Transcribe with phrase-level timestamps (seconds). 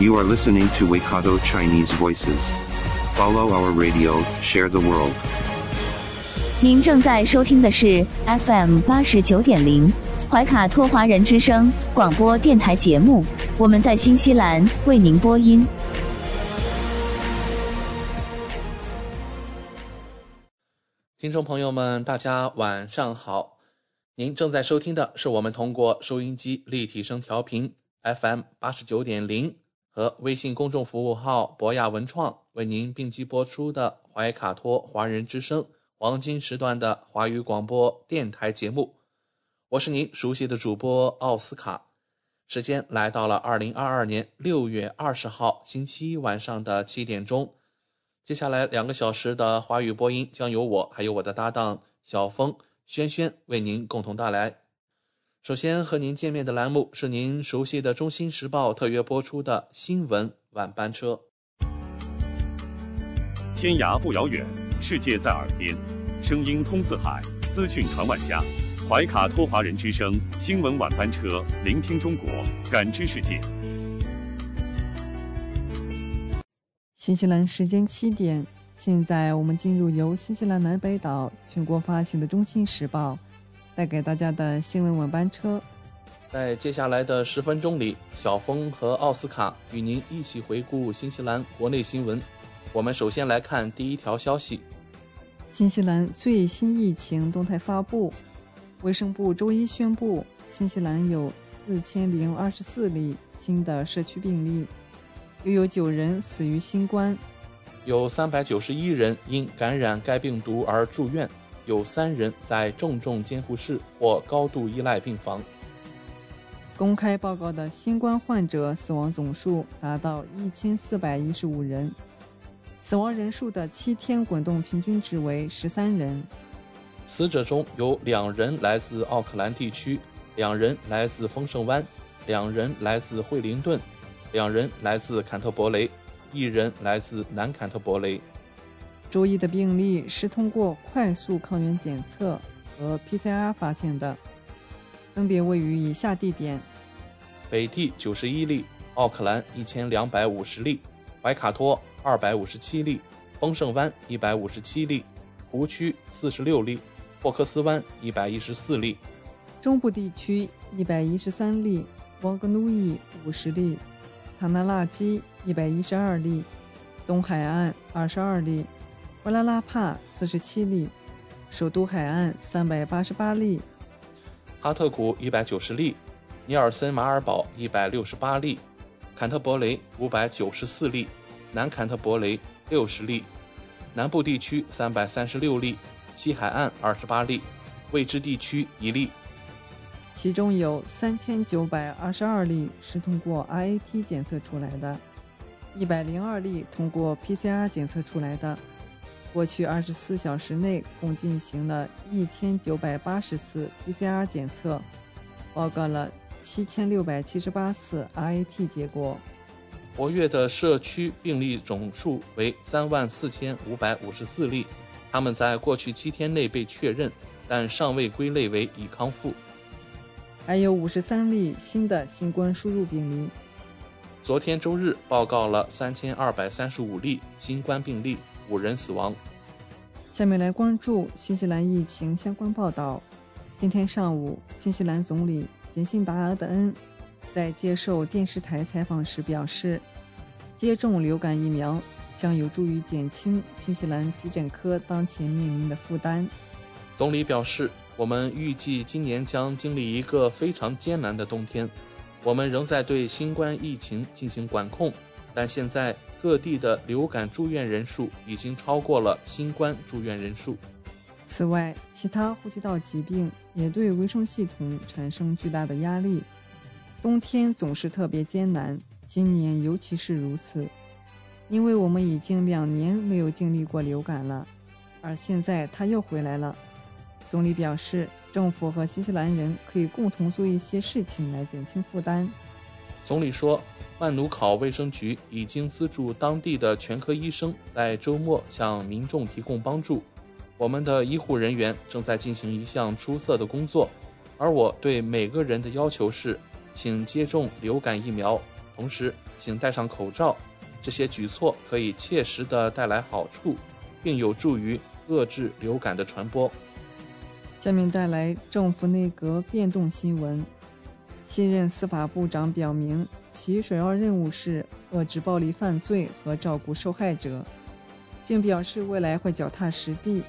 [0.00, 2.40] You are listening to Waikato Chinese Voices.
[3.12, 5.12] Follow our radio, share the world.
[6.62, 9.92] 您正在收听的是 FM 八十九点零
[10.30, 13.22] 怀卡托华人之声广播电台节目，
[13.58, 15.66] 我们在新西兰为您播音。
[21.18, 23.58] 听众朋友们，大家晚上好。
[24.14, 29.56] 您正在收听的是我们通过收音机立体声调频 FM 八十九点零
[30.00, 35.66] 和微信公众服务号博雅文创为您并机播出的怀卡托华人之声
[35.98, 38.96] 黄金时段的华语广播电台节目。
[39.68, 41.88] 我是您熟悉的主播奥斯卡。
[42.46, 47.56] 时间来到了二零二二年六月二十号星期一晚上的七点钟。
[48.24, 54.60] 接下来两个小时的华语播音将由我还有我的搭档小峰、轩轩为您共同带来。
[55.42, 61.18] 首先和您见面的栏目是您熟悉的《中新时报》特约播出的新闻晚班车。
[63.56, 64.44] 天涯不遥远，
[64.82, 65.74] 世界在耳边，
[66.22, 68.42] 声音通四海，资讯传万家。
[68.86, 72.28] 怀卡托华人之声新闻晚班车，聆听中国，
[72.70, 73.40] 感知世界。
[76.96, 83.14] 新西兰时间七点，现在我们进入由新西兰南北岛全国发行的《中新时报》
[83.74, 85.60] 带给大家的新闻晚班车。
[86.32, 92.20] 在接下来的十分钟里，小峰和奥斯卡与您一起回顾新西兰国内新闻。
[92.72, 94.60] 我们首先来看第一条消息：
[95.48, 98.12] 新西兰最新疫情动态发布。
[98.82, 104.66] 卫生部周一宣布，新西兰有四千零二十四例新的社区病例，
[105.42, 107.18] 又有九人死于新冠，
[107.84, 111.28] 有三百九十一人因感染该病毒而住院，
[111.66, 115.42] 有三人在重症监护室或高度依赖病房。
[116.76, 121.94] 公开报告的新冠患者死亡总数达到一千四百一十五人，
[122.80, 126.22] 死亡人数的七天滚动平均值为十三人。
[127.06, 130.00] 死者中有两人来自奥克兰地区，
[130.36, 131.84] 两人来自丰盛湾，
[132.26, 133.78] 两人来自惠灵顿，
[134.32, 135.90] 两人来自坎特伯雷，
[136.32, 138.18] 一人来自南坎特伯雷。
[139.10, 142.40] 周一的病例是通过快速抗原检测
[142.78, 144.16] 和 PCR 发现的，
[145.14, 146.60] 分别位于以下地点：
[147.50, 150.80] 北地九十一例，奥克兰一千两百五十例，
[151.20, 153.00] 怀卡托二百五十七例，
[153.40, 155.04] 丰盛湾一百五十七例，
[155.50, 156.78] 湖区四十六例。
[157.22, 158.96] 霍克斯湾一百一十四例，
[159.60, 161.84] 中部地区一百一十三例，
[162.22, 163.76] 汪格努伊五十例，
[164.38, 166.42] 塔纳拉基一百一十二例，
[167.06, 168.64] 东海岸二十二例，
[169.30, 170.88] 瓦拉拉帕四十七例，
[171.50, 173.60] 首都海岸三百八十八例，
[174.60, 175.94] 哈特谷一百九十例，
[176.46, 178.58] 尼尔森马尔堡一百六十八例，
[179.14, 181.06] 坎特伯雷五百九十四例，
[181.52, 182.40] 南坎特伯雷
[182.70, 183.22] 六十例，
[183.94, 185.78] 南部地区三百三十六例。
[186.16, 187.40] 西海岸二十八例，
[187.92, 189.10] 未知地区一例，
[190.12, 194.98] 其中有三千九百二十二例是通过 RAT 检测出来的，
[195.76, 198.58] 一百零二例通过 PCR 检测出来的。
[199.32, 204.80] 过去二十四小时内共进行了一千九百八十次 PCR 检测，
[205.54, 206.10] 报告了
[206.42, 209.16] 七千六百七十八次 RAT 结果。
[209.96, 214.66] 活跃的社区病例总数为三万四千五百五十四例。
[215.12, 217.10] 他们在过去七天内被确认，
[217.48, 219.34] 但尚未归类为已康复。
[220.46, 223.28] 还有五十三例新的新冠输入病例。
[224.22, 228.16] 昨天周日报告了三千二百三十五例新冠病例，
[228.50, 229.14] 五人死亡。
[230.10, 233.02] 下面来关注新西兰疫情相关报道。
[233.56, 236.74] 今天上午，新西兰总理杰辛达·阿德恩
[237.32, 239.80] 在接受电视台采访时表示，
[240.56, 241.80] 接种流感疫苗。
[242.16, 246.28] 将有助于减轻新西兰急诊科当前面临的负担。
[246.94, 251.66] 总理表示：“我们预计今年将经历一个非常艰难的冬天。
[252.22, 254.92] 我们仍在对新冠疫情进行管控，
[255.32, 260.56] 但现在各地的流感住院人数已经超过了新冠住院人数。
[261.26, 266.22] 此外，其他呼吸道疾病也对卫生系统产生巨大的压力。
[267.00, 270.66] 冬天总是特别艰难，今年尤其是如此。”
[271.48, 274.46] 因为我们已经两年没有经历过流感了，
[275.02, 276.54] 而现在它又回来了。
[277.26, 282.30] 总理表示，政府和新西兰人可以共同做一些事情来减轻负担。
[283.04, 283.60] 总理说，
[284.00, 290.02] 曼努考卫生局已经资助当地的全科医生在周末向民众提供帮助。
[290.56, 293.90] 我们的医护人员正在进行一项出色的工作，
[294.38, 296.40] 而我对每个人的要求是，
[296.72, 298.40] 请接种流感疫苗，
[298.74, 300.34] 同时请戴上口罩。
[300.80, 303.54] 这些举措可以切实地带来好处，
[304.02, 304.80] 并有助于
[305.10, 306.50] 遏制流感的传播。
[307.58, 310.42] 下面带来政府内阁变动新闻。
[311.22, 317.44] 新任司法部长表明，其首要任务是遏制暴力犯罪和照顾受害者，
[318.26, 320.22] 并表示未来会脚踏实地，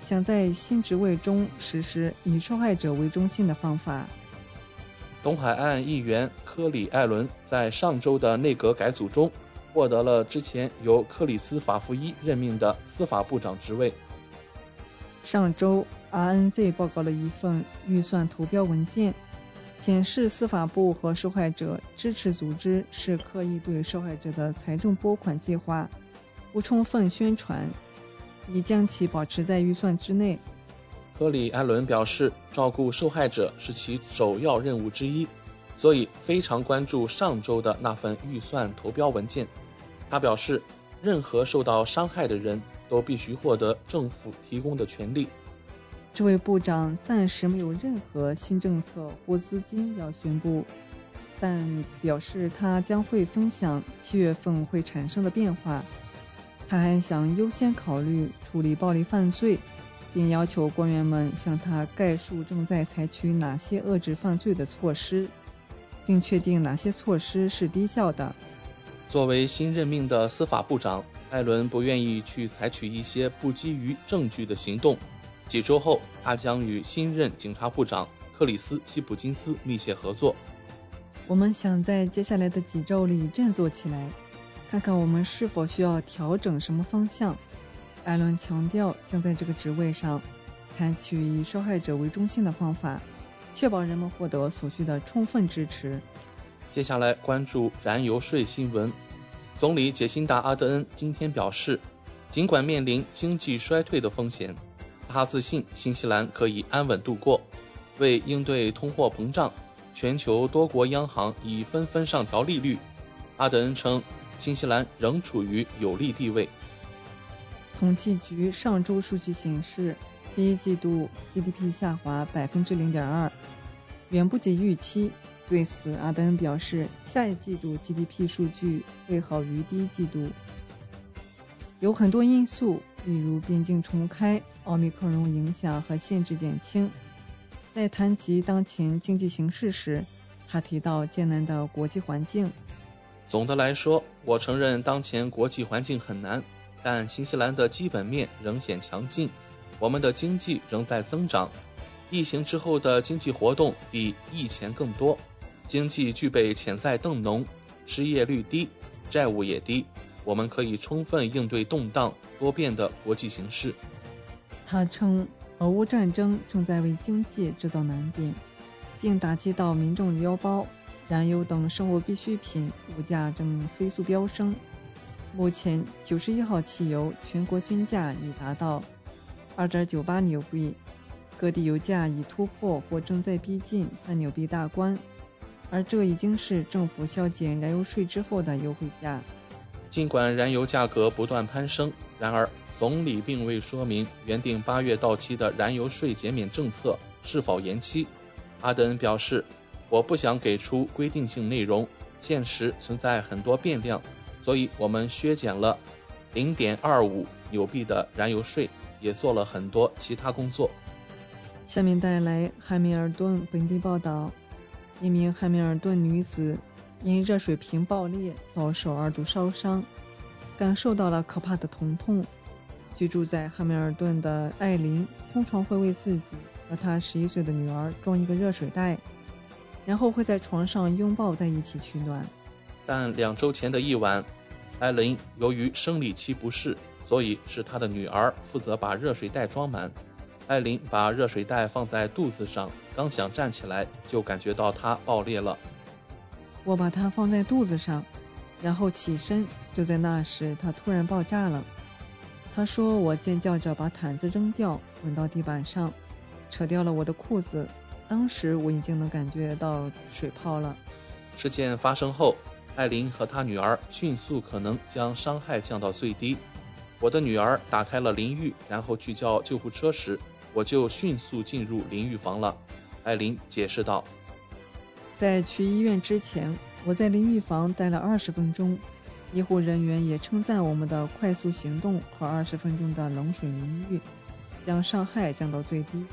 [0.00, 4.04] 想在新职位中实施以受害者为中心的方法。
[5.22, 9.30] 东海岸议员科里·艾伦在上周的内阁改组中
[9.72, 13.92] 获得了之前由克里斯·法夫伊任命的司法部长职位。
[15.24, 15.84] 上周。
[16.12, 19.12] RNZ 报告了一份预算投标文件，
[19.78, 25.88] 显示司法部和受害者支持组织是刻意对受害者的财政拨款计划
[26.52, 27.68] 不充分宣传，
[28.52, 30.38] 以将其保持在预算之内。
[31.18, 35.26] 科里·艾伦表示，照顾受害者是其首要任务之一，
[35.76, 39.46] 所以非常关注上周的那份预算投标文件。
[40.10, 40.60] 他表示，
[41.02, 45.28] 任何受到伤害的人都必须获得政府提供的权利。
[46.16, 50.64] 这位部长暂时没有任何新政策或资金要宣布，
[51.38, 55.84] 但表示他将会分享七月份会产生的变化。
[56.66, 59.58] 他还想优先考虑处理暴力犯罪，
[60.14, 65.28] 并要求官员们向他概述正在采取哪些遏制犯罪的措施，
[66.06, 68.34] 并确定哪些措施是低效的。
[69.06, 74.96] 作为新任命的司法部长，艾伦不愿意去采取一些不基于证据的行动。
[75.48, 80.34] 几周后，他将与新任警察部长克里斯·希普金斯密切合作。
[81.26, 84.08] 我们想在接下来的几周里振作起来，
[84.68, 87.36] 看看我们是否需要调整什么方向。
[88.04, 90.20] 艾伦强调，将在这个职位上
[90.76, 93.00] 采取以受害者为中心的方法，
[93.54, 96.00] 确保人们获得所需的充分支持。
[96.72, 98.92] 接下来关注燃油税新闻。
[99.54, 101.80] 总理杰辛达·阿德恩今天表示，
[102.30, 104.54] 尽管面临经济衰退的风险。
[105.08, 107.40] 他自信新西兰可以安稳度过。
[107.98, 109.50] 为应对通货膨胀，
[109.94, 112.76] 全球多国央行已纷纷上调利率。
[113.38, 114.02] 阿德恩称，
[114.38, 116.48] 新西兰仍处于有利地位。
[117.78, 119.96] 统计局上周数据显示，
[120.34, 123.30] 第一季度 GDP 下滑百分之零点二，
[124.10, 125.10] 远不及预期。
[125.48, 130.28] 对此，阿德恩表示，下一季度 GDP 数据会好于第一季度。
[131.80, 134.40] 有很多因素，例如边境重开。
[134.64, 136.90] 奥密克戎影响和限制减轻。
[137.72, 140.04] 在谈及当前经济形势时，
[140.48, 142.50] 他提到艰难的国际环境。
[143.28, 146.42] 总的来说，我承认当前国际环境很难，
[146.82, 149.30] 但新西兰的基本面仍显强劲，
[149.78, 151.48] 我们的经济仍在增长。
[152.10, 155.16] 疫情之后的经济活动比疫前更多，
[155.66, 157.44] 经济具备潜在动能，
[157.84, 158.68] 失业率低，
[159.10, 159.84] 债务也低，
[160.24, 163.74] 我们可以充分应对动荡多变的国际形势。
[164.66, 165.26] 他称，
[165.58, 168.34] 俄乌战争正在为经济制造难点，
[169.00, 170.66] 并打击到民众腰包。
[171.08, 174.52] 燃油等生活必需品物价正飞速飙升。
[175.32, 178.82] 目前，九十一号汽油全国均价已达到
[179.54, 180.74] 二点九八纽币，
[181.38, 184.98] 各地油价已突破或正在逼近三纽币大关，
[185.70, 189.20] 而这已经是政府削减燃油税之后的优惠价。
[189.88, 191.92] 尽管燃油价格不断攀升。
[192.18, 198.06] 然而，总理并未说明原定八月到期的燃油税减免政策是否延期。
[198.62, 199.44] 阿德恩表示
[199.90, 201.86] ：“我不想给出规定性内容，
[202.20, 204.00] 现实存在很多变量，
[204.40, 205.76] 所以我们削减了
[206.32, 208.68] 零点二五纽币的燃油税，
[208.98, 210.70] 也做了很多其他工作。”
[211.66, 214.32] 下面带来汉密尔顿本地报道：
[215.02, 216.56] 一名汉密尔顿女子
[217.02, 219.84] 因热水瓶爆裂遭受二度烧伤。
[220.56, 222.24] 感受到了可怕的疼痛。
[222.94, 226.36] 居住在汉密尔顿的艾琳通常会为自己
[226.68, 228.96] 和她十一岁的女儿装一个热水袋，
[229.84, 232.26] 然后会在床上拥抱在一起取暖。
[232.86, 234.24] 但两周前的一晚，
[234.78, 239.90] 艾琳由于生理期不适，所以是她的女儿负责把热水袋装满。
[240.46, 245.58] 艾琳把热水袋放在肚子上，刚想站起来，就感觉到它爆裂了。
[246.64, 248.02] 我把它放在肚子上。
[248.62, 249.46] 然后起身。
[249.72, 251.62] 就在那时，他突然爆炸了。
[252.54, 255.92] 他说：“我尖叫着把毯子扔掉，滚到地板上，
[256.48, 257.68] 扯掉了我的裤子。
[258.08, 260.74] 当时我已经能感觉到水泡了。”
[261.36, 262.34] 事件发生后，
[262.74, 266.38] 艾琳和她女儿迅速可能将伤害降到最低。
[266.98, 270.18] 我的女儿打开了淋浴，然后去叫救护车时，
[270.54, 272.56] 我就迅速进入淋浴房了。
[273.04, 274.02] 艾琳解释道
[275.14, 278.78] ：“在去医院之前，我在淋浴房待了二十分钟。
[279.32, 284.00] 医护人员也称赞我们的快速行动和二十分钟的冷水淋浴，
[284.64, 286.06] 将伤害降到最低。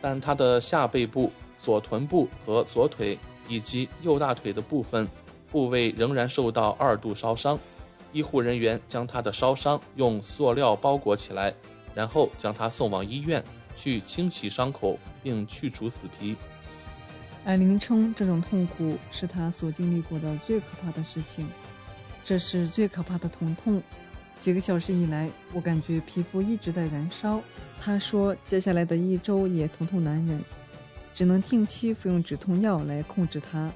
[0.00, 3.18] 但他的下背部、左臀部和左腿
[3.48, 5.08] 以及右大腿的部分
[5.50, 7.58] 部位仍然受到二度烧伤。”
[8.12, 11.52] 医护人员将他的烧伤用塑料包裹起来，
[11.94, 13.42] 然后将他送往医院
[13.76, 16.36] 去清洗伤口并去除死皮。
[17.44, 21.48] 艾琳称，这种痛苦是她所经历过的最可怕的事情。
[22.22, 23.82] 这是最可怕的疼痛。
[24.38, 27.42] 几个小时以来，我感觉皮肤一直在燃烧。
[27.80, 30.42] 她说，接下来的一周也疼痛难忍，
[31.14, 33.70] 只能定期服用止痛药来控制它。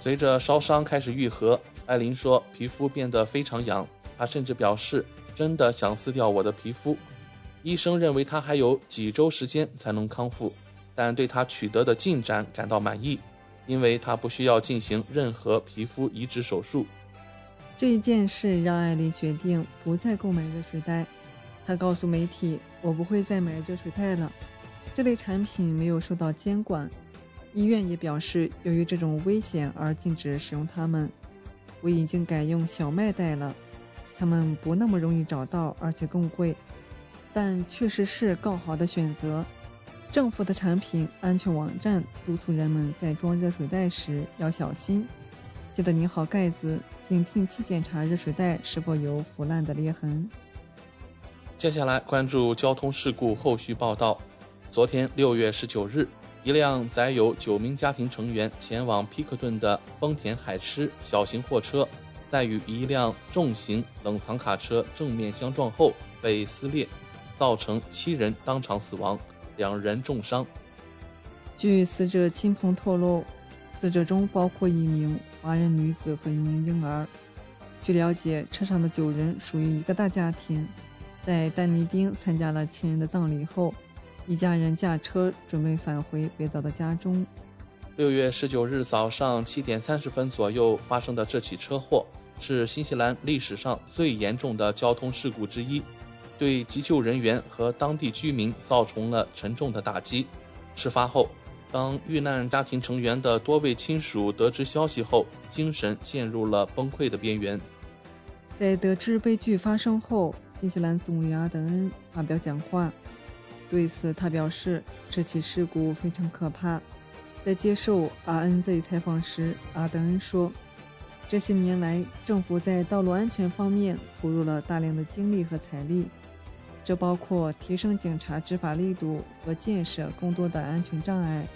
[0.00, 1.58] 随着烧伤开始愈合。
[1.86, 3.86] 艾琳说：“皮肤变得非常痒，
[4.18, 6.96] 她甚至表示真的想撕掉我的皮肤。
[7.62, 10.52] 医生认为她还有几周时间才能康复，
[10.98, 13.20] 但对他取得的进展感到满意，
[13.68, 16.84] 因为他不需要进行任何皮肤移植手术。”
[17.78, 21.06] 这一件事让艾琳决定不再购买热水袋。
[21.64, 24.32] 她告诉媒体：“我不会再买热水袋了，
[24.92, 26.90] 这类产品没有受到监管，
[27.54, 31.08] 医院也表示由于这种危险而禁止使用它们。”
[31.80, 33.54] 我已经改用小麦袋了，
[34.18, 36.56] 它们不那么容易找到，而且更贵，
[37.32, 39.44] 但确实是更好的选择。
[40.10, 45.06] 政府的产品安全网站督促人们在装热水袋时要小心，
[45.72, 50.28] 记得拧好盖子，并定期检查热水袋是否有腐烂的裂痕。
[51.58, 54.18] 接下来关注交通事故后续报道。
[54.70, 56.08] 昨天六月十九日。
[56.44, 61.86] 一辆载有九名家庭成员前往皮克顿的丰田海狮小型货车，
[62.30, 66.88] 在与一辆重型冷藏卡车正面相撞后被撕裂，
[67.38, 69.18] 造成七人当场死亡，
[69.58, 70.46] 两人重伤。
[71.58, 73.22] 据死者亲朋透露，
[73.70, 77.06] 死者中包括一名华人女子和一名婴儿。
[77.82, 80.66] 据了解，车上的九人属于一个大家庭，
[81.26, 83.74] 在丹尼丁参加了亲人的葬礼后。
[84.26, 87.26] 一家人驾车准备返回北岛的家中。
[87.96, 92.04] 六月十九日早上七点三十分左右发生的这起车祸
[92.38, 95.82] 是新西兰历史上最严重的交通事故之一，
[96.38, 100.26] 对急救人员和当地居民造成了沉重的打击。
[100.76, 101.28] 事发后，
[101.72, 107.60] 当遇难家庭成员的多位亲属得知消息后，精神陷入了崩溃的边缘。
[108.56, 112.90] 在得知悲剧发生后，新西兰总理阿德恩发表讲话。
[113.70, 116.80] 对此，他表示这起事故非常可怕。
[117.44, 120.50] 在接受 RNZ 采访时，阿德恩说
[121.28, 126.08] ：“这些年来，政府在道路安全方面投入了大量的精力和财力，
[126.88, 131.46] 这包括提升警察执法力度和建设更多的安全障碍。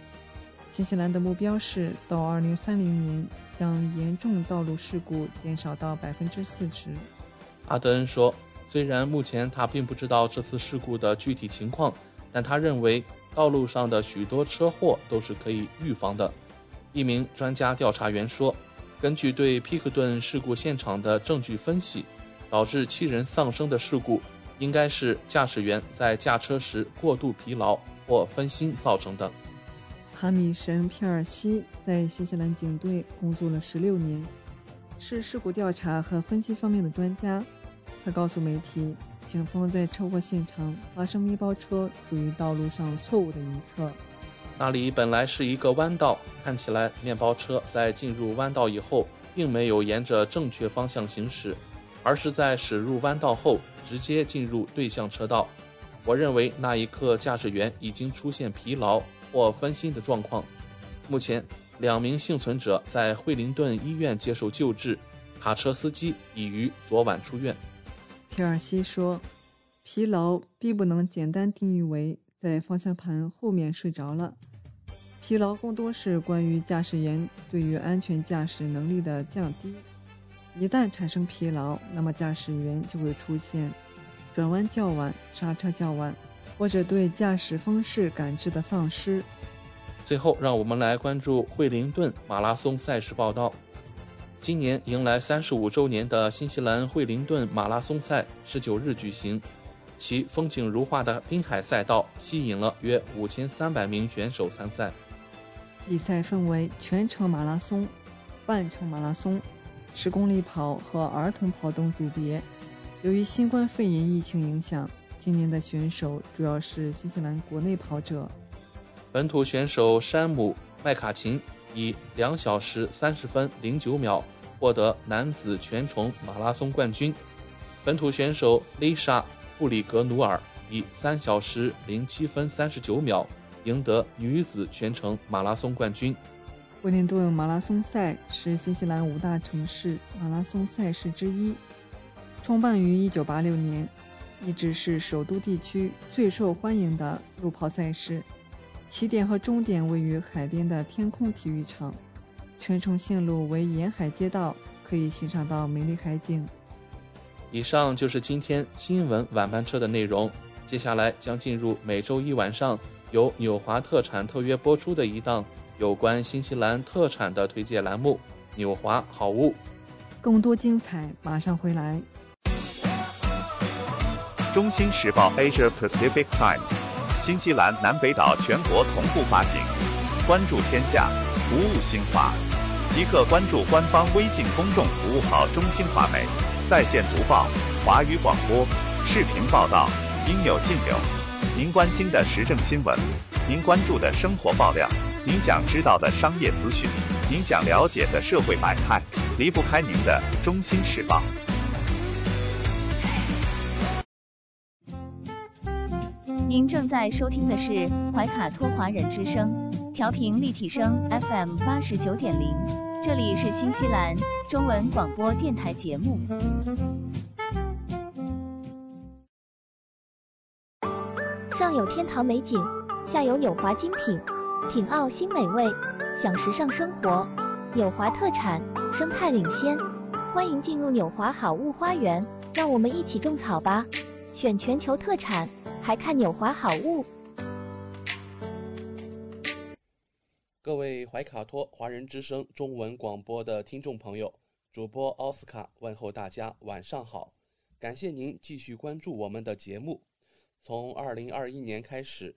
[0.70, 3.26] 新西兰的目标是到2030年
[3.58, 6.88] 将严重道路事故减少到百分之四十。”
[7.68, 8.34] 阿德恩说。
[8.68, 11.92] 虽然目前他并不知道这次事故的具体情况，
[12.30, 13.02] 但他认为
[13.34, 16.30] 道路上的许多车祸都是可以预防的。
[16.92, 18.54] 一名专家调查员说
[19.00, 22.04] ：“根据对皮克顿事故现场的证据分析，
[22.48, 24.20] 导致七人丧生的事故
[24.62, 27.76] 应该是驾驶员在驾车时过度疲劳
[28.06, 29.28] 或分心造成的。”
[30.14, 34.24] 哈米什·皮尔西在新西兰警队工作了十六年，
[35.00, 37.42] 是事故调查和分析方面的专家。
[38.04, 38.94] 他告诉媒体，
[39.26, 43.90] 警方在车祸现场发生面包车处于道路上错误的一侧。
[44.58, 51.56] 那里本来是一个弯道，看起来面包车在进入弯道以后，并没有沿着正确方向行驶，
[52.04, 55.48] 而是在驶入弯道后直接进入对向车道。
[56.04, 59.00] 我认为那一刻驾驶员已经出现疲劳
[59.32, 60.44] 或分心的状况。
[61.08, 61.44] 目前，
[61.78, 64.98] 两名幸存者在惠灵顿医院接受救治，
[65.38, 67.54] 卡车司机已于昨晚出院。
[68.30, 69.20] 皮尔西说
[69.84, 74.34] ：“疲劳并不能简单定义为在方向盘后面睡着了，
[75.20, 79.72] 疲劳更多是关于驾驶员对于安全驾驶能力的降低。
[80.58, 83.72] 一旦产生疲劳，那么驾驶员就会出现
[84.34, 86.14] 转弯较晚、刹车较晚，
[86.58, 89.22] 或者对驾驶方式感知的丧失。”
[90.04, 93.52] 最后，让我们来关注惠灵顿马拉松赛事报道。
[94.40, 99.40] 今年迎来三十五周年的新西兰惠灵顿马拉松赛十九日举行，
[99.96, 104.90] 其风景如画的滨海赛道吸引了约五千三百名选手参赛。
[105.88, 107.86] 比赛分为全程马拉松、
[108.44, 109.40] 半程马拉松、
[109.94, 112.42] 十公里跑和儿童跑等组别。
[113.02, 118.28] 由于新冠肺炎疫情影响，今年的选手主要是新西兰国内跑者。
[119.10, 121.40] 本土选手山姆·麦卡琴
[121.74, 124.24] 以两小时三十分零九秒
[124.58, 127.14] 获得男子全程马拉松冠军，
[127.84, 129.20] 本土选手丽莎·
[129.58, 133.26] 布里格努尔以三小时零七分三十九秒
[133.64, 136.16] 赢得女子全程马拉松冠军。
[136.82, 141.54] 威灵顿马拉松赛是新西兰五大城市马拉松赛事之一。
[142.42, 143.88] 创办于1986年，
[144.44, 148.20] 一直是首都地区最受欢迎的路跑赛事。
[148.88, 151.94] 起点和终点位于海边的天空体育场，
[152.58, 156.44] 全程线路为沿海街道，可以欣赏到美丽海景。
[157.52, 160.28] 以上就是今天新闻晚班车的内容。
[160.66, 162.76] 接下来将进入每周一晚上
[163.12, 165.44] 由纽华特产特约播出的一档
[165.82, 168.20] 有关新西兰特产的推介栏目
[168.54, 169.50] 《纽华好物》。
[170.20, 172.00] 更多精彩马上回来。
[174.54, 176.72] 中新时报 Asia Pacific Times，
[177.20, 179.60] 新西兰南北岛全国同步发行。
[180.24, 181.08] 关注天下，
[181.50, 182.32] 服务新华，
[182.94, 186.24] 即刻关注官方微信公众服务号“中新华媒”，
[186.70, 187.48] 在线读报、
[187.84, 188.64] 华语广播、
[189.04, 189.88] 视频报道，
[190.28, 190.96] 应有尽有。
[191.56, 192.96] 您关心的时政新闻，
[193.48, 194.88] 您关注的生活爆料，
[195.26, 196.88] 您想知道的商业资讯，
[197.28, 199.02] 您想了解的社会百态，
[199.36, 201.20] 离不开您的《中心时报》。
[206.48, 212.54] 您正在收听的是怀卡托华人之声，调频立体声 FM 八十九点零，
[213.02, 214.16] 这里是新西兰
[214.48, 216.18] 中文广播电台节目。
[221.54, 222.62] 上有天堂美景，
[223.12, 224.18] 下有纽华精品，
[224.70, 225.64] 品澳新美味，
[226.16, 227.28] 享时尚生活。
[227.74, 228.58] 纽华特产，
[228.90, 229.76] 生态领先，
[230.32, 233.84] 欢迎进入纽华好物花园，让我们一起种草吧！
[234.32, 235.46] 选全球特产。
[235.82, 237.04] 还看纽华好物。
[240.62, 244.32] 各位怀卡托华人之声中文广播的听众朋友，
[244.72, 247.34] 主播奥斯卡问候大家晚上好，
[247.78, 250.00] 感谢您继续关注我们的节目。
[250.62, 252.36] 从二零二一年开始，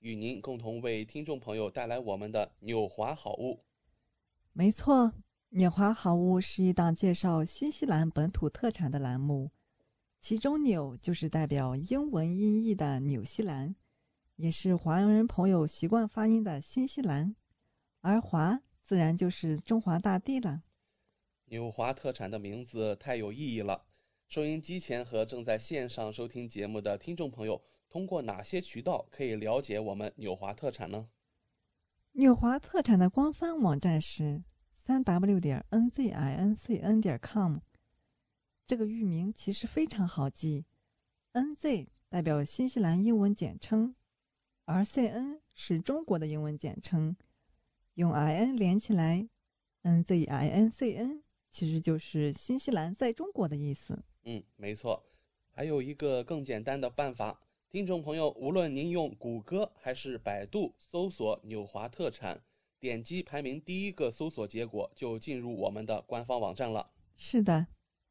[0.00, 3.64] 与您共同为听众朋友带来我们的纽华好物。
[4.52, 5.12] 没错，
[5.50, 9.50] 纽华好物是一档介绍新西兰本土特产的栏目。
[10.18, 13.76] 其中“纽”就是代表英文音译的纽西兰，
[14.36, 17.36] 也是华人朋友习惯发音的新西兰，
[18.00, 20.62] 而“华”自然就是中华大地了。
[21.44, 23.85] 纽华特产的名字太有意义了。
[24.28, 31.08] 收音机前和正在线上收听节目的听众朋友，通过哪些渠道可以了解我们纽华特产呢？
[32.12, 37.58] 纽华特产的官方网站是三 w 点 n z i n c n 点 com。
[38.66, 40.66] 这个域名其实非常好记
[41.32, 43.94] ，NZ 代表新西兰英文简称，
[44.64, 47.16] 而 CN 是中国的英文简称，
[47.94, 49.28] 用 IN 连起来
[49.84, 54.02] ，NZINCN 其实就是新西兰在中国的意思。
[54.26, 55.04] 嗯，没错。
[55.50, 62.42] 还有一个更简单的办法，听众朋友，无论您用谷歌还是百度搜索“纽华特产”，
[62.80, 66.90] 点击排名第一个搜索结果，就进入我们的官方网站了。
[67.16, 67.68] 是的。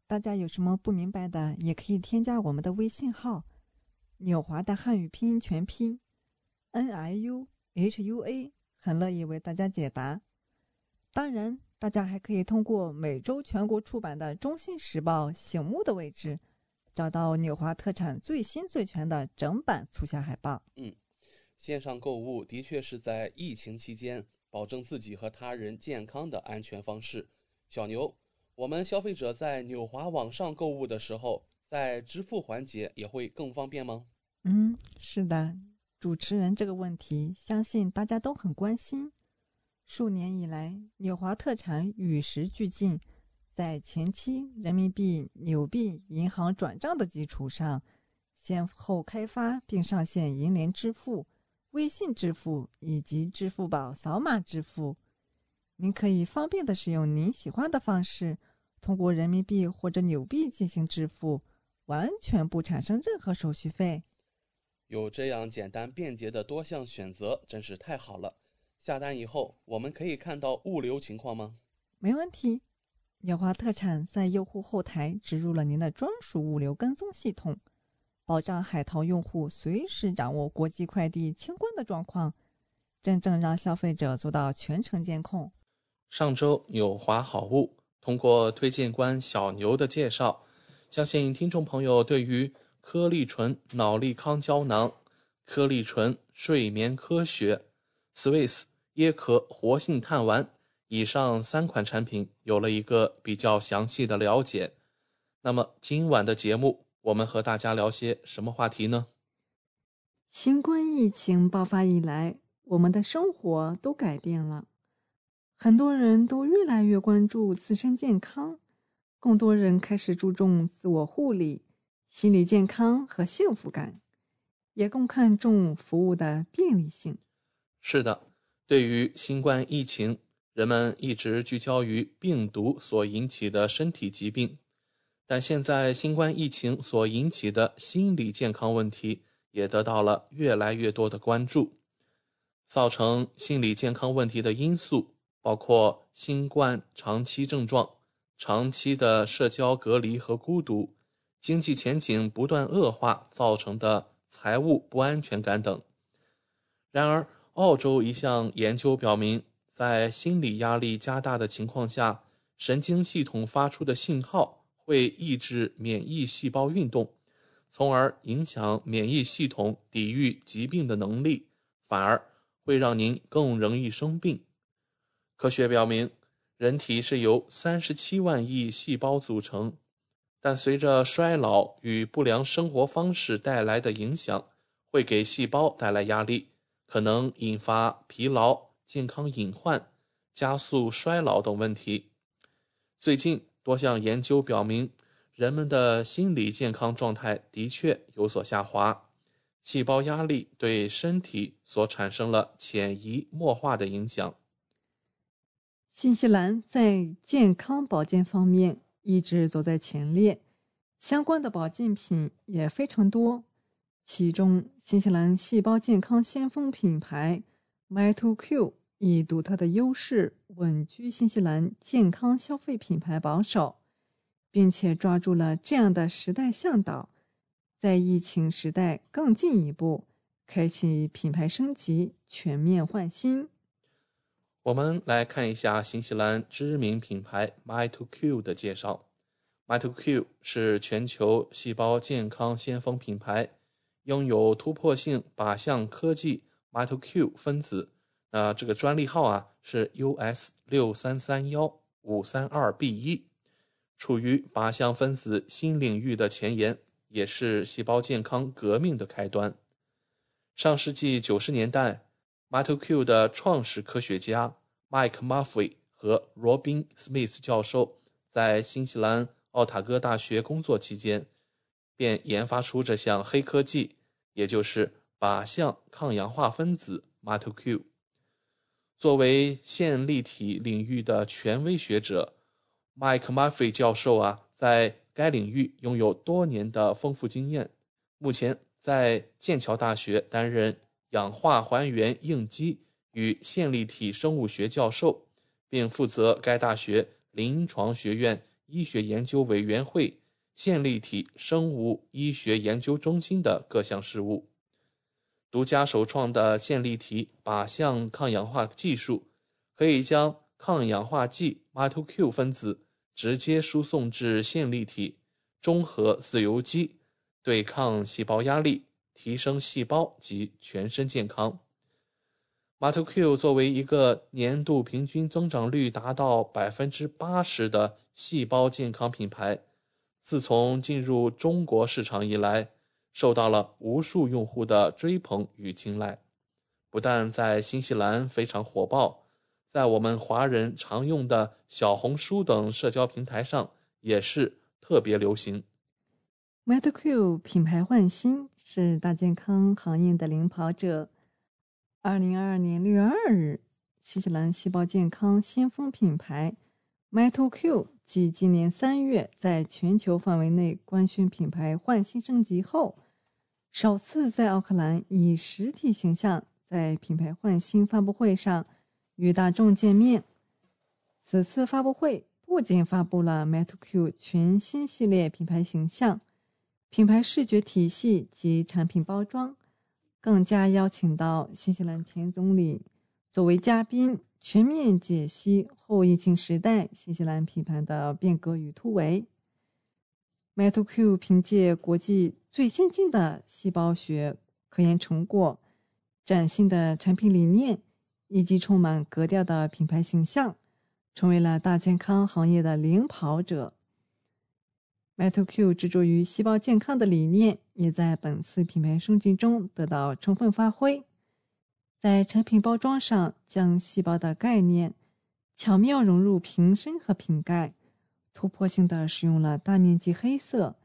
[0.08, 3.44] 大家有什么不明白的，也可以添加我们的微信号
[4.20, 6.00] “纽华”的汉语拼音全拼
[6.72, 10.22] “n i u h u a”，很乐意为大家解答。
[11.12, 16.40] 当然，大家还可以通过每周全国出版的《中信时报》醒目的位置，
[16.94, 20.64] 找到纽华特产最新最全的整版促销海报。
[20.76, 20.96] 嗯，
[21.58, 27.28] 线上购物的确是在疫情期间保证自己和他人健康的安全方式。
[27.70, 28.16] 小牛。
[28.58, 34.06] 我们消费者在纽华网上购物的时候，在支付环节也会更方便吗？
[34.46, 35.54] 嗯，是的，
[36.00, 39.12] 主持人这个问题，相信大家都很关心。
[39.86, 43.00] 数年以来，纽华特产与时俱进，
[43.54, 47.82] 在前期人民币纽币银行转账的基础上，
[48.40, 51.28] 先后开发并上线银联支付、
[51.72, 54.98] 微信支付以及支付宝扫码支付。
[55.78, 58.38] 您可以方便的使用您喜欢的方式，
[58.82, 61.42] 通过人民币或者纽币进行支付，
[61.86, 64.04] 完全不产生任何手续费。
[64.88, 68.38] 有这样简单便捷的多项选择，真是太好了。
[68.86, 71.56] 下单以后，我们可以看到物流情况吗？
[71.98, 72.62] 没问题。
[73.22, 77.58] 纽华特产在用户后台植入了您的专属物流跟踪系统，
[78.26, 82.36] 保障海淘用户随时掌握国际快递清关的状况，
[83.02, 85.52] 真正让消费者做到全程监控。
[86.12, 90.44] 上周纽华好物通过推荐官小牛的介绍，
[90.92, 94.94] 相信听众朋友对于颗粒醇脑力康胶囊、
[95.44, 97.64] 颗粒醇睡眠科学、
[98.16, 98.66] Swiss
[98.96, 100.50] 椰壳活性炭丸。
[100.88, 104.74] 以上三款产品有了一个比较详细的了解。
[105.42, 109.08] 那么今晚的节目，我们和大家聊些什么话题呢？
[110.28, 114.68] 新冠疫情爆发以来，我们的生活都改变了，
[115.58, 118.60] 很多人都越来越关注自身健康，
[119.20, 121.64] 更多人开始注重自我护理、
[122.08, 124.02] 心理健康和幸福感，
[124.74, 127.18] 也更看重服务的便利性。
[127.82, 128.28] 是的，
[128.68, 130.20] 对于新冠疫情。
[130.54, 134.58] 人们一直聚焦于病毒所引起的身体疾病，
[135.28, 141.74] 但现在新冠疫情所引起的心理健康问题也得到了越来越多的关注。
[142.66, 147.90] 造成心理健康问题的因素包括新冠长期症状、
[148.38, 150.96] 长期的社交隔离和孤独、
[151.42, 155.82] 经济前景不断恶化造成的财务不安全感等。
[156.92, 159.44] 然而，澳洲一项研究表明。
[159.72, 162.24] 在心理压力加大的情况下，
[162.58, 167.12] 神经系统发出的信号会抑制免疫细胞运动，
[167.70, 171.48] 从而影响免疫系统抵御疾病的能力，
[171.84, 172.26] 反而
[172.64, 174.46] 会让您更容易生病。
[175.36, 176.10] 科学表明，
[176.56, 179.74] 人体是由三十七万亿细胞组成，
[180.40, 184.46] 但随着衰老与不良生活方式带来的影响，
[184.90, 186.52] 会给细胞带来压力，
[186.86, 188.76] 可能引发疲劳。
[188.86, 189.92] 健康隐患、
[190.32, 192.12] 加速衰老等问题。
[193.00, 194.92] 最近多项研究表明，
[195.34, 199.10] 人们的心理健康状态的确有所下滑。
[199.64, 204.36] 细胞压力对身体所产生了潜移默化的影响。
[205.90, 210.44] 新西兰在健康保健方面一直走在前列，
[211.00, 213.44] 相关的保健品也非常多。
[214.06, 217.42] 其中，新西兰细胞健康先锋品牌。
[217.90, 223.78] My2Q 以独特的优势稳居新西兰健康消费品牌榜首，
[224.52, 227.10] 并且抓住了这样的时代向导，
[227.80, 230.04] 在疫情时代更进一步
[230.46, 233.50] 开启品牌升级、全面换新。
[234.62, 239.08] 我们来看一下新西兰知名品牌 My2Q 的介绍。
[239.68, 243.50] My2Q 是全球细胞健康先锋品牌，
[244.06, 246.44] 拥有突破性靶向科技。
[246.72, 247.92] ，MTOQ 分子，
[248.32, 253.24] 那这个专利号啊是 US 六三三幺五三二 B 一，
[253.98, 259.56] 处于靶向分子新领域的前沿，也是细胞健康革命的开端。
[260.54, 262.08] 上世纪九十年代
[262.50, 264.58] ，MTOQ 的创始科学家
[264.90, 271.26] Mike Murphy 和 Robin Smith 教授在新西兰奥塔哥大学工作期间，
[271.96, 273.95] 便研发出这项黑科技，
[274.36, 274.94] 也就是。
[275.18, 277.84] 靶向抗氧化分子 MATOQ，
[279.00, 282.36] 作为线粒体领域的权威学者
[283.00, 287.72] ，Mike Murphy 教授啊，在该领域拥有多年的丰富经验。
[288.20, 290.78] 目前在剑桥大学担任
[291.12, 292.82] 氧化还原应激
[293.14, 295.26] 与线粒体生物学教授，
[295.70, 300.20] 并负责该大学临床学院医学研究委员会
[300.56, 304.50] 线粒体生物医学研究中心的各项事务。
[305.52, 309.28] 独家首创的线粒体靶向抗氧化技术，
[309.76, 315.18] 可以将抗氧化剂 MATOQ 分子直接输送至线粒体
[315.62, 316.96] 中和自由基，
[317.44, 321.60] 对抗细胞压力，提升细胞及全身健康。
[322.80, 329.62] MATOQ 作为一个年度平均增长率达到百分之八十的细胞健康品牌，
[330.26, 332.70] 自从进入中国市场以来。
[333.14, 336.20] 受到了无数用户的追捧与青睐，
[336.90, 339.24] 不但在新西兰非常火爆，
[339.72, 345.64] 在我们华人常用的小红书等社交平台上也是特别流行。
[346.66, 351.08] MetaQ 品牌焕新是大健康行业的领跑者。
[352.02, 353.62] 二零二二年六月二日，
[354.02, 356.54] 新西兰细胞健康先锋品牌
[357.16, 362.98] MetaQ 继今年三月在全球范围内官宣品牌焕新升级后，
[363.72, 368.66] 首次在奥克兰以实体形象在品牌焕新发布会上
[369.16, 370.26] 与大众见面。
[371.22, 376.20] 此次发布会不仅发布了 MetaQ 全新系列品牌形象。
[376.90, 379.56] 品牌视觉体系及产品包装，
[380.20, 382.82] 更加邀请到新西兰前总理
[383.32, 389.26] 作为嘉宾，全面解析后疫情时代新西兰品牌的变革与突围。
[390.56, 394.38] MetaQ 凭借国际最先进的细胞学
[394.70, 395.60] 科研成果、
[396.24, 397.80] 崭新的产品理念
[398.28, 400.56] 以及充满格调的品牌形象，
[401.14, 403.74] 成为了大健康行业的领跑者。
[405.18, 411.04] MetaQ 执着于细胞健康的理念，也在本次品牌升级中得到充分发挥。
[412.06, 414.94] 在产品包装上，将细胞的概念
[415.56, 417.74] 巧妙融入瓶身和瓶盖，
[418.32, 420.76] 突破性的使用了大面积黑色，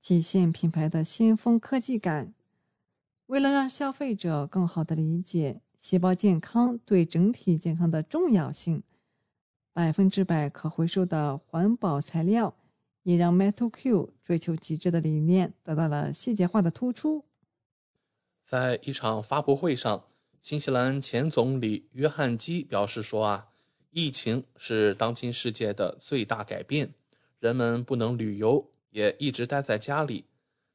[0.00, 2.32] 体现品牌的先锋科技感。
[3.26, 8.82] 为了让消费者更好的理解细胞健康对整体健康的重要性，
[9.74, 12.54] 百分之百可回收的环保材料。
[13.02, 17.26] 也让 Metal Q 追求极致的理念得到了细节化的突出。
[18.46, 20.04] 在一场发布会上，
[20.44, 23.48] 新西兰前总理约翰基表示说：“啊，
[23.92, 26.92] 疫情是当今世界的最大改变，
[27.38, 30.26] 人们不能旅游，也一直待在家里，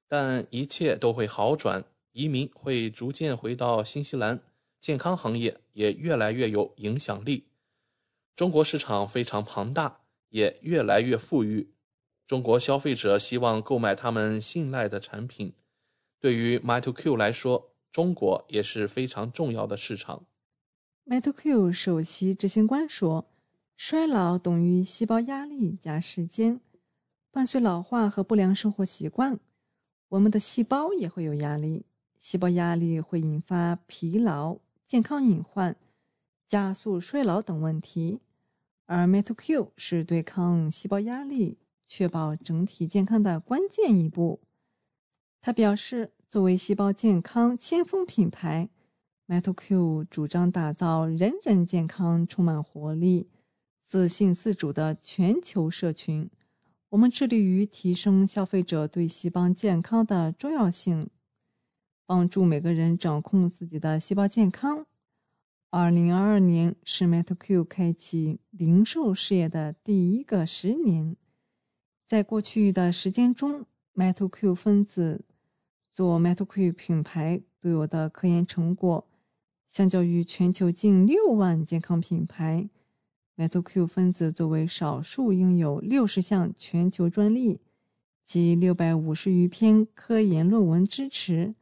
[0.08, 4.42] 但一切都会好转，移民会逐渐回到新西兰，
[4.82, 7.46] 健康行业也越来越有影响力。
[8.36, 11.70] 中国市场非常庞大，也越来越富裕。”
[12.26, 15.54] 中国消费者希望购买他们信赖的产品。
[16.20, 20.26] 对于 MytoQ 来说，中国也是非常重要的市场。
[21.06, 23.30] metoq 首席执行官说
[23.76, 26.62] ：“衰老等于细胞压力加时间，
[27.32, 29.40] 伴随老化和不良生活习惯，
[30.10, 31.86] 我们的细胞也会有压力。
[32.18, 35.76] 细胞压力会引发疲劳、健康隐患、
[36.48, 38.20] 加速衰老等问题，
[38.86, 41.58] 而 metoq 是对抗细胞压力。”
[41.92, 44.42] 确保整体健康的关键一步。
[45.42, 48.70] 他表示，作为细胞健康先锋品牌
[49.30, 53.28] ，MetaQ 主张打造人人健康、充满活力、
[53.84, 56.30] 自信自主的全球社群。
[56.90, 61.10] 我们致力于提升消费者对细胞健康的重要性，
[62.06, 64.86] 帮助每个人掌控自己的细胞健康。
[65.72, 71.18] 二零二二年是 MetaQ 开启零售事业的第一个十年。
[72.06, 73.66] 在过去的时间中
[73.96, 75.26] ，MetaQ 分子
[75.92, 79.08] 做 MetaQ 品牌独有的科研成果，
[79.68, 82.70] 相较于全球近六万健康品牌
[83.38, 87.60] ，MetaQ 分子作为少数拥有六十项全球专利
[88.24, 91.56] 及六百五十余篇科研论文支持，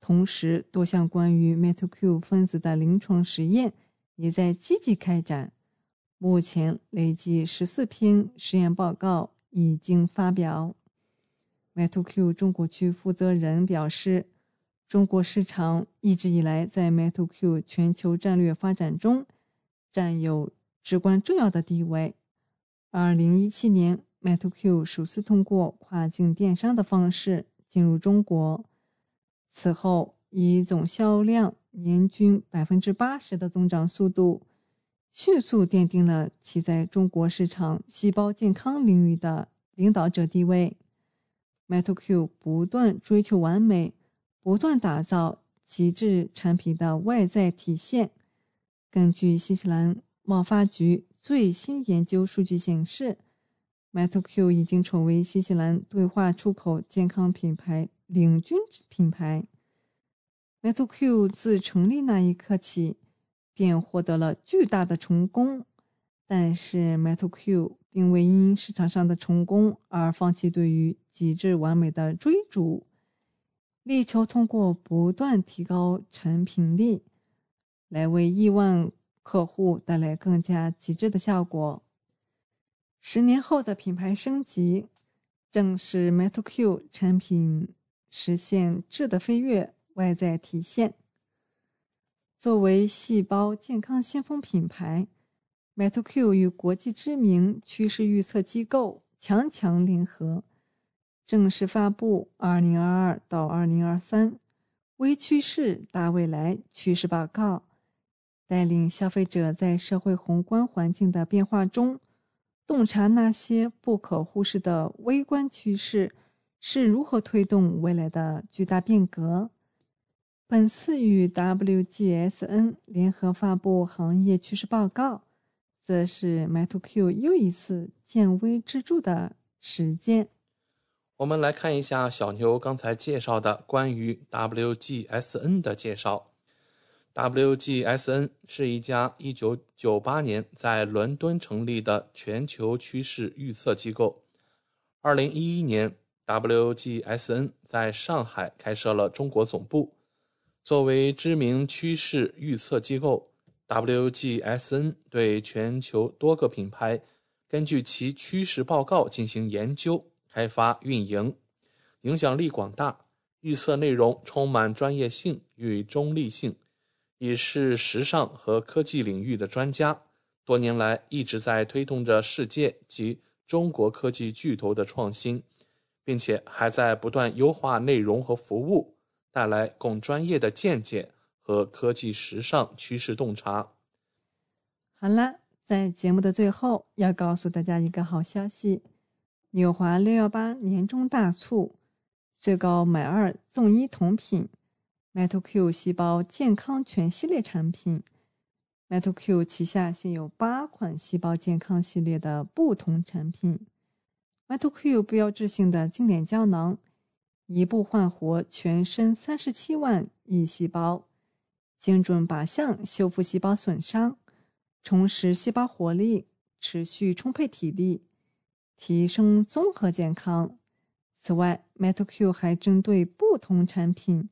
[0.00, 3.72] 同时多项关于 MetaQ 分子的临床实验
[4.16, 5.52] 也在积极开展，
[6.18, 9.30] 目前累计十四篇实验报告。
[9.52, 10.76] 已经发表。
[11.80, 14.26] MetaQ 中国区负责人表示，
[14.86, 19.24] 中国市场一直以来在 MetaQ 全球战略发展中
[19.90, 20.50] 占有
[20.82, 22.14] 至关重要的地位。
[22.90, 28.62] 二零一七年，MetaQ 首次通过跨境电商的方式进入中国，
[29.46, 34.42] 此后以总销量年均百分之八十的增长速度。
[35.10, 40.76] 迅速奠定了其在中国市场细胞健康领域的领导者地位。
[41.70, 43.94] MetaQ 不断追求完美，
[44.42, 48.10] 不断打造极致产品的外在体现。
[48.90, 53.16] 根据新西兰贸发局最新研究数据显示
[53.92, 59.46] ，MetaQ 已经成为新西兰对华出口健康品牌领军品牌。
[60.60, 62.96] MetaQ 自成立那一刻起。
[63.52, 65.66] 便获得了巨大的成功，
[66.26, 72.86] 但是 MetaQ 并未因市场上的成功而放弃对于极致完美的追逐，
[73.82, 77.02] 力求通过不断提高产品力，
[77.88, 78.90] 来为亿万
[79.22, 81.82] 客户带来更加极致的效果。
[83.00, 84.86] 十年后的品牌升级，
[85.50, 87.74] 正是 Metal Q 产品
[88.08, 90.94] 实现质的飞跃外在体现。
[92.38, 95.08] 作为细胞健康先锋品牌
[95.80, 100.44] ，MetaQ 与国际知名趋势预测机构强强联合，
[101.24, 104.34] 正式发布2022到2023
[104.98, 107.62] 微趋势大未来趋势报告，
[108.46, 111.98] 带领消费者在社会宏观环境的变化中，
[112.66, 116.14] 洞察那些不可忽视的微观趋势
[116.60, 119.48] 是如何推动未来的巨大变革。
[120.46, 125.22] 本次与 WGSN 联合发布行业趋势报告，
[125.80, 130.28] 则是 MetaQ 又一次见微知著的时间。
[131.16, 136.30] 我们来看一下小牛刚才介绍的关于 WGSN 的介绍。
[137.14, 144.22] WGSN 是一家1998年在伦敦成立的全球趋势预测机构。
[145.02, 149.94] 2011年，WGSN 在上海开设了中国总部。
[150.62, 153.29] 作为知名趋势预测机构
[153.70, 157.00] ，WGSN 对全球多个品牌
[157.48, 161.36] 根据其趋势报告进行研究、开发、运营，
[162.02, 163.06] 影响力广大，
[163.40, 166.56] 预测内容充满专业性与中立性，
[167.18, 170.02] 已是时尚和科技领域的专家。
[170.44, 175.44] 多年来一直在推动着世界及中国科技巨头的创新，
[176.02, 178.96] 并且还在不断优化内容和服务。
[179.32, 181.12] 带来更专业的见解
[181.50, 183.72] 和科技时尚趋势洞察。
[184.94, 188.84] 好了，在节目的最后，要告诉大家一个好消息：
[189.50, 191.74] 纽华六幺八年终大促，
[192.30, 194.48] 最高买二赠一同品
[195.12, 198.04] MetaQ 细胞健康全系列产品。
[198.88, 203.58] MetaQ 旗下现有八款细胞健康系列的不同产品。
[204.46, 206.78] MetaQ 标志性的经典胶囊。
[207.52, 211.08] 一步焕活全身三十七万亿细胞，
[211.80, 214.18] 精准靶向修复细胞损伤，
[214.84, 216.26] 重拾细胞活力，
[216.60, 218.02] 持续充沛体力，
[218.76, 220.58] 提升综合健康。
[221.14, 224.28] 此外，Metal Q 还针对不同产品，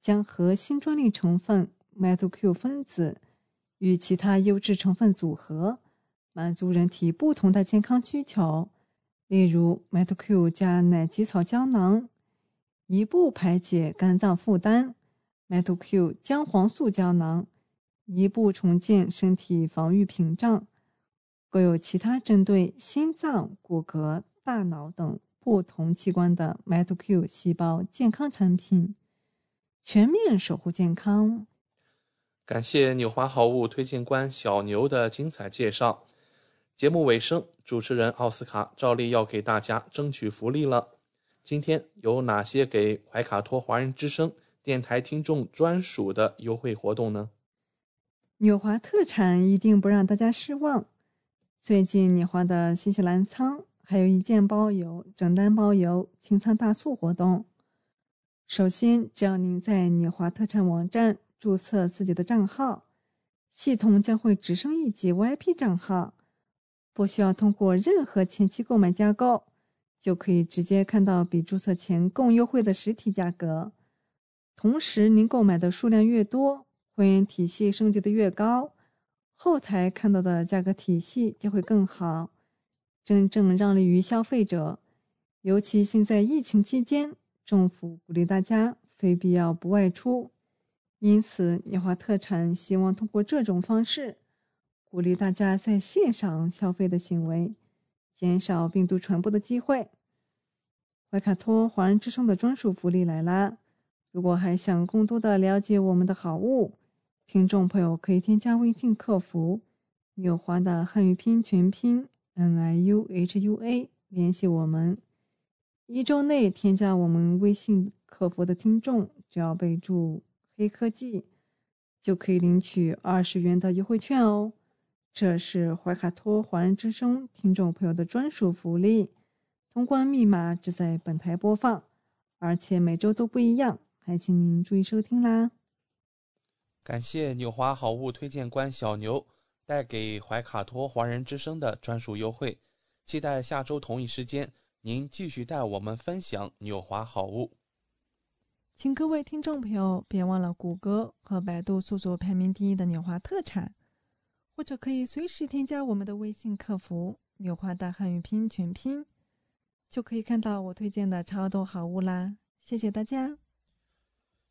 [0.00, 3.20] 将核心专利成分 Metal Q 分子
[3.78, 5.80] 与其他优质成分组合，
[6.32, 8.68] 满足人体不同的健康需求。
[9.26, 12.08] 例如，Metal Q 加奶基草胶囊。
[12.86, 14.94] 一步排解肝脏负担
[15.48, 17.46] ，MetaQ 姜黄素胶囊，
[18.06, 20.66] 一步重建身体防御屏障，
[21.48, 28.94] 更有其他针对心脏、骨骼、大脑等不同器官的 MetaQ 细胞健康产品，
[29.84, 31.46] 全面守护健康。
[32.44, 36.04] 感谢纽华好物推荐官小牛的精彩介绍。
[36.76, 40.98] 节目尾声，主持人奥斯卡照例要给大家争取福利了。
[41.42, 44.32] 今天有哪些给怀卡托华人之声
[44.66, 47.30] 电台听众专属的优惠活动呢？
[48.38, 50.86] 纽华特产一定不让大家失望。
[51.60, 57.44] 最近纽华的新西兰仓还有一件包邮、整单包邮清仓大促活动。
[58.48, 62.88] 首先，只要您在纽华特产网站注册自己的账号，
[63.48, 66.14] 系统将会直升一级 VIP 账号，
[66.92, 69.44] 不需要通过任何前期购买架构。
[69.98, 73.72] 就可以直接看到比注册前更优惠的实体价格。
[74.56, 78.72] 同时，您购买的数量越多，会员体系升级的越高，
[79.36, 82.30] 后台看到的价格体系就会更好，
[83.04, 84.78] 真正让利于消费者。
[85.42, 87.14] 尤其现在疫情期间，
[87.44, 90.32] 政府鼓励大家非必要不外出，
[90.98, 94.16] 因此鸟华特产希望通过这种方式，
[94.84, 97.54] 鼓励大家在线上消费的行为。
[98.14, 99.90] 减少病毒传播的机会。
[101.10, 103.58] 怀卡托华人之声的专属福利来啦！
[104.16, 106.72] 如果还想更多的了解我们的好物，
[107.26, 109.60] 听众朋友可以添加微信客服
[110.16, 114.96] “纽华”的汉语拼音全拼 “n i u h u a” 联系我们。
[115.84, 120.22] 一周内添加我们微信客服的听众，只要备注
[120.56, 121.26] “黑科技”，
[122.00, 124.54] 就可以领取二十元的优惠券哦。
[125.12, 129.10] 这是怀卡托华人之声听众朋友的专属福利，
[129.70, 131.82] 通关密码只在本台播放，
[132.38, 135.50] 而且每周都不一样，还请您注意收听啦。
[136.84, 139.26] 感谢纽华好物推荐官小牛
[139.66, 142.60] 带给怀卡托华人之声的专属优惠，
[143.04, 144.52] 期待下周同一时间
[144.82, 147.50] 您继续带我们分享纽华好物。
[148.76, 153.74] 请各位听众朋友别忘了谷歌和百度搜索排名第一的纽华特产。
[154.54, 159.04] 或者可以随时添加我们的微信客服“纽华大汉语拼音全拼”，
[159.90, 162.36] 就可以看到我推荐的超多好物啦！
[162.58, 163.36] 谢谢大家，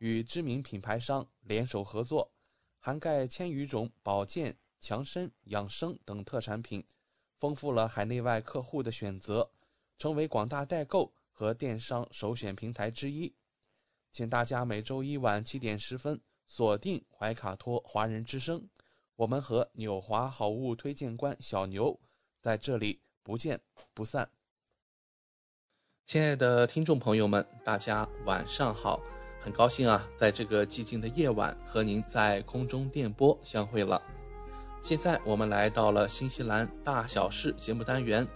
[0.00, 2.32] 与知名品牌商联手合作，
[2.78, 6.84] 涵盖千余种保健、强身、养生等特产品。
[7.38, 9.50] 丰富了海内外客户的选择，
[9.98, 13.34] 成为广大代购和电商首选平台之一。
[14.10, 18.68] 请大家每周一晚七点十分锁定怀卡托华人之声，
[19.16, 21.98] 我们和纽华好物推荐官小牛
[22.40, 23.60] 在这里不见
[23.94, 24.30] 不散。
[26.06, 29.00] 亲爱的听众朋友们，大家晚上好！
[29.42, 34.00] 很高兴啊，在这个寂静的夜晚和您在空中电波相会了。
[34.82, 38.26] 现在我们来到了新西兰大小事节目单元，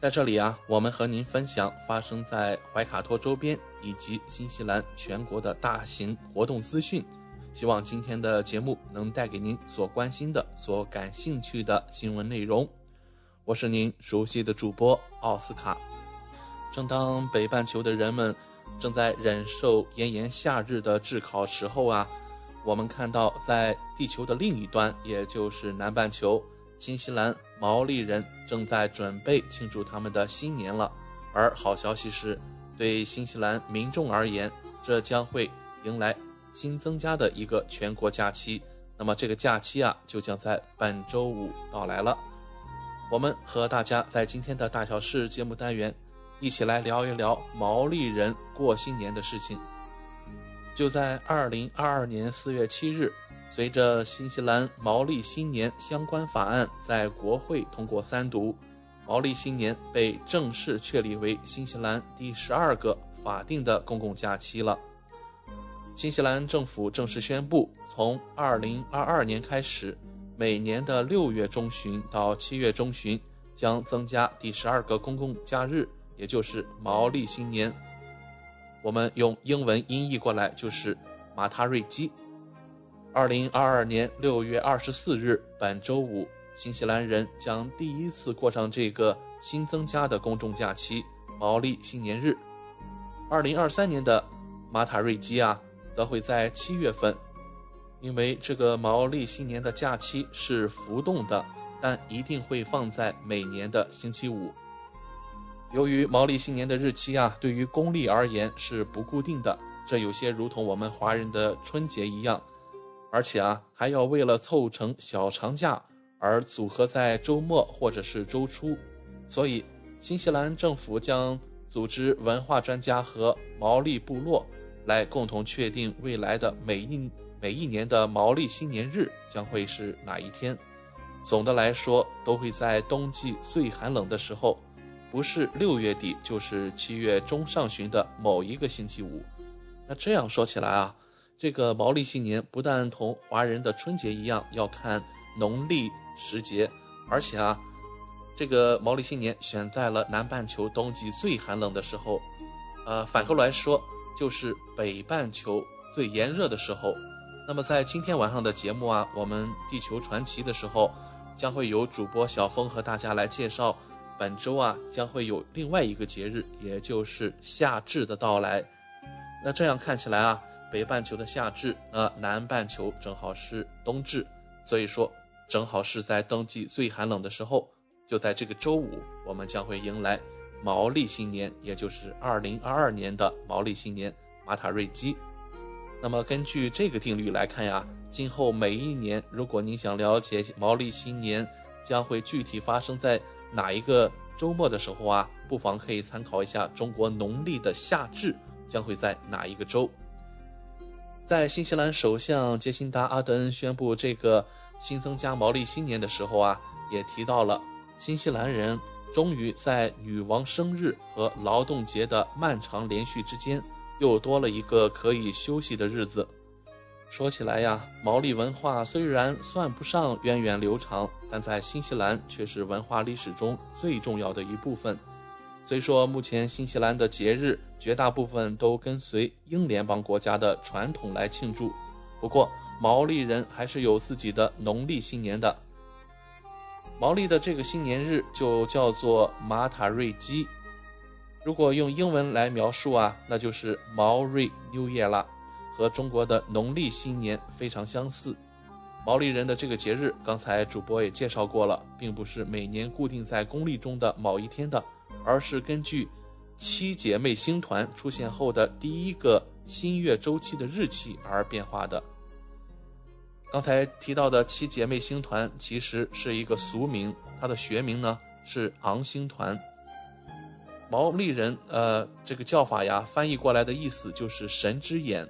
[0.00, 7.04] 在这里啊，我们和您分享发生在怀卡托周边以及新西兰全国的大型活动资讯。
[7.52, 12.68] 希望今天的节目能带给您所关心的、所感兴趣的新闻内容。
[13.44, 15.76] 我是您熟悉的主播奥斯卡。
[16.74, 18.36] 正当北半球的人们
[18.78, 22.08] 正在忍受炎炎夏日的炙烤时候啊。
[22.64, 26.42] 我们看到，在地球的另一端，也就是南半球，
[26.80, 30.90] 新西兰毛利人正在准备庆祝他们的新年了。
[31.32, 32.36] 而好消息是，
[32.76, 34.50] 对新西兰民众而言，
[34.82, 35.48] 这将会
[35.84, 36.12] 迎来
[36.52, 38.60] 新增加的一个全国假期。
[38.98, 42.18] 那么，这个假期啊，就将在本周五到来了。
[43.12, 45.94] 我们和大家在今天的大小事节目单元，
[46.40, 49.58] 一起来聊一聊毛利人过新年的事情。
[50.74, 53.10] 就在二零二二年四月七日，
[53.48, 58.54] 随着新西兰毛利新年相关法案在国会通过三读，
[59.06, 64.78] 毛利新年被正式确立为新西兰第十二个法定的公共假期了。
[65.94, 69.96] 新西兰政府正式宣布，从二零二二年开始，
[70.36, 73.18] 每年的六月中旬到七月中旬
[73.54, 77.72] 将增加第十二个公共假日，也就是毛利新年。
[78.82, 80.96] 我们用英文音译过来就是
[81.34, 82.10] 马塔瑞基。
[83.12, 91.02] 二零二二年六月二十四日，本周五，新西兰人将第一次过上这个新增加的公众假期——
[91.40, 92.36] 毛利新年日。
[93.30, 94.22] 二零二三年的
[94.70, 95.60] 马塔瑞基啊，
[95.94, 97.16] 则会在七月份，
[98.00, 101.44] 因为这个毛利新年的假期是浮动的，
[101.80, 104.52] 但一定会放在每年的星期五。
[105.72, 112.40] 由于毛利新年的日期啊，对于公历而言是不固定的，这有些如同我们华人的春节一样，
[113.10, 115.82] 而且啊，还要为了凑成小长假
[116.18, 118.76] 而组合在周末或者是周初，
[119.28, 119.64] 所以
[120.00, 121.38] 新西兰政府将
[121.68, 124.46] 组织文化专家和毛利部落
[124.86, 127.10] 来共同确定未来的每一
[127.40, 130.56] 每一年的毛利新年日将会是哪一天。
[131.24, 134.58] 总的来说，都会在冬季最寒冷的时候。
[135.10, 139.24] 不是六月底，就是七月中上旬的某一个星期五。
[139.88, 140.94] 那这样说起来啊，
[141.38, 145.02] 这个毛利新年不但同华人的春节一样要看
[145.38, 146.70] 农历时节，
[147.08, 147.58] 而且啊，
[148.36, 152.20] 这个毛利新年选在了南半球冬季最寒冷的时候。
[152.84, 153.82] 呃，反过来说，
[154.18, 156.94] 就是北半球最炎热的时候。
[157.48, 160.92] 那么在今天晚上的节目啊，我们地球传奇的时候，
[161.36, 163.76] 将会有主播小峰和大家来介绍。
[164.18, 168.64] 本周啊，将会有另外一个节日，也就是夏至的到来。
[169.44, 170.42] 那这样看起来啊，
[170.72, 174.26] 北半球的夏至，那南半球正好是冬至，
[174.64, 175.12] 所以说
[175.48, 177.68] 正好是在冬季最寒冷的时候，
[178.08, 180.18] 就在这个周五，我们将会迎来
[180.62, 184.12] 毛利新年，也就是二零二二年的毛利新年
[184.46, 185.16] 马塔瑞基。
[186.02, 191.46] 那么根据这个定律来看呀，今后每一年，如果您想了解毛利新年
[191.84, 193.20] 将会具体发生在
[193.52, 198.34] 哪一个周末的时候啊，不妨可以参考一下中国农历的夏至
[198.68, 199.88] 将会在哪一个周。
[201.24, 204.46] 在新西兰首相杰辛达·阿德恩宣布这个
[204.78, 206.60] 新增加毛利新年的时候啊，
[206.92, 207.60] 也提到了
[207.98, 208.78] 新西兰人
[209.14, 213.62] 终于在女王生日和劳动节的漫长连续之间
[213.98, 216.26] 又多了一个可以休息的日子。
[217.08, 224.98] 说起来呀，毛利文化虽然算不上源远流长，但在新西兰却是文化历史中最重要的一部分。
[225.64, 231.72] 虽说目前新西兰的节日绝大部分都跟随英联邦国家的传统来庆祝，
[232.20, 232.50] 不过
[232.80, 235.56] 毛利人还是有自己的农历新年的。
[236.98, 240.46] 毛利的这个新年日就叫做马塔瑞基。
[241.44, 245.26] 如果用英文来描述啊，那就是毛瑞 New Year 啦，
[245.76, 248.34] 和中国的农历新年非常相似。
[249.04, 254.82] 毛利人的这个节日，刚才主播也介绍过了，并不是每年固定在公历中的某一天的，
[255.24, 256.08] 而是根据
[256.56, 262.02] 七姐妹星团出现后的第一个新月周期的日期而变化的。
[263.52, 269.56] 刚才提到的七姐妹星团其实是一个俗名，它的学名呢是昂星团。
[270.90, 275.28] 毛利人，呃，这个叫法呀，翻译过来的意思就是神之眼。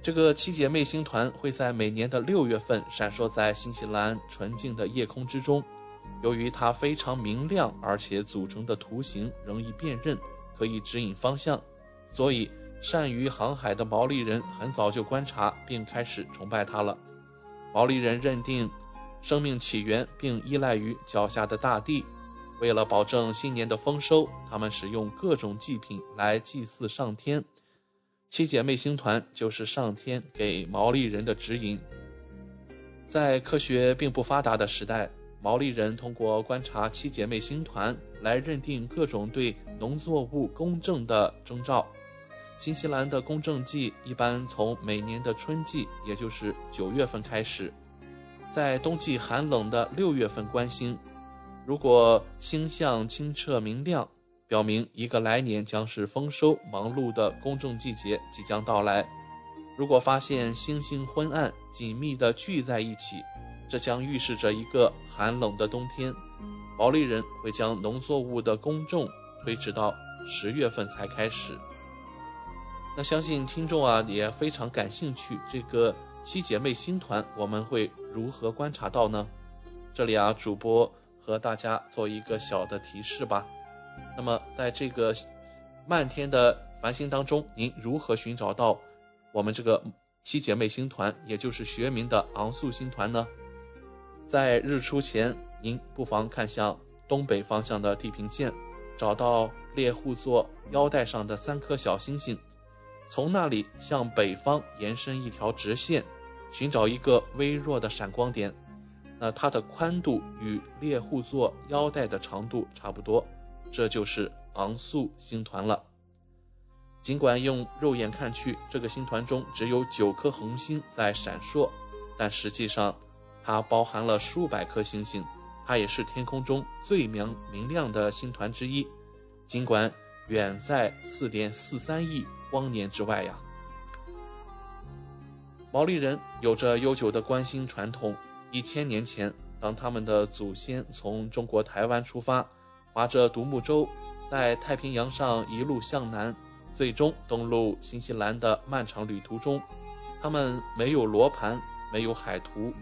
[0.00, 5.62] 这个七姐妹星团会在每年的六月份闪烁在新西兰纯净的夜空之中。
[6.22, 10.16] 由于它非常明亮，而且组成的图形容易辨认，
[10.56, 11.60] 可以指引方向，
[12.12, 16.96] 所以善于航海的毛利人很早就观察并开始崇拜它了。
[17.74, 18.70] 毛利人认定
[19.20, 22.06] 生命起源并依赖于脚下的大地。
[22.60, 27.44] 为了保证新年的丰收，他们使用各种祭品来祭祀上天。
[28.30, 31.78] 七姐妹星团就是上天给毛利人的指引。
[33.06, 35.10] 在科学并不发达的时代，
[35.40, 41.86] 毛利人通过观察七姐妹星团来认定各种对农作物公正的征兆。
[42.58, 47.72] 新西兰的公正季一般从每年的春季，也就是九月份开始，
[48.52, 50.98] 在冬季寒冷的六月份观星。
[51.64, 54.06] 如果星象清澈明亮，
[54.48, 59.04] 表明一个来年将是丰收忙碌的公众季节即将到来；
[59.76, 63.22] 如果发现星星昏暗紧密地聚在一起，
[63.68, 66.12] 这将预示着一个寒冷的冬天。
[66.78, 69.06] 毛利人会将农作物的公种
[69.44, 69.94] 推迟到
[70.26, 71.52] 十月份才开始。
[72.96, 75.94] 那相信听众啊也非常感兴趣，这个
[76.24, 79.26] 七姐妹星团我们会如何观察到呢？
[79.92, 80.90] 这里啊，主播。
[81.20, 83.46] 和大家做一个小的提示吧。
[84.18, 85.14] 那么，在这个
[85.86, 88.76] 漫天的繁星当中，您如何寻找到
[89.30, 89.80] 我们这个
[90.24, 93.24] 七姐妹星团，也就是学名的昂宿星团呢？
[94.26, 98.52] 在日出前，您不妨看向东北方向的地平线，
[98.96, 102.36] 找到猎户座腰带上的三颗小星星，
[103.06, 106.02] 从那里向北方延伸一条直线，
[106.50, 108.52] 寻找一个微弱的闪光点。
[109.20, 113.24] 那它的宽度与猎户座腰带的长度差不多，
[113.70, 115.82] 这就是昂宿星团了。
[117.00, 121.70] 尽管用肉眼看去，这个星团中只有九颗恒星在闪烁，
[122.18, 122.94] 但实际上
[123.44, 125.24] 它包含了数百颗星星，
[125.66, 128.86] 它也是天空中最明明亮的星团之一。
[129.46, 129.90] 尽管
[130.26, 133.38] 远在四点四三亿光年之外呀。
[135.70, 138.14] 毛利人有着悠久的观星传统。
[138.50, 142.46] 一千年前，当他们的祖先从中国台湾出发，
[142.98, 143.88] 划着独木舟，
[144.28, 146.34] 在太平洋上一路向南，
[146.74, 149.62] 最终登陆新西兰的漫长旅途中，
[150.20, 152.74] 他们没有罗盘，没有海图，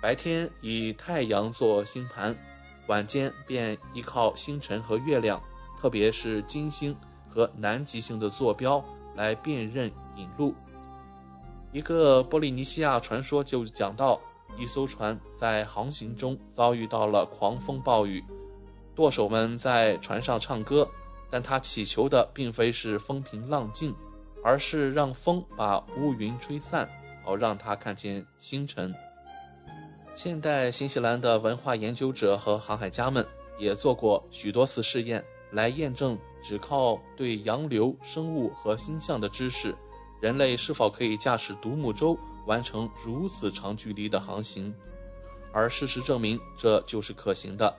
[0.00, 2.34] 白天以太阳做星盘，
[2.86, 5.38] 晚间便依靠星辰和月亮，
[5.78, 6.96] 特别是金星
[7.28, 8.82] 和南极星的坐标
[9.16, 10.54] 来辨认引路。
[11.72, 14.18] 一个波利尼西亚传说就讲到。
[14.58, 18.22] 一艘船在航行中遭遇到了狂风暴雨，
[18.94, 20.88] 舵手们在船上唱歌，
[21.30, 23.94] 但他祈求的并非是风平浪静，
[24.42, 26.88] 而是让风把乌云吹散，
[27.24, 28.94] 好让他看见星辰。
[30.14, 33.26] 现代新西兰的文化研究者和航海家们
[33.58, 39.74] 也做过许多次试验，来验证只靠对洋流、生物和星象的知识，
[40.20, 42.18] 人类是否可以驾驶独木舟。
[42.44, 44.74] 完成如此长距离的航行，
[45.52, 47.72] 而事实证明这就是可行的。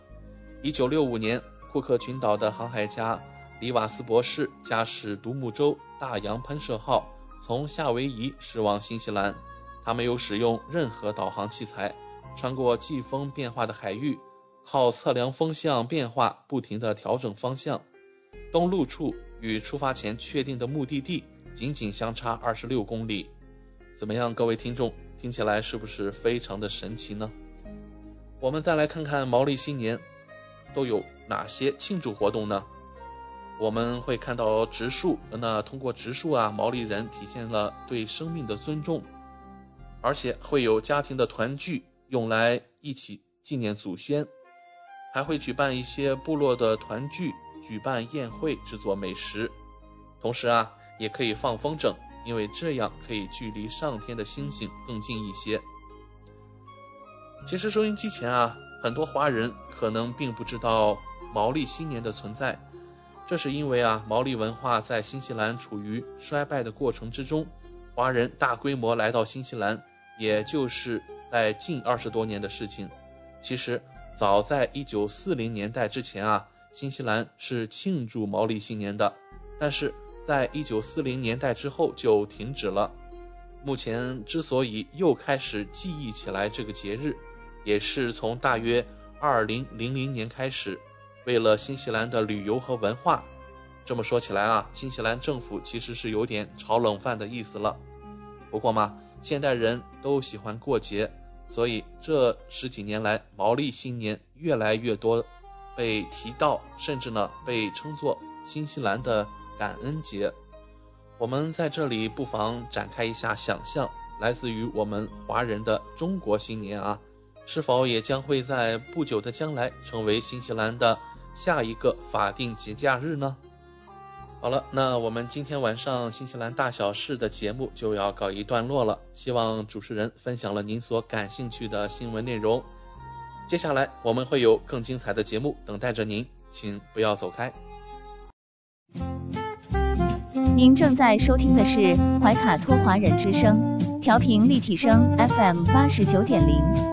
[0.64, 1.42] 一九六五年，
[1.74, 3.22] 库克群岛的航海家
[3.60, 7.06] 里瓦斯博士驾驶独木舟“大洋喷射号”
[7.44, 9.36] 从夏威夷驶往新西兰，
[9.84, 11.94] 他没有使用任何导航器材，
[12.34, 14.18] 穿过季风变化的海域，
[14.66, 17.82] 靠测量风向变化不停地调整方向。
[18.50, 23.30] 登陆处与出发前确定的目的地仅仅相差二十六公里。
[23.98, 27.30] 怎么样，各位听众，听起来是不是非常的神奇呢？
[28.40, 30.00] 我们再来看看毛利新年
[30.74, 32.64] 都有哪些庆祝活动呢？
[33.60, 39.02] 我们会看到植树，那通过植树啊，毛利人体现了对生命的尊重，
[40.02, 44.26] 而且会有家庭的团聚，用来一起纪念祖先，
[45.14, 47.32] 还会举办一些部落的团聚，
[47.66, 49.50] 举办宴会，制作美食，
[50.20, 51.94] 同时啊，也可以放风筝。
[52.26, 55.62] 因为这样可以距离上天的星星更近一些。
[57.46, 61.00] 其实收音机前啊，很多华人可能并不知道
[61.34, 62.60] 毛利新年的存在，
[63.26, 67.48] 这是因为啊，毛利文化在新西兰处于衰败的过程之中，
[67.96, 69.82] 华人大规模来到新西兰，
[70.20, 72.90] 也就是在近二十多年的事情。
[73.42, 73.82] 其实
[74.18, 79.14] 早在一九四零年代之前啊，新西兰是庆祝毛利新年的，
[79.58, 79.96] 但是
[80.28, 82.92] 在一九四零年代之后就停止了。
[83.64, 87.16] 目前之所以又开始记忆起来这个节日。
[87.64, 88.86] 也是从大约
[89.20, 90.80] 二零零零年开始，
[91.26, 93.24] 为了新西兰的旅游和文化，
[93.86, 97.76] 这么说起来啊，新西兰政府其实是有点炒冷饭的意思了。
[98.52, 101.10] 不过嘛，现代人都喜欢过节，
[101.50, 105.24] 所以这十几年来，毛利新年越来越多
[105.76, 109.26] 被提到，甚至呢被称作新西兰的
[109.58, 110.32] 感恩节。
[111.18, 113.90] 我们在这里不妨展开一下想象，
[114.20, 117.00] 来自于我们华人的中国新年啊。
[117.46, 120.98] 是否也将会在不久的将来成为新西兰的
[121.36, 123.36] 下一个法定节假日呢？
[124.40, 129.00] 好了，那我们今天晚上新西兰大小事的节目就要告一段落了。
[129.14, 132.62] 希望主持人分享了您所感兴趣的新闻内容。
[133.48, 137.54] 接下来我们会有更精彩的节目等待着您，请不要走开。
[140.56, 146.93] 您正在收听的是怀卡托华人之声，调频立体声 FM 八十九点零。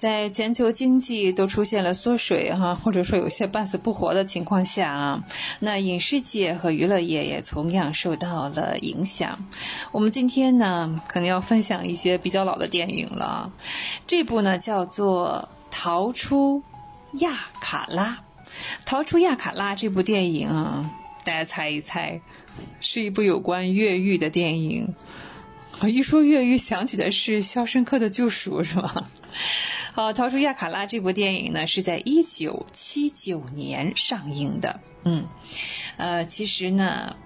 [0.00, 5.22] 在全球经济都出现了缩水哈，或者说有些半死不活的情况下啊，
[5.58, 9.38] 那影视界和娱乐业也同样受到了影响。
[9.92, 13.52] 我们今天呢，可能要分享一些比较老的电影了。
[14.06, 16.62] 这部呢叫做《逃出
[17.18, 18.22] 亚卡拉》，
[18.86, 20.90] 《逃出亚卡拉》这部电影啊，
[21.24, 22.18] 大家猜一猜，
[22.80, 24.94] 是一部有关越狱的电影。
[25.82, 29.10] 一说越狱，想起的是《肖申克的救赎》，是吧？
[29.92, 34.80] 好，逃出亚卡拉这部电影呢，是在一九七九年上映的。
[35.04, 35.24] 嗯，
[35.96, 37.16] 呃，其实呢，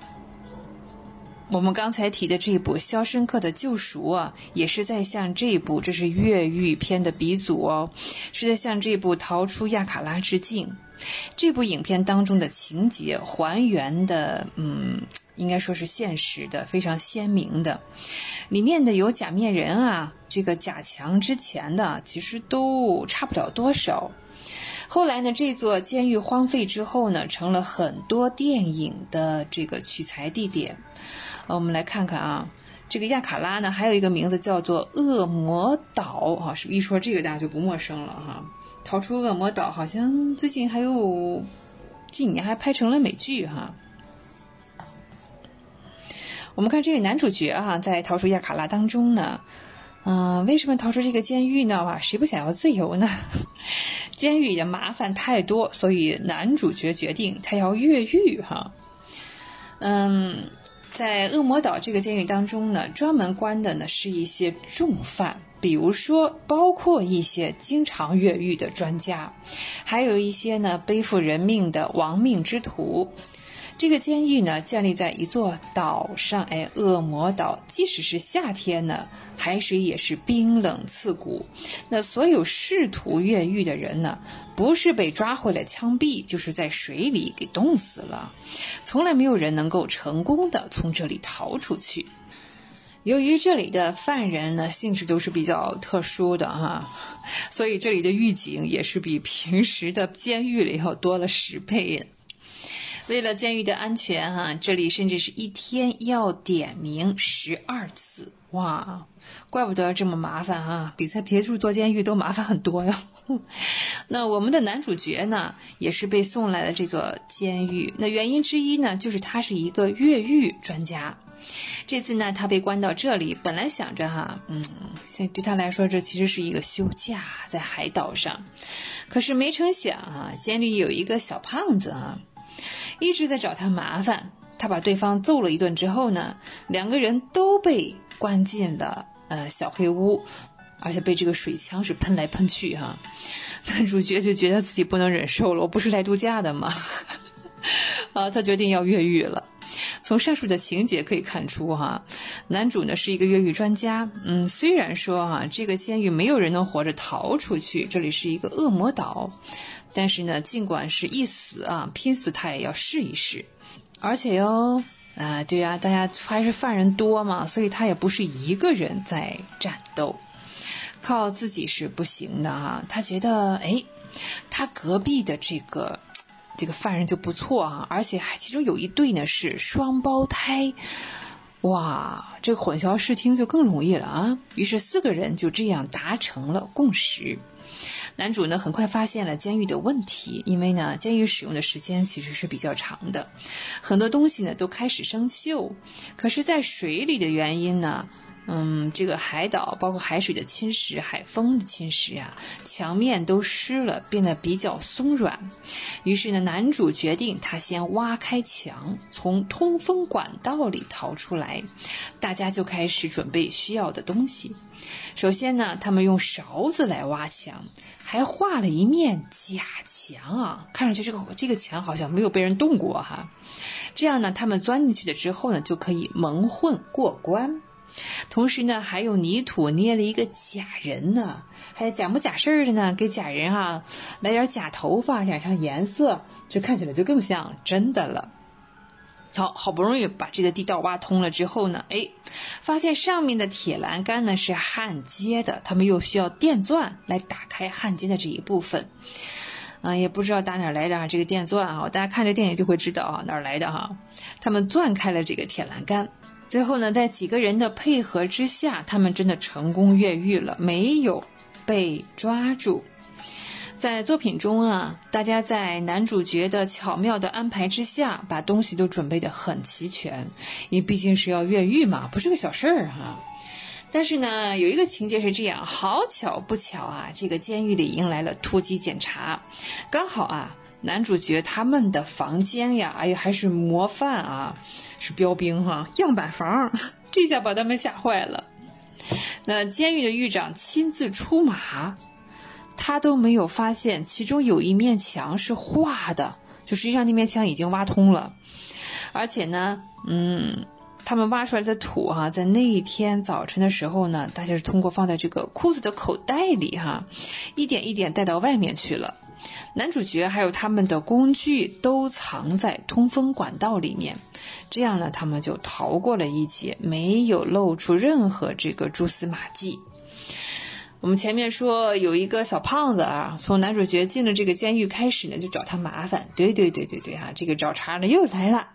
[1.51, 7.91] 我们刚才提的这部《肖申克的救赎》啊，也是在向这部这是越狱片的鼻祖哦，
[8.33, 10.75] 是在向这部《逃出亚卡拉》致敬。
[11.37, 15.03] 这部影片当中的情节还原的，嗯。
[15.37, 17.81] 应该说是现实的，非常鲜明的。
[18.49, 24.11] 里面的有假面人啊，这个假墙之前的其实都差不了多少。
[24.87, 30.77] 后来呢，这座监狱荒废之后呢，成了很多电影的这个取材地点。
[31.47, 32.49] 我们来看看啊，
[32.89, 38.45] 这个亚卡拉呢，还有一个名字叫做恶魔岛啊，是一说这个大家就不陌生了哈。
[38.85, 41.43] 逃出恶魔岛，好像最近还有
[42.11, 43.75] 近年还拍成了美剧哈。
[46.55, 49.41] 我们看这位男主角啊，在逃出亚卡拉当中呢，
[50.05, 51.85] 嗯，为什么逃出这个监狱呢？
[51.85, 53.11] 哇，谁不想要自由呢？
[54.17, 58.71] 监狱里的麻烦太多，所以男主角决定他要越狱哈。
[59.81, 60.45] 嗯，
[60.93, 69.35] 在恶魔岛这个监狱当中呢，专门关的呢是一些重犯，比如说包括一些经常越狱的专家，
[69.85, 73.11] 还有一些呢背负人命的亡命之徒。
[73.77, 77.59] 这个监狱呢，建立在一座岛上，哎，恶魔岛。
[77.67, 81.45] 即使是夏天呢，海水也是冰冷刺骨。
[81.89, 84.21] 那所有试图越狱的人呢，
[84.55, 88.33] 不是被抓回来枪毙，就是在水里给冻死了。
[88.85, 92.07] 从来没有人能够成功的从这里逃出去。
[93.03, 96.91] 由于这里的犯人呢性质都是比较特殊的哈，
[97.51, 102.07] 所以这里的狱警也是比平时的监狱里要多了十倍。
[103.09, 108.33] 为了监狱的安全哈，这里甚至是一天要点名十二次。
[108.53, 109.07] 哇，
[109.51, 113.03] 怪不得这么麻烦哈，比在别处做监狱都麻烦很多呀。
[114.09, 117.93] 那我们的男主角呢，也是被送来了这座监狱。
[117.99, 121.19] 那原因之一呢，就是他是一个越狱专家。
[121.87, 124.65] 这次呢，他被关到这里，本来想着哈，嗯，
[125.05, 128.45] 现对他来说，这其实是一个休假，在海岛上。
[129.09, 132.19] 可是没成想啊，监狱有一个小胖子啊，
[133.01, 134.31] 一直在找他麻烦。
[134.57, 136.37] 他把对方揍了一顿之后呢，
[136.69, 140.25] 两个人都被关进了呃小黑屋，
[140.81, 142.97] 而且被这个水枪是喷来喷去哈。
[143.69, 146.73] 男主角就觉得自己不能忍受了，我不是来度假的吗？
[148.15, 149.45] 啊，他决定要越狱了。
[150.03, 152.05] 从上述的情节可以看出，哈，
[152.49, 154.11] 男主呢是一个越狱专家。
[154.25, 159.31] 嗯，虽然说哈，这个监狱没有人能活着逃出去，这里是一个恶魔岛，
[159.93, 163.45] 但是呢，尽管是一死啊，拼死他也要试一试。
[164.01, 164.83] 而且哟，
[165.17, 170.19] 啊，对呀，大家还是犯人多嘛，所以他也不是一个人在战斗，
[171.01, 172.85] 靠自己是不行的哈。
[172.89, 173.85] 他觉得，哎，
[174.51, 175.99] 他隔壁的这个。
[176.57, 180.73] 这个犯人就不错啊，而且还其中有一对呢是双胞胎，
[181.63, 184.39] 哇，这个混淆视听就更容易了啊。
[184.55, 187.39] 于是四个人就这样达成了共识。
[188.17, 193.29] 男主呢很快发现了监狱的问题，因为呢监狱使用的时间其实是比较长的，
[193.81, 195.73] 很多东西呢都开始生锈。
[196.17, 198.07] 可是，在水里的原因呢？
[198.47, 205.51] 嗯，这个海岛包括海水的侵蚀、海风的侵蚀啊，墙面都湿了，变得比较松软。
[206.03, 211.63] 于是呢，男主决定他先挖开墙，从通风管道里逃出来。
[212.21, 214.55] 大家就开始准备需要的东西。
[215.15, 217.65] 首先呢，他们用勺子来挖墙，
[218.03, 223.31] 还画了一面假墙啊，看上去这个这个墙好像没有被人动过哈。
[223.95, 227.63] 这样呢，他们钻进去了之后呢，就可以蒙混过关。
[228.29, 231.43] 同时呢，还用泥土捏了一个假人呢，
[231.75, 233.85] 还假模假式的呢，给假人啊
[234.21, 238.31] 来点假头发，染上颜色，这看起来就更像真的了。
[239.37, 242.09] 好好不容易把这个地道挖通了之后呢，哎，
[242.63, 248.89] 发现上面的铁栏杆呢是焊接的，他们又需要电钻来打开焊接的这一部分。
[249.83, 253.99] 啊，也不知道打哪来的啊，这个电钻啊，大家看这电影就会知道啊，哪来的哈？
[254.41, 256.11] 他们钻开了这个铁栏杆。
[256.47, 261.25] 最后呢，在几个人的配合之下，他们真的成功越狱了，没有
[261.67, 262.85] 被抓住。
[263.77, 270.27] 在作品中啊，大家在男主角的巧妙的安排之下，把东西都准备的很齐全，
[270.71, 273.21] 因为毕竟是要越狱嘛，不是个小事儿哈。
[273.91, 279.43] 但是呢，有一个情节是这样，好巧不巧啊，这个监狱里迎来了突击检查，
[279.91, 280.57] 刚好啊。
[280.85, 284.55] 男主角他们的房间呀，哎呀，还是模范啊，
[285.01, 286.71] 是标兵哈，样板房，
[287.11, 288.45] 这下把他们吓坏了。
[289.47, 291.97] 那监狱的狱长亲自出马，
[292.77, 298.35] 他都没有发现其中有一面墙是画的，就实际上那面墙已经挖通了，
[299.13, 300.67] 而且呢，嗯，
[301.03, 307.05] 他们挖出来的土哈，在那一天早晨的时候呢，大家是通过放在这个裤子的口袋里哈，
[307.55, 309.15] 一点一点带到外面去了。
[309.75, 314.17] 男主角还有他们的工具都藏在通风管道里面，
[314.71, 319.79] 这样呢，他们就逃过了一劫，没有露出任何这个蛛丝马迹。
[321.01, 326.29] 我们前面说有一个小胖子啊，从男主角进了这个监狱开始呢，就找他麻烦。
[326.35, 328.69] 对对对对对哈，这个找茬的又来了。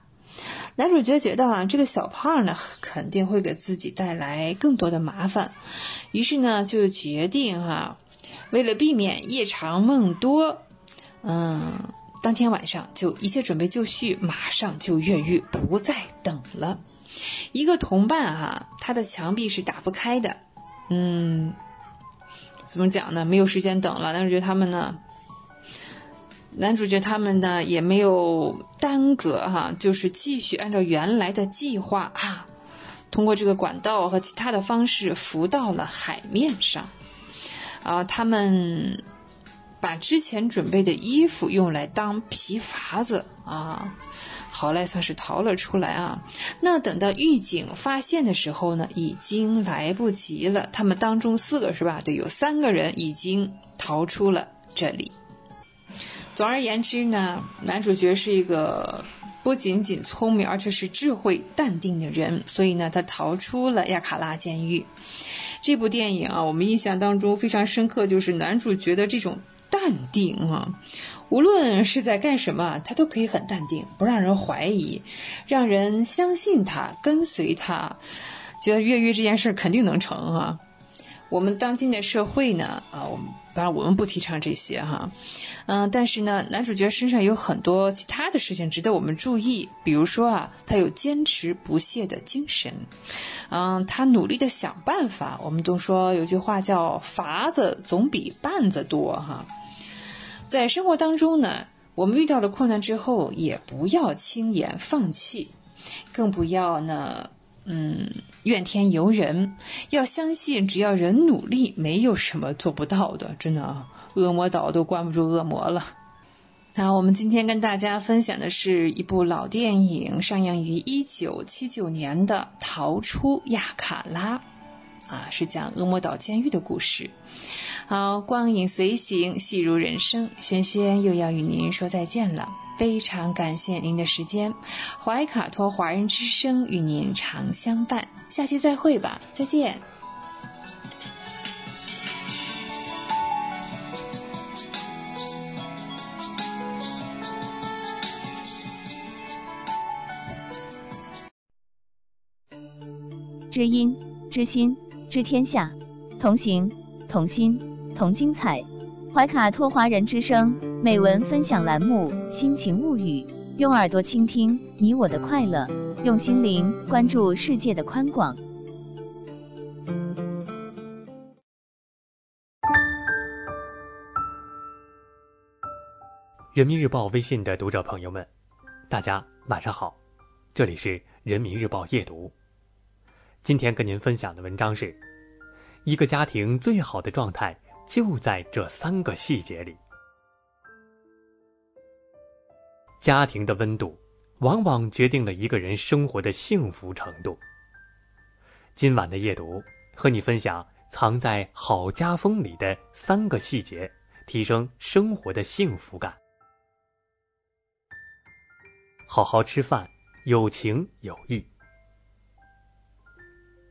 [0.75, 5.53] 男主角觉得啊，这个小胖呢肯定会给自己带来更多的麻烦，
[6.11, 7.97] 于是呢就决定哈，
[8.51, 10.63] 为了避免夜长梦多。
[11.21, 11.73] 嗯，
[12.23, 16.79] 当天晚上就一切准备就绪，马上就越狱，不再等了。
[17.51, 20.37] 一个同伴啊，他的墙壁是打不开的。
[20.89, 21.53] 嗯，
[22.65, 23.25] 怎么讲呢？
[23.25, 24.13] 没有时间等了。
[24.13, 24.97] 男主角他们呢？
[26.51, 32.47] 男主角他们呢也没有耽搁哈，就是继续按照原来的计划啊，
[33.11, 36.89] 通过这个管道和其他的方式浮到了海面上。
[37.89, 39.03] 啊，他们。
[39.81, 43.95] 把之前准备的衣服用来当皮筏子啊，
[44.51, 46.21] 好赖算是逃了出来啊。
[46.59, 50.67] 那等到狱警发现的时候呢，已经来不及了。
[50.73, 52.01] 他们当中四个是吧？
[52.03, 55.13] 对，有三个人已经逃出了这里。
[56.35, 59.01] 总而言之呢，男主角是一个
[59.49, 64.85] 不仅仅聪明，而且是智慧、淡定的人，所以呢，他逃出了亚卡拉监狱。
[65.59, 69.39] 这部电影啊，我们印象当中非常深刻，就是男主角的这种
[69.71, 70.69] 淡定啊，
[71.29, 75.01] 无论是在干什么，他都可以很淡定，不让人怀疑，
[75.47, 77.97] 让人相信他，跟随他，
[78.63, 80.59] 觉得越狱这件事肯定能成啊。
[81.31, 85.09] 我们当今的社会呢，啊，我们当然我们不提倡这些哈，
[85.65, 92.73] 嗯，但是呢，男主角身上有很多其他的事情值得我们注意，比如说啊，他有坚持不懈的精神，
[93.49, 95.39] 嗯，他努力的想办法。
[95.43, 99.45] 我们都说有句话叫“法子总比绊子多”哈，
[100.47, 105.51] 在生活当中呢，我们遇到了困难之后，也不要轻言放弃，
[106.13, 107.31] 更不要呢。
[107.71, 108.09] 嗯，
[108.41, 109.55] 怨天尤人，
[109.91, 113.35] 要相信只要人努力，没有什么做不到的。
[113.37, 115.83] 真的，恶魔岛都关不住恶魔了。
[116.75, 124.41] 好，我们今天跟大家分享的是一部老电影，上映于一九七九年的《逃出亚卡拉》，
[125.13, 127.11] 啊，是讲恶魔岛监狱的故事。
[127.85, 132.49] 好，光影随行，戏如人生，轩轩又要与您说再见了。
[132.79, 134.55] 非常感谢您的时间，
[135.03, 139.77] 怀卡托华人之声与您常相伴，下期再会吧，再见。
[153.51, 153.93] 知音
[154.31, 154.77] 知心
[155.09, 155.69] 知天下，
[156.17, 156.71] 同行
[157.09, 157.59] 同心
[157.93, 158.63] 同精彩，
[159.11, 160.51] 怀卡托华人之声。
[160.83, 163.23] 美文分享栏目《心情物语》，
[163.57, 165.67] 用耳朵倾听你我的快乐，
[166.05, 168.35] 用心灵关注世界的宽广。
[176.53, 178.25] 人民日报微信的读者朋友们，
[178.87, 179.97] 大家晚上好，
[180.53, 182.31] 这里是人民日报夜读。
[183.41, 184.95] 今天跟您分享的文章是：
[185.83, 187.57] 一个家庭最好的状态
[187.89, 189.75] 就在这三个细节里。
[193.01, 193.99] 家庭的温度，
[194.41, 197.37] 往往决定了一个人生活的幸福程度。
[198.75, 199.61] 今晚的夜读，
[199.95, 203.91] 和你分享藏在好家风里的三个细节，
[204.27, 206.15] 提升生活的幸福感。
[209.07, 209.89] 好好吃饭，
[210.25, 211.43] 有情有义。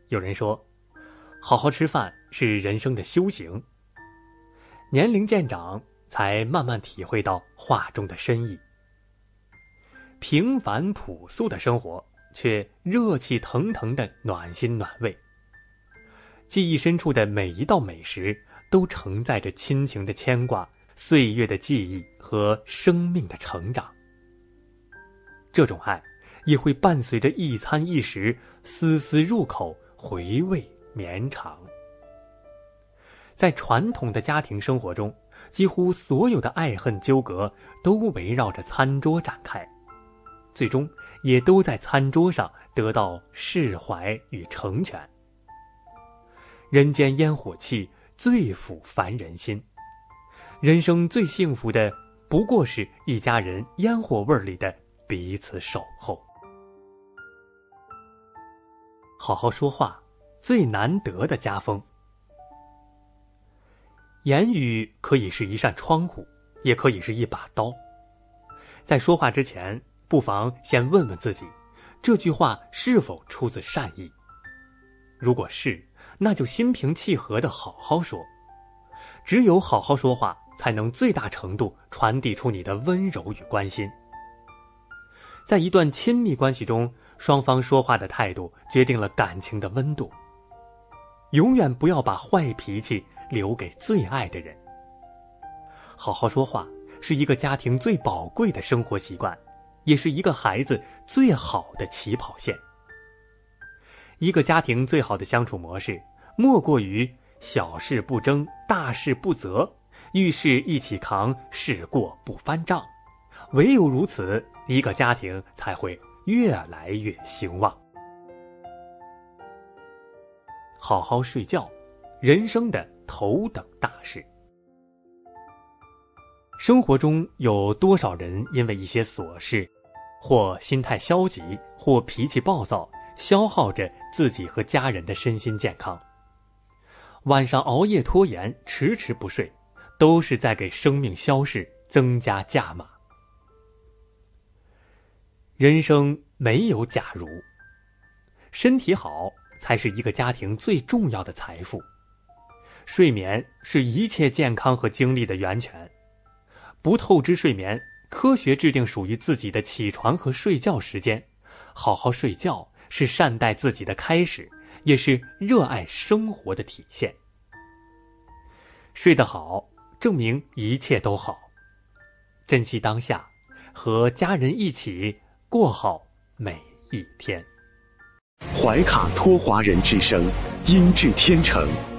[0.09, 0.61] 有人说，
[1.41, 3.63] 好好吃饭是人生的修行。
[4.91, 8.59] 年龄渐长，才慢慢体会到画中的深意。
[10.19, 15.15] 平凡朴素的生活，却热气腾腾的暖心暖胃。
[16.49, 18.35] 记忆深处的每一道美食，
[18.71, 20.67] 都承载着亲情的牵挂、
[20.97, 23.93] 岁月的记忆和生命的成长。
[25.53, 26.03] 这种爱，
[26.47, 28.35] 也会伴随着一餐一食，
[28.65, 31.61] 丝丝入口，回味绵长。
[33.39, 35.15] 在传统的家庭生活中，
[35.53, 37.51] 几乎所有的爱恨纠葛，
[37.85, 39.65] 都围绕着餐桌展开。
[40.53, 40.91] 最终
[41.23, 45.01] 也都在餐桌上得到释怀与成全。
[46.69, 49.63] 人间烟火气，最抚凡人心。
[50.61, 51.93] 人生最幸福的，
[52.29, 54.75] 不过是一家人烟火味里的
[55.07, 56.21] 彼此守候。
[59.17, 60.03] 好好说话，
[60.41, 61.81] 最难得的家风。
[64.25, 66.27] 言语可以是一扇窗户，
[66.63, 67.73] 也可以是一把刀。
[68.85, 69.81] 在说话之前。
[70.11, 71.45] 不妨先问问自己，
[72.01, 74.11] 这句话是否出自善意？
[75.19, 78.19] 如果是，那就心平气和的好好说。
[79.23, 83.87] 只有好好说话，才能最大程度传递出你的温柔与关心。
[85.47, 90.11] 在一段亲密关系中，双方说话的态度决定了感情的温度。
[91.33, 94.57] 永远不要把坏脾气留给最爱的人。
[95.97, 96.67] 好好说话
[97.01, 99.37] 是一个家庭最宝贵的生活习惯。
[99.85, 102.55] 也是一个孩子最好的起跑线。
[104.19, 105.99] 一个家庭最好的相处模式，
[106.37, 107.11] 莫过于
[107.41, 109.67] 小事不争，大事不责，
[110.13, 112.85] 遇事一起扛，事过不翻账。
[113.53, 117.75] 唯有如此，一个家庭才会越来越兴旺。
[120.79, 121.67] 好好睡觉，
[122.21, 124.25] 人生的头等大事。
[126.61, 129.69] 生活中有多少人因为一些琐事？
[130.21, 131.41] 或心态消极，
[131.79, 135.97] 或脾气暴躁，消耗着自己和家人的身心健康。
[137.25, 139.53] 晚上熬夜拖延，迟迟不睡，
[139.97, 142.89] 都是在给生命消逝增加价码。
[145.57, 147.29] 人生没有假如，
[148.51, 149.31] 身体好
[149.61, 151.81] 才是一个家庭最重要的财富。
[152.89, 155.89] 睡眠是一切健康和精力的源泉。
[156.81, 157.79] 不透支睡眠，
[158.09, 161.23] 科学制定属于自己的起床和睡觉时间。
[161.75, 164.51] 好好睡觉是善待自己的开始，
[164.85, 167.15] 也是热爱生活的体现。
[168.95, 169.69] 睡得好，
[170.01, 171.37] 证明一切都好。
[172.47, 173.29] 珍惜当下，
[173.75, 175.15] 和家人一起
[175.51, 176.01] 过好
[176.39, 176.59] 每
[176.91, 177.45] 一天。
[178.57, 180.25] 怀卡托华人之声，
[180.67, 181.69] 音质天成，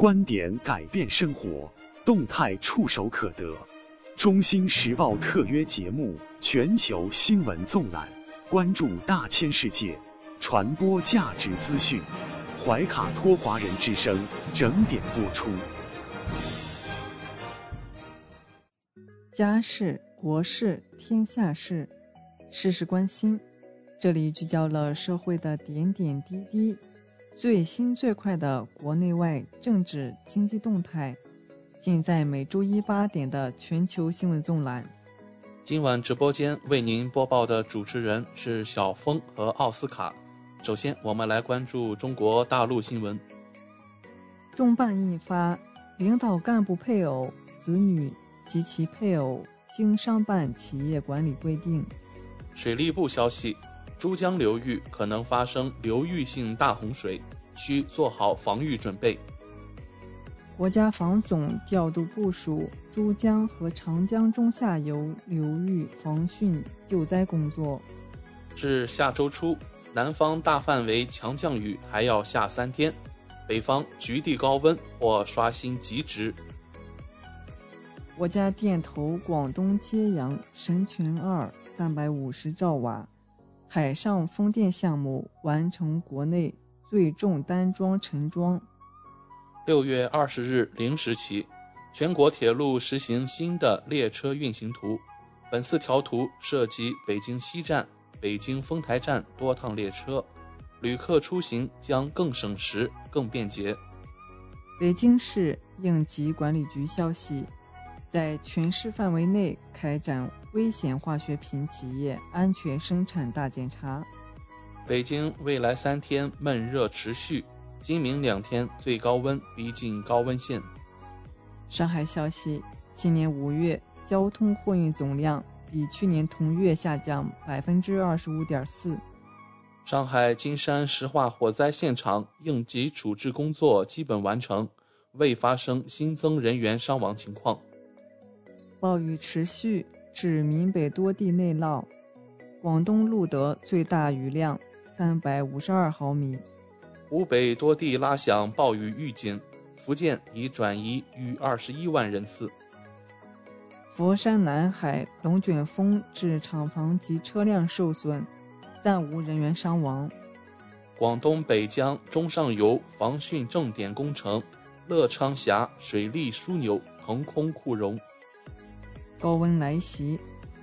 [0.00, 1.70] 观点改变生活，
[2.06, 3.54] 动态触手可得。
[4.16, 8.08] 中新时报特约节目《全球新闻纵览》，
[8.50, 9.98] 关注大千世界，
[10.40, 12.00] 传播价值资讯。
[12.64, 15.50] 怀卡托华人之声整点播出。
[19.34, 21.86] 家事、国事、天下事，
[22.50, 23.38] 事事关心。
[24.00, 26.74] 这里聚焦了社会的点点滴滴，
[27.30, 31.16] 最新最快的国内外政治经济动态，
[31.78, 34.84] 尽在每周一八点的全球新闻纵览。
[35.64, 40.12] 今晚直播间为您播报的主持人是小峰和奥斯卡。
[40.62, 43.18] 首先，我们来关注中国大陆新闻。
[44.54, 45.54] 重办印发
[45.98, 48.12] 《领导干部配偶、子女
[48.44, 51.82] 及其配偶经商办企业管理规定》。
[52.54, 53.56] 水利部消息，
[54.00, 57.20] 珠江流域可能发生流域性大洪水，
[57.54, 59.18] 需做好防御准备。
[60.56, 67.78] 国家防总调度部署珠江和长江中下游流域防汛救灾工作。
[68.56, 69.54] 至下周初，
[69.92, 72.90] 南方大范围强降雨还要下三天，
[73.46, 76.34] 北方局地高温或刷新极值。
[78.16, 83.06] 国家电投广东揭阳神泉二三百五十兆瓦
[83.72, 86.52] 海上风电项目完成国内
[86.90, 88.60] 最重单桩沉桩。
[89.64, 91.46] 六月二十日零时起，
[91.94, 94.98] 全国铁路实行新的列车运行图。
[95.52, 97.86] 本次调图涉及北京西站、
[98.20, 100.24] 北京丰台站多趟列车，
[100.80, 103.76] 旅客出行将更省时、更便捷。
[104.80, 107.44] 北京市应急管理局消息，
[108.08, 114.04] 在全市范围内开展危险化学品企业安全生产大检查。
[114.86, 117.44] 北京未来三天闷热持续，
[117.80, 120.60] 今明两天最高温逼近高温线。
[121.68, 122.60] 上海消息，
[122.96, 128.98] 今年五月交通货运总量比去年同月下降百分之二十五点四。
[129.84, 134.68] 上海金山石化火灾现场应急处置工作基本完成，
[135.12, 137.58] 未发生新增人员伤亡情况。
[138.80, 139.86] 暴雨持续，
[140.20, 141.82] 致闽北多地内涝，
[142.60, 146.36] 广东录得最大雨量三百五十二毫米。
[147.08, 149.40] 湖北多地拉响暴雨预警，
[149.78, 152.50] 福建已转移逾二十一万人次。
[153.88, 158.22] 佛山南海龙卷风致厂房及车辆受损，
[158.78, 160.06] 暂无人员伤亡。
[160.98, 164.42] 广东北江中上游防汛重点工程
[164.86, 167.98] 乐昌峡水利枢纽腾空库容。
[169.20, 170.18] 高温来袭，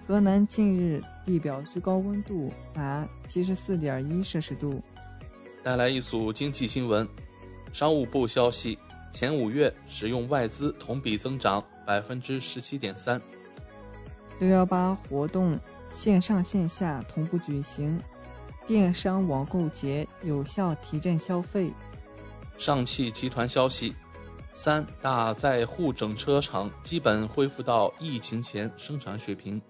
[0.08, 4.82] 河南近日地表最高温度达七十四点一摄氏度。
[5.64, 7.08] 带来一组经济新闻，
[7.72, 8.80] 商务部消息，
[9.12, 13.22] 前五月使用外资同比增长百分之十七点三。
[14.40, 15.60] 六幺八活动
[15.92, 18.02] 线上线下同步举行，
[18.66, 21.72] 电商网购节有效提振消费。
[22.58, 23.94] 上汽集团消息，
[24.60, 29.62] 三大在沪整车厂基本恢复到疫情前生产水平。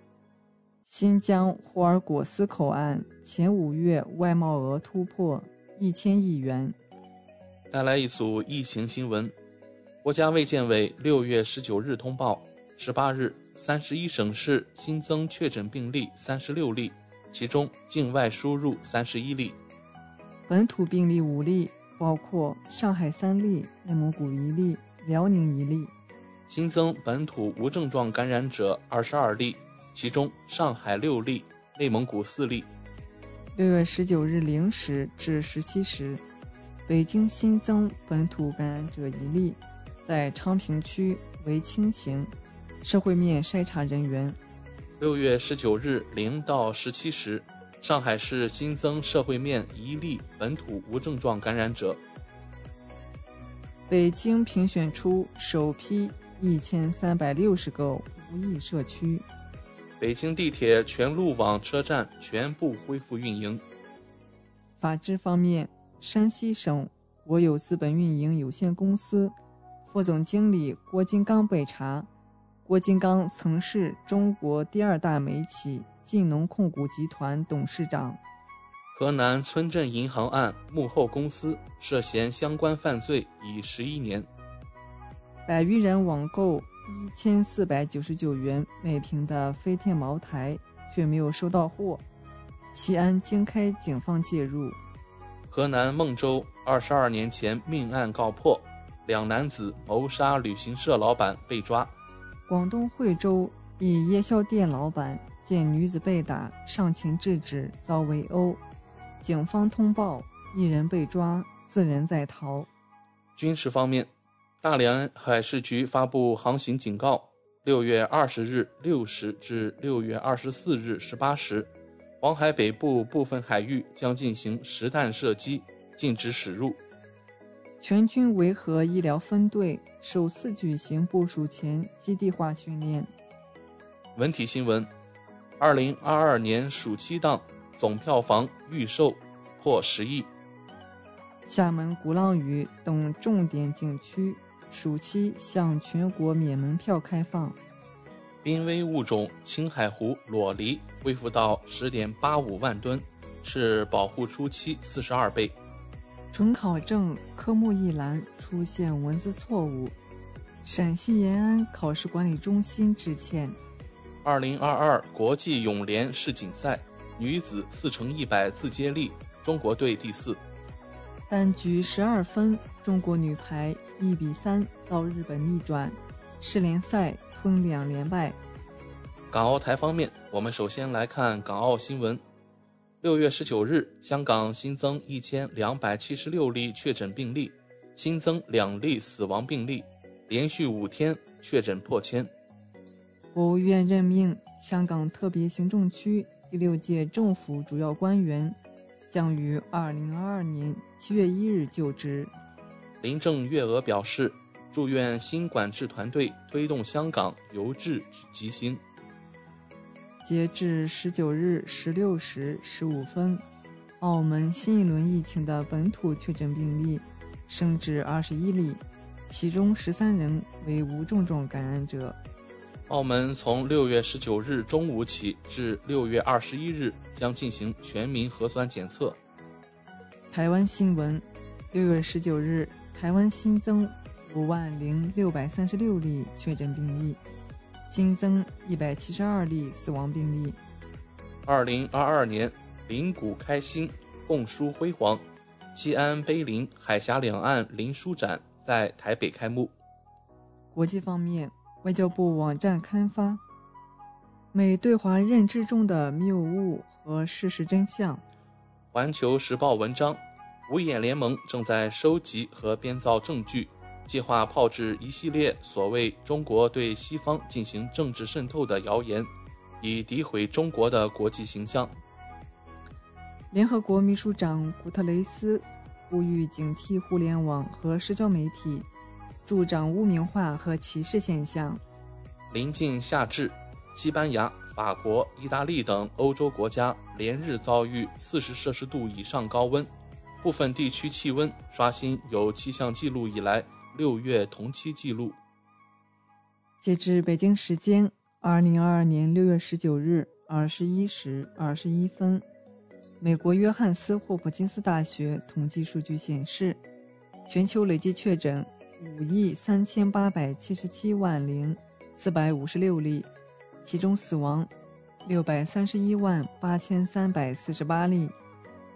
[0.85, 5.43] 新疆霍尔果斯口岸前五月外贸额突破
[5.77, 6.73] 一千亿元。
[7.69, 9.29] 带来一组疫情新闻，
[10.01, 12.41] 国家卫健委六月十九日通报，
[12.77, 16.93] 十八日三十一省市新增确诊病例三十六例，
[17.33, 19.51] 其中境外输入三十一例，
[20.47, 24.77] 本土病例五例，包括上海三例、内蒙古一例、
[25.07, 25.87] 辽宁一例。
[26.47, 29.55] 新增本土无症状感染者二十二例，
[29.93, 31.43] 其中上海六例，
[31.77, 32.63] 内蒙古四例。
[33.57, 36.17] 六月十九日零时至十七时，
[36.87, 39.55] 北京新增本土感染者一例，
[40.03, 42.25] 在昌平区为轻型，
[42.83, 44.33] 社会面筛查人员。
[44.99, 47.41] 六月十九日零到十七时，
[47.87, 51.95] 上海市新增社会面一例本土无症状感染者。
[53.87, 56.11] 北京评选出首批
[56.41, 58.03] 一千三百六十个无
[58.35, 59.21] 疫社区。
[60.01, 63.57] 北京地铁全路网车站全部恢复运营。
[64.81, 65.69] 法治方面，
[66.01, 66.89] 山西省
[67.23, 69.31] 国有资本运营有限公司
[69.93, 72.05] 副总经理郭金刚被查。
[72.65, 78.17] 郭金刚曾是中国第二大煤企晋农控股集团董事长。
[78.97, 84.23] 河南村镇银行案幕后公司涉嫌相关犯罪已十一年。
[85.47, 86.59] 百余人网购。
[86.89, 90.57] 一千四百九十九元每瓶的飞天茅台
[90.89, 91.99] 却没有收到货，
[92.71, 94.71] 西安经开警方介入。
[95.49, 98.57] 河南孟州二十二年前命案告破，
[99.05, 101.85] 两男子谋杀旅行社老板被抓。
[102.47, 108.53] 广东惠州一夜宵店老板见女子被打，上前制止遭围殴，
[109.21, 110.21] 警方通报
[110.57, 112.65] 一人被抓，四人在逃。
[113.33, 114.05] 军事方面。
[114.59, 117.29] 大连海事局发布航行警告：
[117.63, 121.65] 六月二十日六时至六月二十四日十八时，
[122.19, 125.63] 黄海北部部分海域将进行实弹射击，
[125.95, 126.75] 禁止驶入。
[127.79, 133.07] 全军维和医疗分队首次举行部署前基地化训练。
[134.17, 134.85] 文体新闻：
[135.59, 137.41] 二零二二年暑期档
[137.77, 139.13] 总票房预售
[139.61, 140.23] 破十亿。
[141.45, 144.35] 厦门鼓浪屿等重点景区。
[144.69, 147.49] 暑期向全国免门票开放。
[148.43, 153.01] 濒危物种青海湖裸梨恢复到十点八五万吨，
[153.41, 155.49] 是保护初期四十二倍。
[156.33, 159.87] 准考证科目一栏出现文字错误，
[160.65, 163.49] 陕西延安考试管理中心致歉。
[164.27, 166.77] 二零二二国际泳联世锦赛
[167.17, 169.09] 女子四乘一百自接力，
[169.41, 170.35] 中国队第四。
[171.29, 175.89] 单局十二分，中国女排一比三遭日本逆转，
[176.41, 178.33] 世联赛吞两连败。
[179.31, 182.19] 港澳台方面，我们首先来看港澳新闻。
[182.99, 187.49] 六月十九日，香港新增一千两百七十六例确诊病例，
[187.95, 189.85] 新增两例死亡病例，
[190.27, 192.27] 连续五天确诊破千。
[193.37, 198.51] 国务院任命香港特别行政区第六届政府主要官员。
[199.11, 202.27] 将于二零二二年七月一日就职。
[203.03, 204.33] 林郑月娥表示，
[204.71, 208.75] 祝愿新管制团队推动香港由治及兴。
[210.25, 213.37] 截至十九日十六时十五分，
[213.99, 216.99] 澳门新一轮疫情的本土确诊病例
[217.47, 218.75] 升至二十一例，
[219.29, 222.15] 其中十三人为无症状感染者。
[222.89, 229.13] 澳门从六月十九日中午起至六月二十一日将进行全民核酸检测。
[230.31, 231.21] 台湾新闻：
[231.73, 232.67] 六月十九日，
[232.97, 233.89] 台湾新增
[234.33, 237.17] 五万零六百三十六例确诊病例，
[237.85, 240.53] 新增一百七十二例死亡病例。
[241.45, 242.49] 二零二二年，
[242.87, 243.89] 林谷开新，
[244.25, 245.19] 共书辉煌。
[245.75, 249.69] 西安碑林海峡两岸林书展在台北开幕。
[250.73, 251.51] 国际方面。
[251.83, 253.37] 外交部网站刊发
[254.51, 258.19] 美对华认知中的谬误和事实真相。
[258.91, 260.17] 环球时报文章：
[260.71, 263.69] 五眼联盟正在收集和编造证据，
[264.07, 269.23] 计划炮制一系列所谓中国对西方进行政治渗透的谣言，
[269.81, 271.87] 以诋毁中国的国际形象。
[273.51, 275.61] 联合国秘书长古特雷斯
[276.09, 278.81] 呼吁警惕互联网和社交媒体。
[279.47, 281.79] 助长污名化和歧视现象。
[282.53, 283.49] 临近夏至，
[283.95, 289.87] 西班牙、法国、意大利等欧洲国家连日遭遇四十摄氏度以上高温，
[290.43, 293.63] 部分地区气温刷新有气象记录以来
[293.97, 295.31] 六月同期记录。
[296.81, 298.11] 截至北京时间
[298.41, 302.41] 二零二二年六月十九日二十一时二十一分，
[303.21, 306.75] 美国约翰斯霍普金斯大学统计数据显示，
[307.47, 308.65] 全球累计确诊。
[308.99, 311.75] 五亿三千八百七十七万零
[312.13, 313.23] 四百五十六例，
[313.83, 314.67] 其中死亡
[315.27, 318.27] 六百三十一万八千三百四十八例。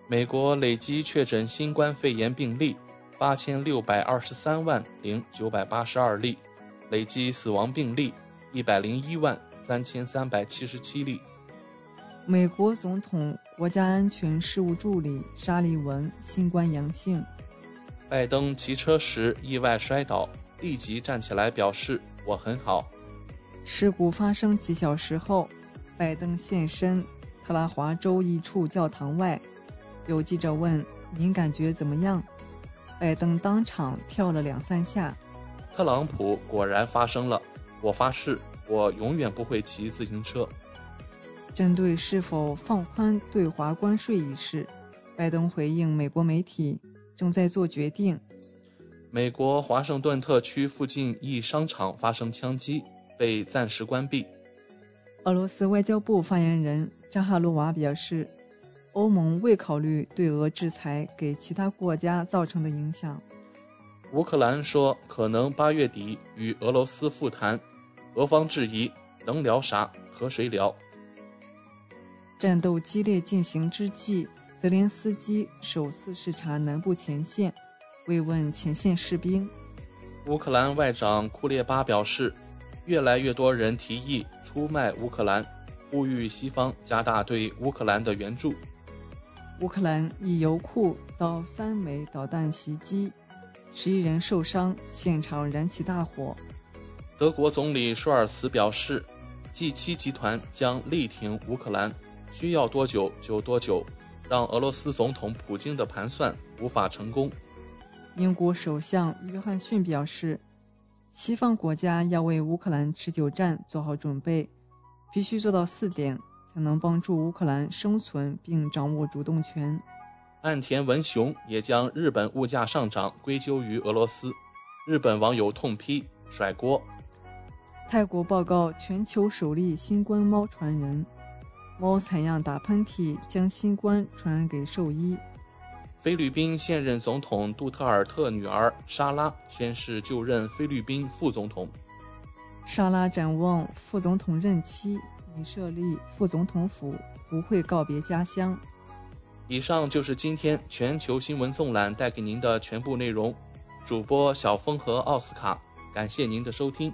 [0.07, 2.75] 美国累计确诊新冠肺炎病例
[3.19, 6.35] 八千六百二十三万零九百八十二例，
[6.89, 8.11] 累计死亡病例
[8.51, 11.19] 一百零一万三千三百七十七例。
[12.25, 17.23] 美国总统国家安全事务助理沙利文新冠阳性。
[18.11, 20.27] 拜登骑车时意外摔倒，
[20.59, 22.85] 立即站起来表示我很好。
[23.63, 25.47] 事故发生几小时后，
[25.97, 27.01] 拜登现身
[27.41, 29.39] 特拉华州一处教堂外。
[30.07, 30.85] 有记者问
[31.15, 32.21] ：“您感觉怎么样？”
[32.99, 35.15] 拜登当场跳了两三下。
[35.71, 37.41] 特朗普果然发生了，
[37.79, 40.45] 我发誓，我永远不会骑自行车。
[41.53, 44.67] 针对是否放宽对华关税一事，
[45.15, 46.77] 拜登回应美国媒体
[47.21, 48.19] 正在做决定。
[49.11, 52.83] 美国华盛顿特区附近一商场发生枪击，
[53.15, 54.25] 被暂时关闭。
[55.25, 58.27] 俄罗斯外交部发言人扎哈罗娃表示。
[58.93, 63.21] 欧盟未考虑对俄制裁给其他国家造成的影响。
[64.11, 67.57] 乌克兰说可能八月底与俄罗斯复谈，
[68.15, 68.91] 俄方质疑
[69.25, 69.89] 能聊啥？
[70.11, 70.75] 和谁聊？
[72.37, 74.27] 战斗激烈进行之际，
[74.61, 77.51] 泽连斯基首次视察南部前线，
[78.05, 79.49] 慰问前线士兵。
[80.27, 82.31] 乌克兰外长库列巴表示，
[82.85, 85.43] 越来越多人提议出卖乌克兰，
[85.89, 88.53] 呼吁西方加大对乌克兰的援助。
[89.61, 93.11] 乌克兰一油库遭三枚导弹袭击，
[93.73, 96.35] 十一人受伤，现场燃起大火。
[97.17, 99.03] 德国总理舒尔茨表示
[99.55, 101.91] ，G7 集团将力挺乌克兰，
[102.31, 103.83] 需要多久就多久，
[104.31, 107.29] 让俄罗斯总统普京的盘算无法成功。
[108.15, 110.39] 英国首相约翰逊表示，
[111.11, 114.49] 西方国家要为乌克兰持久战做好准备，
[115.13, 116.17] 必须做到四点。
[116.53, 119.81] 才能帮助乌克兰生存并掌握主动权。
[120.41, 124.33] 岸田文雄也将日本物价上涨归咎于俄罗斯，
[124.85, 126.81] 日本网友痛批甩锅。
[127.87, 131.05] 泰国报告全球首例新冠猫传人，
[131.81, 135.17] 猫采样打喷嚏将新冠传染给兽医。
[135.97, 141.67] 菲律宾现任总统杜特尔特女儿莎拉宣誓就任菲律宾副总统。
[142.67, 144.99] 莎拉展望副总统任期。
[145.33, 146.93] 已设立副总统府，
[147.29, 148.59] 不会告别家乡。
[149.47, 153.33] 以上就是今天全球新闻纵览带给您的全部内容。
[153.85, 155.57] 主播小峰和奥斯卡，
[155.93, 156.93] 感谢您的收听。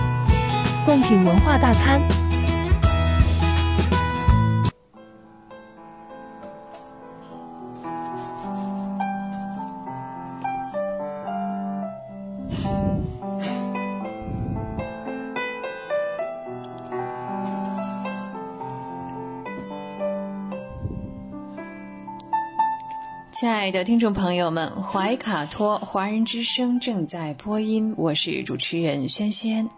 [0.83, 2.01] 贡品文化大餐。
[23.31, 29.69] 亲爱的听众朋友们，怀卡托华人之声正在播音，我是主持人轩轩。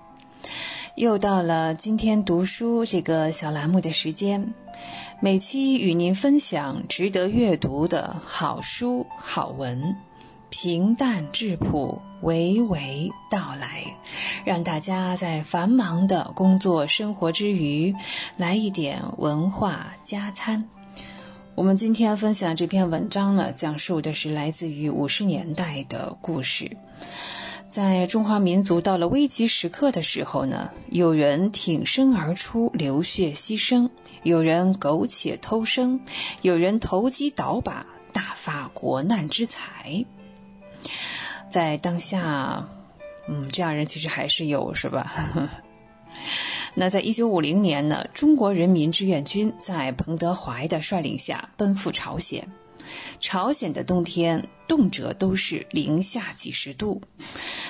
[0.96, 4.54] 又到了今天读书这个小栏目的时间，
[5.20, 9.96] 每期与您分享值得阅读的好书好文，
[10.52, 13.96] 平淡质朴，娓娓道来，
[14.46, 17.96] 让大家在繁忙的工作生活之余，
[18.38, 20.70] 来一点文化加餐。
[21.56, 26.78] 我们今天分享这篇文章呢，讲述的是来自于五十年代的故事。
[27.74, 33.90] 在中华民族到了危急时刻的时候呢，有人挺身而出，流血牺牲；
[34.22, 35.98] 有人苟且偷生；
[36.44, 40.06] 有人投机倒把，大发国难之财。
[41.50, 42.70] 在当下，
[43.28, 45.12] 嗯，这样人其实还是有，是吧？
[46.78, 52.48] 那在一九五零年呢，中国人民志愿军在彭德怀的率领下奔赴朝鲜。
[53.22, 57.02] 朝鲜的冬天动辄都是零下几十度，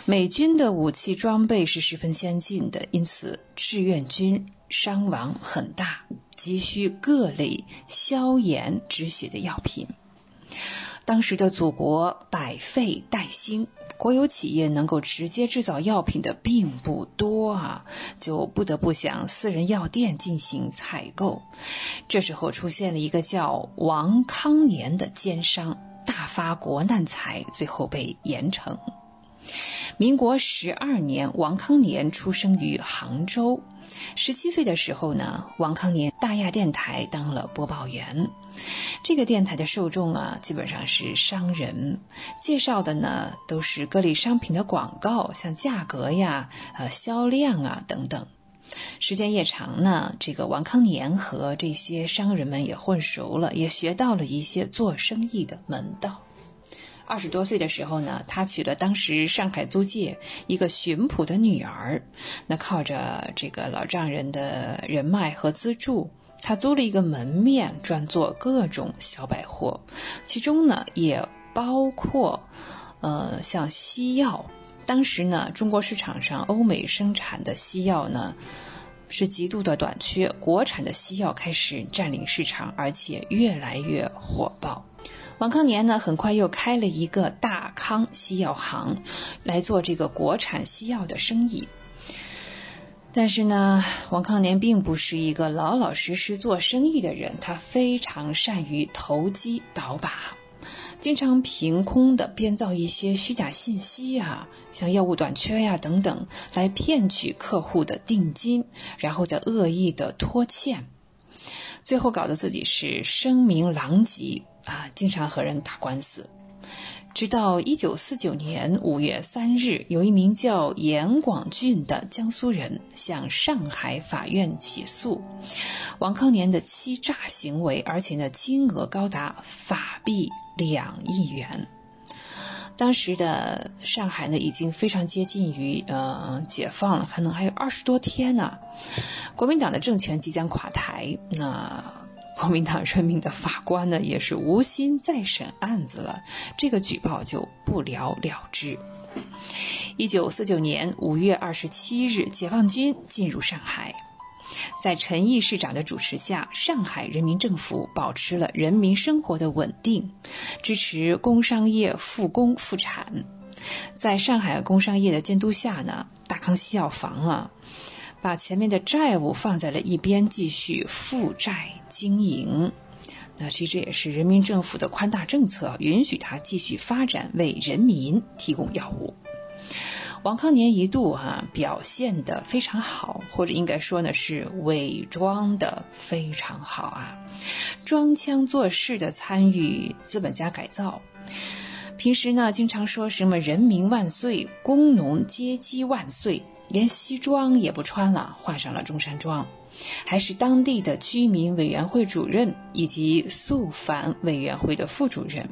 [0.06, 6.04] 美军的武器装备是十分先进的，因此志愿军伤亡很大，
[6.36, 9.88] 急需各类消炎止血的药品。
[11.06, 13.68] 当时的祖国百废待兴。
[13.96, 17.86] 国有企业能够直接制造药品的并不多啊，
[18.20, 21.42] 就不得不向私人药店进行采购。
[22.10, 28.78] 这时候出现了一个叫王康年的奸商，大发国难财，最后被严惩。
[29.98, 33.62] 民国十二年，王康年出生于杭州。
[34.16, 38.30] 十七岁的时候呢，王康年大亚电台当了播报员。
[39.04, 42.00] 这个电台的受众啊，基本上是商人，
[42.42, 48.28] 介绍的呢都是各类商品的广告，像价格呀、呃销量啊等等。
[49.00, 56.22] 时间越长呢，这个王康年和这些商人们也混熟了，也学到了一些做生意的门道。
[57.06, 60.18] 二十多岁的时候呢，他娶了当时上海租界
[60.48, 62.02] 一个巡捕的女儿。
[62.48, 66.10] 那靠着这个老丈人的人脉和资助，
[66.42, 69.80] 他租了一个门面，专做各种小百货，
[70.26, 72.42] 其中呢也包括，
[73.02, 74.44] 呃，像西药。
[74.86, 78.34] 当时呢，中国市场上欧美生产的西药呢
[79.08, 84.84] 是极度的短缺，国产的西药开始占领市场，而且越来越火爆。
[85.40, 89.04] 王康年呢，很快又开了一个大康西药行，
[89.44, 91.68] 来做这个国产西药的生意。
[93.12, 100.12] 但是呢，王康年并不是一个老老实实做生意的人，他非常善于投机倒把，
[101.00, 108.66] 经常凭空的编造一些虚假信息呀，像药物短缺呀等等，来骗取客户的定金，
[108.98, 110.88] 然后再恶意的拖欠，
[111.84, 116.30] 最后搞得自己是声名狼藉啊，经常和人打官司。
[117.14, 125.22] 直到一九四九年五月三日，有一名叫严广俊的江苏人向上海法院起诉
[126.00, 131.68] 王康年的欺诈行为，而且呢金额高达法币两亿元。
[132.76, 138.58] 当时的上海呢已经非常接近于呃解放了，可能还有二十多天呢，
[139.36, 142.02] 国民党的政权即将垮台，那。
[142.36, 146.22] 国民党任命的法官呢，也是无心再审案子了，
[146.58, 148.78] 这个举报就不了了之。
[149.96, 153.94] 一九四九年五月二十七日，解放军进入上海，
[154.84, 160.12] 在陈毅市长的主持下，上海人民政府保持了人民生活的稳定，
[160.64, 163.24] 支持工商业复工复产。
[163.96, 167.52] 在上海工商业的监督下呢，大康西药房啊。
[168.22, 172.72] 把前面的债务放在了一边，继续负债经营。
[173.38, 179.14] 那其实也是人民政府的宽大政策，允许他继续发展，为人民提供药物。
[180.24, 187.18] 王康年一度哈表现的非常好，或者应该说呢是伪装的非常好啊，
[187.86, 191.02] 装腔作势的参与资本家改造。
[191.98, 196.44] 平时呢经常说什么“人民万岁”“工农阶级万岁”。
[196.70, 199.46] 连西装也不穿了，换上了中山装，
[200.06, 205.50] 还是当地的居民委员会主任以及肃反委员会的副主任。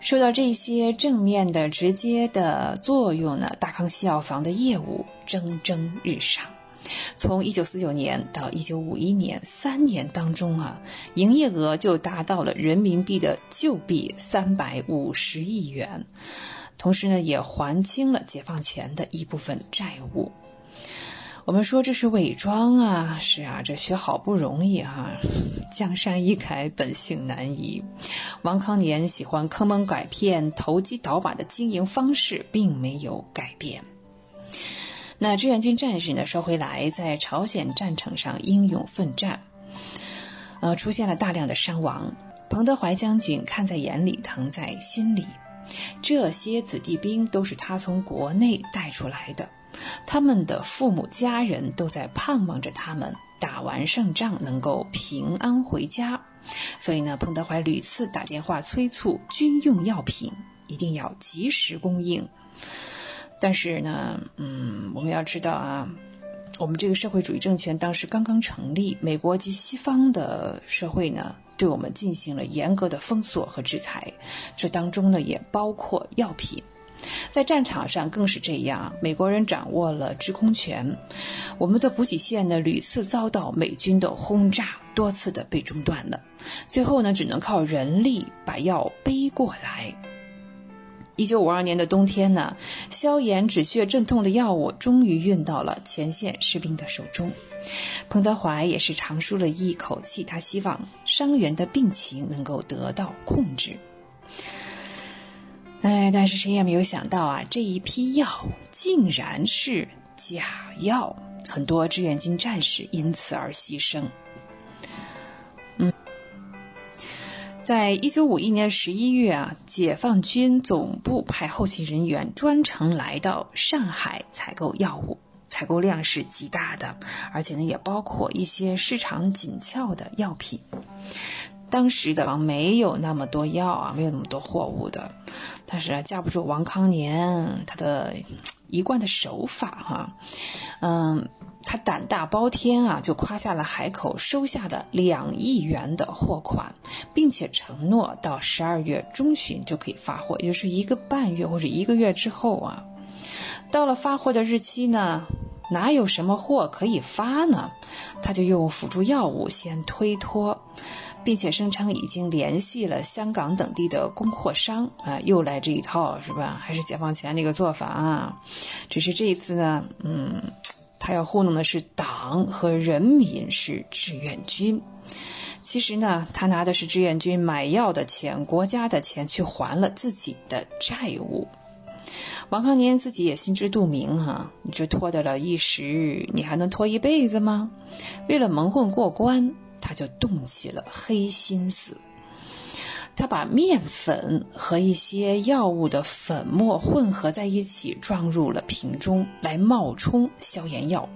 [0.00, 6.44] 受到这些正面的、直接的作用呢，大康西药房的业务蒸蒸日上。
[7.18, 10.80] 从一九四九年到一九五一年三年当中啊，
[11.14, 16.06] 营业额就达到了人民币的旧币三百五十亿元。
[16.78, 20.32] 同时呢，也还清了解放前的一部分债务。
[21.50, 25.16] 我们说这是伪装啊，是啊，这学好不容易啊，
[25.72, 27.82] 江山易改，本性难移。
[28.42, 33.82] 王康年喜欢坑蒙拐骗、投机倒把的经营方式，并没有改变。
[35.18, 36.24] 那志愿军战士呢？
[36.24, 39.42] 说回来，在朝鲜战场上英勇奋战，
[40.60, 42.14] 呃，出现了大量的伤亡。
[42.48, 45.26] 彭德怀将军看在眼里，疼在心里。
[46.00, 49.48] 这些子弟兵都是他从国内带出来的，
[50.06, 56.20] 他们的父母家人都在盼望着他们打完胜仗能够平安回家，
[56.78, 60.32] 所以呢，彭德怀屡次打电话催促军用药品
[60.68, 62.28] 一定要及时供应。
[63.40, 65.88] 但是呢，嗯，我们要知道啊，
[66.58, 71.36] 我们这个社会主义政权当时刚刚成立，美国及西方的社会呢。
[71.56, 74.14] 对我们进行了严格的封锁和制裁，
[74.56, 76.62] 这当中呢也包括药品，
[77.30, 80.96] 在战场上更是这样，美国人掌握了制空权，
[81.58, 86.20] 我们的补给线呢屡次遭到美军的轰炸，多次的被中断了，
[86.68, 89.94] 最后呢只能靠人力把药背过来。
[91.16, 92.56] 一九五二年的冬天呢，
[92.88, 97.30] 消炎止血镇痛的药物终于运到了前线士兵的手中。
[98.08, 103.76] 彭德怀也是长舒了一口气，他希望伤员的病情能够得到控制。
[105.82, 110.44] 哎，但是谁也没有想到啊，这一批药竟然是假
[110.80, 111.16] 药，
[111.48, 114.02] 很多志愿军战士因此而牺牲。
[115.78, 115.92] 嗯
[117.64, 126.96] 在一九五一年十一月啊，解放军总部派后勤人员专程来到上海采购药物，采购量是极大的，
[127.32, 130.60] 而且呢也包括一些市场紧俏的药品。
[131.70, 135.12] 当时的没有那么多药啊，没有那么多货物的，
[135.66, 138.14] 但是架不住王康年他的
[138.68, 140.16] 一贯的手法哈，
[140.80, 141.28] 嗯。
[141.62, 146.74] 他胆大包天啊，就夸下了海口，收下的两亿元的货款，
[147.12, 152.84] 并且承诺到十二月中旬就可以发货，也就是一个半月或者一个月之后啊。
[153.70, 155.26] 到了发货的日期呢，
[155.70, 157.70] 哪有什么货可以发呢？
[158.22, 160.62] 他就用辅助药物先推脱，
[161.24, 166.58] 并且声称已经联系了香港等地的供货商啊，又来这一套是吧？
[166.60, 168.40] 还是解放前那个做法啊？
[168.88, 170.42] 只是这一次呢，嗯。
[171.02, 174.82] 他要糊弄的是党和人民，是志愿军。
[175.62, 181.48] 其实呢，他拿的是志愿军买药的钱，国家的钱去还了自己的债务。
[182.50, 187.70] 王康年自己也心知肚明哈，你这拖得了一时，你还能拖一辈子吗？
[188.28, 191.96] 为了蒙混过关，他就动起了黑心思。
[193.16, 201.08] 他把面粉和一些药物的粉末混合在一起，装入了瓶中来冒充消炎药，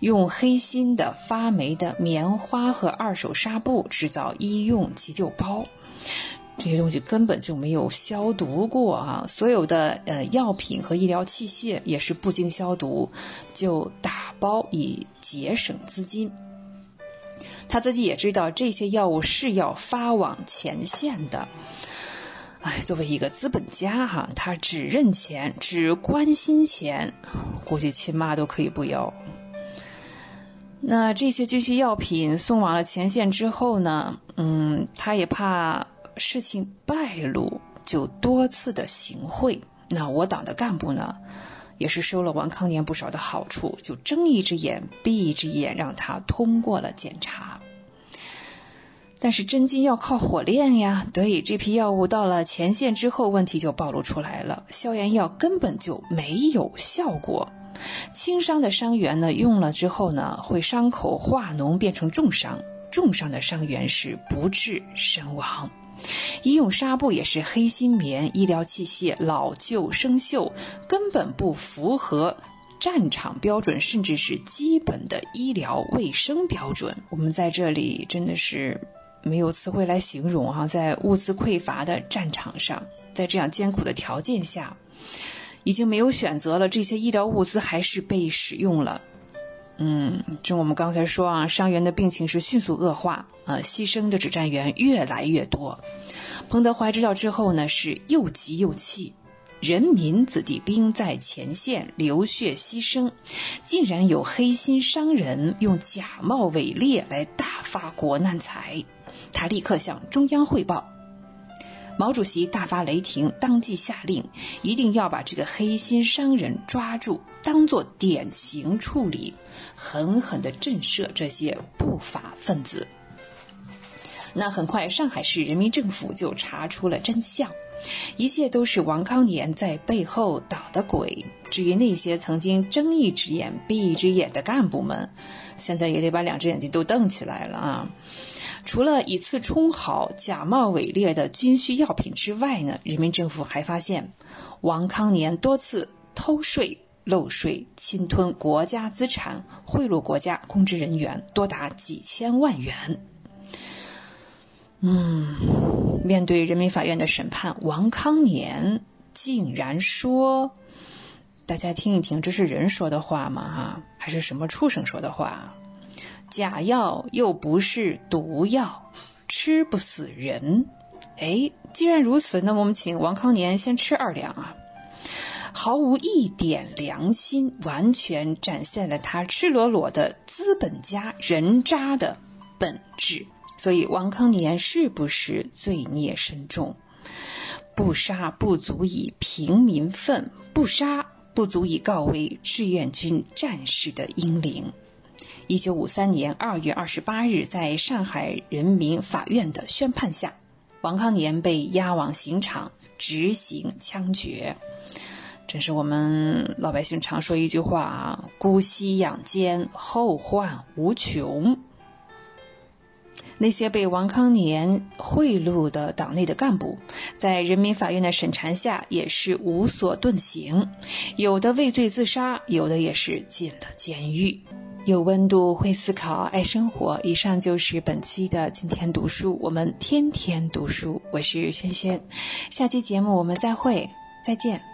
[0.00, 5.64] 用黑心的发霉的棉花和二手纱布制造医用急救包，
[6.58, 9.24] 这些东西根本就没有消毒过啊！
[9.26, 13.10] 所有的呃药品和医疗器械也是不经消毒
[13.52, 16.30] 就打包，以节省资金。
[17.68, 21.48] 他自己也知道这些药物是要发往前线的，
[22.62, 27.12] 哎，作为一个资本家哈，他只认钱，只关心钱，
[27.64, 29.12] 估计亲妈都可以不要。
[30.80, 35.86] 那这些军需药品送往了前线之后呢，嗯，他也怕
[36.16, 39.60] 事情败露，就多次的行贿。
[39.88, 41.16] 那我党的干部呢？
[41.78, 47.60] 也是收了王康年不少的好处，就睁一只眼闭一只眼，让他通过了检查。
[49.18, 57.50] 但是真金要靠火炼呀，对这批药物到了前线之后，问题就暴露出来了，消炎药根本就没有效果。
[58.12, 62.58] 轻伤的伤员呢，用了之后呢，会伤口化脓变成重伤，
[62.90, 65.70] 重伤的伤员是不治身亡。
[66.42, 70.52] 医用纱布也是黑心棉，医疗器械老旧生锈，
[70.88, 72.36] 根本不符合
[72.78, 76.94] 战场标准，甚至是基本的医疗卫生标准。
[77.10, 78.80] 我们在这里真的是
[79.22, 80.66] 没有词汇来形容啊！
[80.66, 82.84] 在物资匮乏的战场上，
[83.14, 84.76] 在这样艰苦的条件下，
[85.62, 89.00] 已经没有选择了，这些医疗物资还是被使用了。
[89.76, 95.80] 嗯，就我们刚才说啊，伤员的病情是迅速恶化，呃，牺牲的指战员越来越多。
[96.48, 99.14] 彭德怀知道之后呢，是又急又气。
[99.60, 103.12] 人民子弟兵在前线流血牺牲，
[103.64, 108.84] 竟然有黑心商人用假冒伪劣来大发国难财。
[109.32, 110.90] 他立刻向中央汇报。
[111.96, 114.24] 毛主席大发雷霆，当即下令，
[114.62, 119.34] 一定要把这个黑心商人抓住，当做典型处理，
[119.76, 122.86] 狠狠地震慑这些不法分子。
[124.32, 127.48] 那很快，上海市人民政府就查出了真相，
[128.16, 131.24] 一切都是王康年在背后捣的鬼。
[131.50, 135.08] 至于那些曾经睁一只眼闭一只眼的干部们，
[135.56, 137.88] 现在也得把两只眼睛都瞪起来了啊！
[138.64, 144.12] 除了以次充好、假冒伪劣的军需药品之外呢，人民政府还发现，
[144.62, 152.74] 王康年多次偷税漏税、侵吞国家资产、贿赂国家公职人员，多达几千万元。
[154.80, 155.36] 嗯，
[156.04, 158.82] 面对人民法院的审判，王康年
[159.12, 160.50] 竟然说
[161.46, 163.42] ：“大家听一听，这是人说的话吗？
[163.42, 165.54] 哈，还是什么畜生说的话？”
[166.30, 168.90] 假药又不是毒药，
[169.28, 170.66] 吃不死人。
[171.16, 174.56] 哎，既然如此，那么我们请王康年先吃二两啊！
[175.56, 182.18] 毫无一点良心，完全展现了他赤裸裸的资本家人渣的
[182.58, 183.24] 本质。
[183.56, 186.74] 所以，王康年是不是罪孽深重？
[187.76, 194.72] 不杀不足以平民愤，不杀不足以告慰志愿军战士的英灵。
[195.46, 200.34] 一九五三年二月二十八日，在上海人民法院的宣判下，
[200.80, 204.56] 王康年被押往刑场执行枪决。
[205.46, 211.58] 真是我们老百姓常说一句话啊：“姑息养奸，后患无穷。”
[213.36, 216.78] 那些被王康年贿赂的党内的干部，
[217.18, 220.70] 在人民法院的审查下也是无所遁形，
[221.16, 224.40] 有的畏罪自杀，有的也是进了监狱。
[224.86, 227.00] 有温度，会思考，爱生活。
[227.02, 231.02] 以上就是本期的今天读书，我们天天读书。
[231.10, 232.00] 我是轩轩，
[232.50, 233.90] 下期节目我们再会，
[234.24, 234.73] 再见。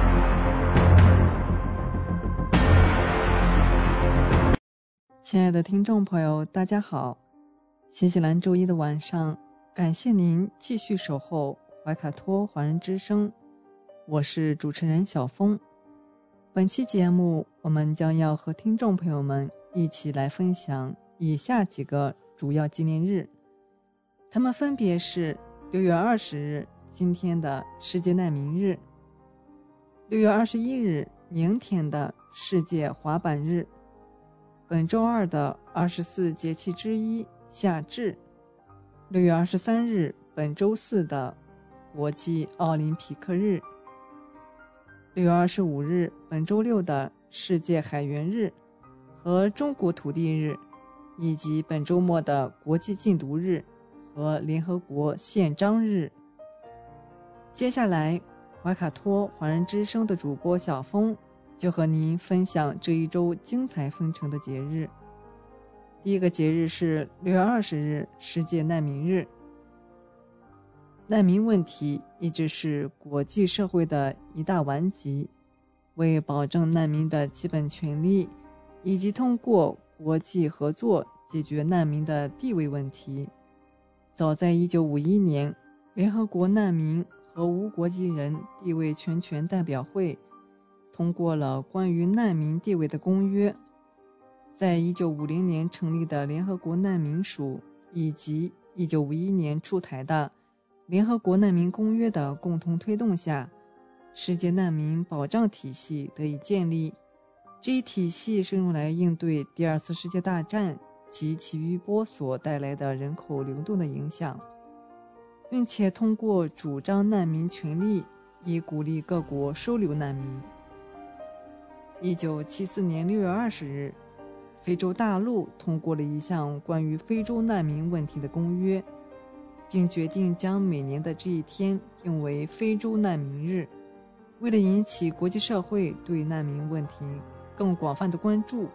[5.31, 7.17] 亲爱的听众朋友，大家好！
[7.89, 9.37] 新西兰周一的晚上。
[9.73, 13.31] 感谢您继续守候怀卡托华人之声，
[14.09, 15.57] 我是主持人小峰。
[16.51, 23.29] 本期节目，我们将要和听众朋友们一起来分享以下几个主要纪念日，
[24.29, 25.37] 他们分别是
[25.71, 28.75] 六月二十日，今天的世界难民日；
[30.09, 33.63] 六月二十一日，明天的世界滑板日；
[34.71, 38.17] 本周二的二十四节气之一夏至。
[39.09, 41.35] 六月二十三日，本周四的
[41.93, 43.59] 国际奥林匹克日；
[45.13, 48.49] 六月二十五日，本周六的世界海员日
[49.21, 50.57] 和中国土地日，
[51.17, 53.61] 以及本周末的国际禁毒日
[54.15, 56.09] 和联合国宪章日。
[57.53, 58.21] 接下来，
[58.63, 61.13] 怀卡托华人之声的主播小峰
[61.61, 64.89] 就和您分享这一周精彩纷呈的节日。
[66.03, 69.27] 第一个节日是六月二十日，世界难民日。
[71.05, 75.29] 难民问题一直是国际社会的一大顽疾。
[75.95, 78.27] 为保证难民的基本权利，
[78.81, 83.29] 以及通过国际合作解决难民的地位问题，
[84.11, 85.55] 早在一九五一年，
[85.93, 87.05] 联合国难民
[87.35, 90.17] 和无国籍人地位全权代表会
[90.91, 93.55] 通过了关于难民地位的公约。
[94.53, 97.59] 在一九五零年成立的联合国难民署，
[97.91, 100.31] 以及一九五一年出台的
[100.85, 103.49] 联合国难民公约的共同推动下，
[104.13, 106.93] 世界难民保障体系得以建立。
[107.61, 110.77] 这一体系是用来应对第二次世界大战
[111.09, 114.39] 及其余波所带来的人口流动的影响，
[115.49, 118.03] 并且通过主张难民权利，
[118.43, 120.39] 以鼓励各国收留难民。
[122.01, 123.93] 一九七四年六月二十日。
[124.63, 128.83] 非洲大陆通过了一项关于非洲难民问题的公约，
[129.71, 133.67] 并决定将每年的这一天定为非洲难民日。
[134.39, 137.03] 为了引起国际社会对难民问题
[137.55, 138.67] 更广泛的关注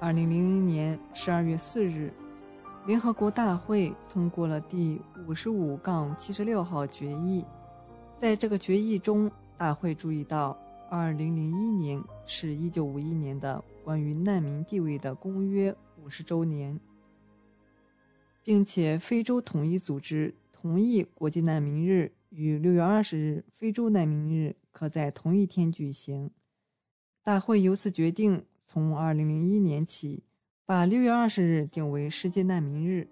[0.00, 2.12] ，2000年12月4日，
[2.86, 7.44] 联合国大会通过了第55-76号决议。
[8.16, 9.28] 在这个决议中，
[9.58, 10.56] 大会注意到
[10.92, 13.64] 2001年是一九五一年的。
[13.82, 16.78] 关于难民地位的公约五十周年，
[18.42, 26.30] 并且非洲统一组织同意国际难民日与六月二十日非洲难民日可在同一天举行。
[27.22, 30.22] 大会由此决定，从二零零一年起，
[30.66, 33.08] 把六月二十日定为世界难民日。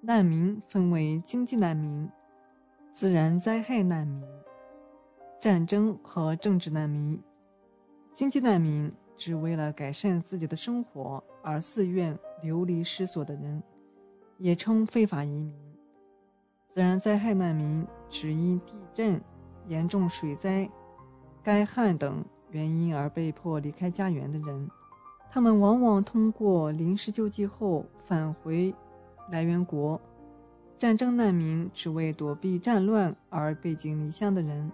[0.00, 2.08] 难民分为经济难民、
[2.90, 4.24] 自然灾害难民、
[5.40, 7.20] 战争和政治难民。
[8.12, 8.90] 经济难民。
[9.20, 13.62] 只为了改善自己的生活而自愿流离失所的人，
[14.38, 15.54] 也称非法移民。
[16.66, 19.20] 自然灾害难民只因地震、
[19.66, 20.66] 严重水灾、
[21.42, 24.70] 干旱等原因而被迫离开家园的人，
[25.30, 28.74] 他们往往通过临时救济后返回
[29.30, 30.00] 来源国。
[30.78, 34.72] 战争难民只为躲避战乱而背井离乡的人，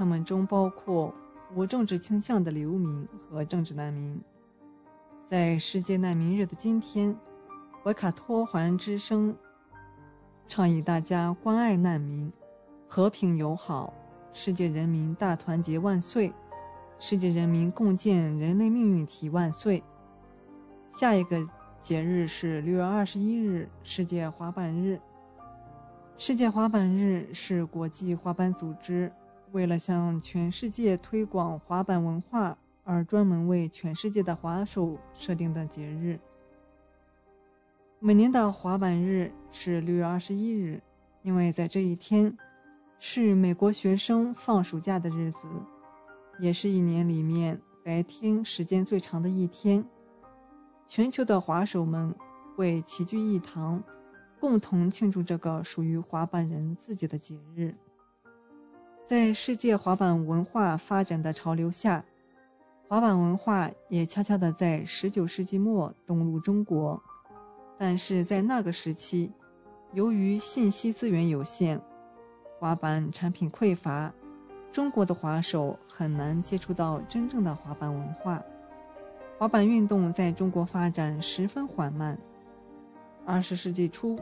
[0.00, 1.12] 他们中包括。
[1.54, 4.18] 无政治倾向的流民和政治难民，
[5.26, 7.14] 在世界难民日的今天，
[7.82, 9.36] 维卡托环之声
[10.46, 12.32] 倡议大家关爱难民，
[12.86, 13.92] 和平友好，
[14.32, 16.32] 世界人民大团结万岁，
[17.00, 19.82] 世界人民共建人类命运体万岁。
[20.92, 21.44] 下一个
[21.82, 25.00] 节日是六月二十一日，世界滑板日。
[26.16, 29.12] 世界滑板日是国际滑板组织。
[29.52, 36.18] 为了向全世界推广滑板文化而专门为全世界的滑手设定的节日。
[37.98, 40.80] 每年的滑板日是六月二十一日，
[41.22, 42.36] 因为在这一天，
[42.98, 45.46] 是美国学生放暑假的日子，
[46.38, 49.84] 也是一年里面白天时间最长的一天。
[50.88, 52.14] 全球的滑手们
[52.56, 53.82] 会齐聚一堂，
[54.40, 57.74] 共同庆祝这个属于滑板人自己的节日。
[59.10, 62.04] 在世界滑板文化发展的潮流下，
[62.86, 67.02] 滑板文化也悄悄地在19世纪末登陆中国。
[67.76, 69.32] 但是在那个时期，
[69.94, 71.80] 由于信息资源有限，
[72.60, 74.14] 滑板产品匮乏，
[74.70, 78.40] 中国的滑手很难接触到真正的滑板文化。
[79.40, 82.16] 滑板运动在中国发展十分缓慢。
[83.26, 84.20] 二十世纪初，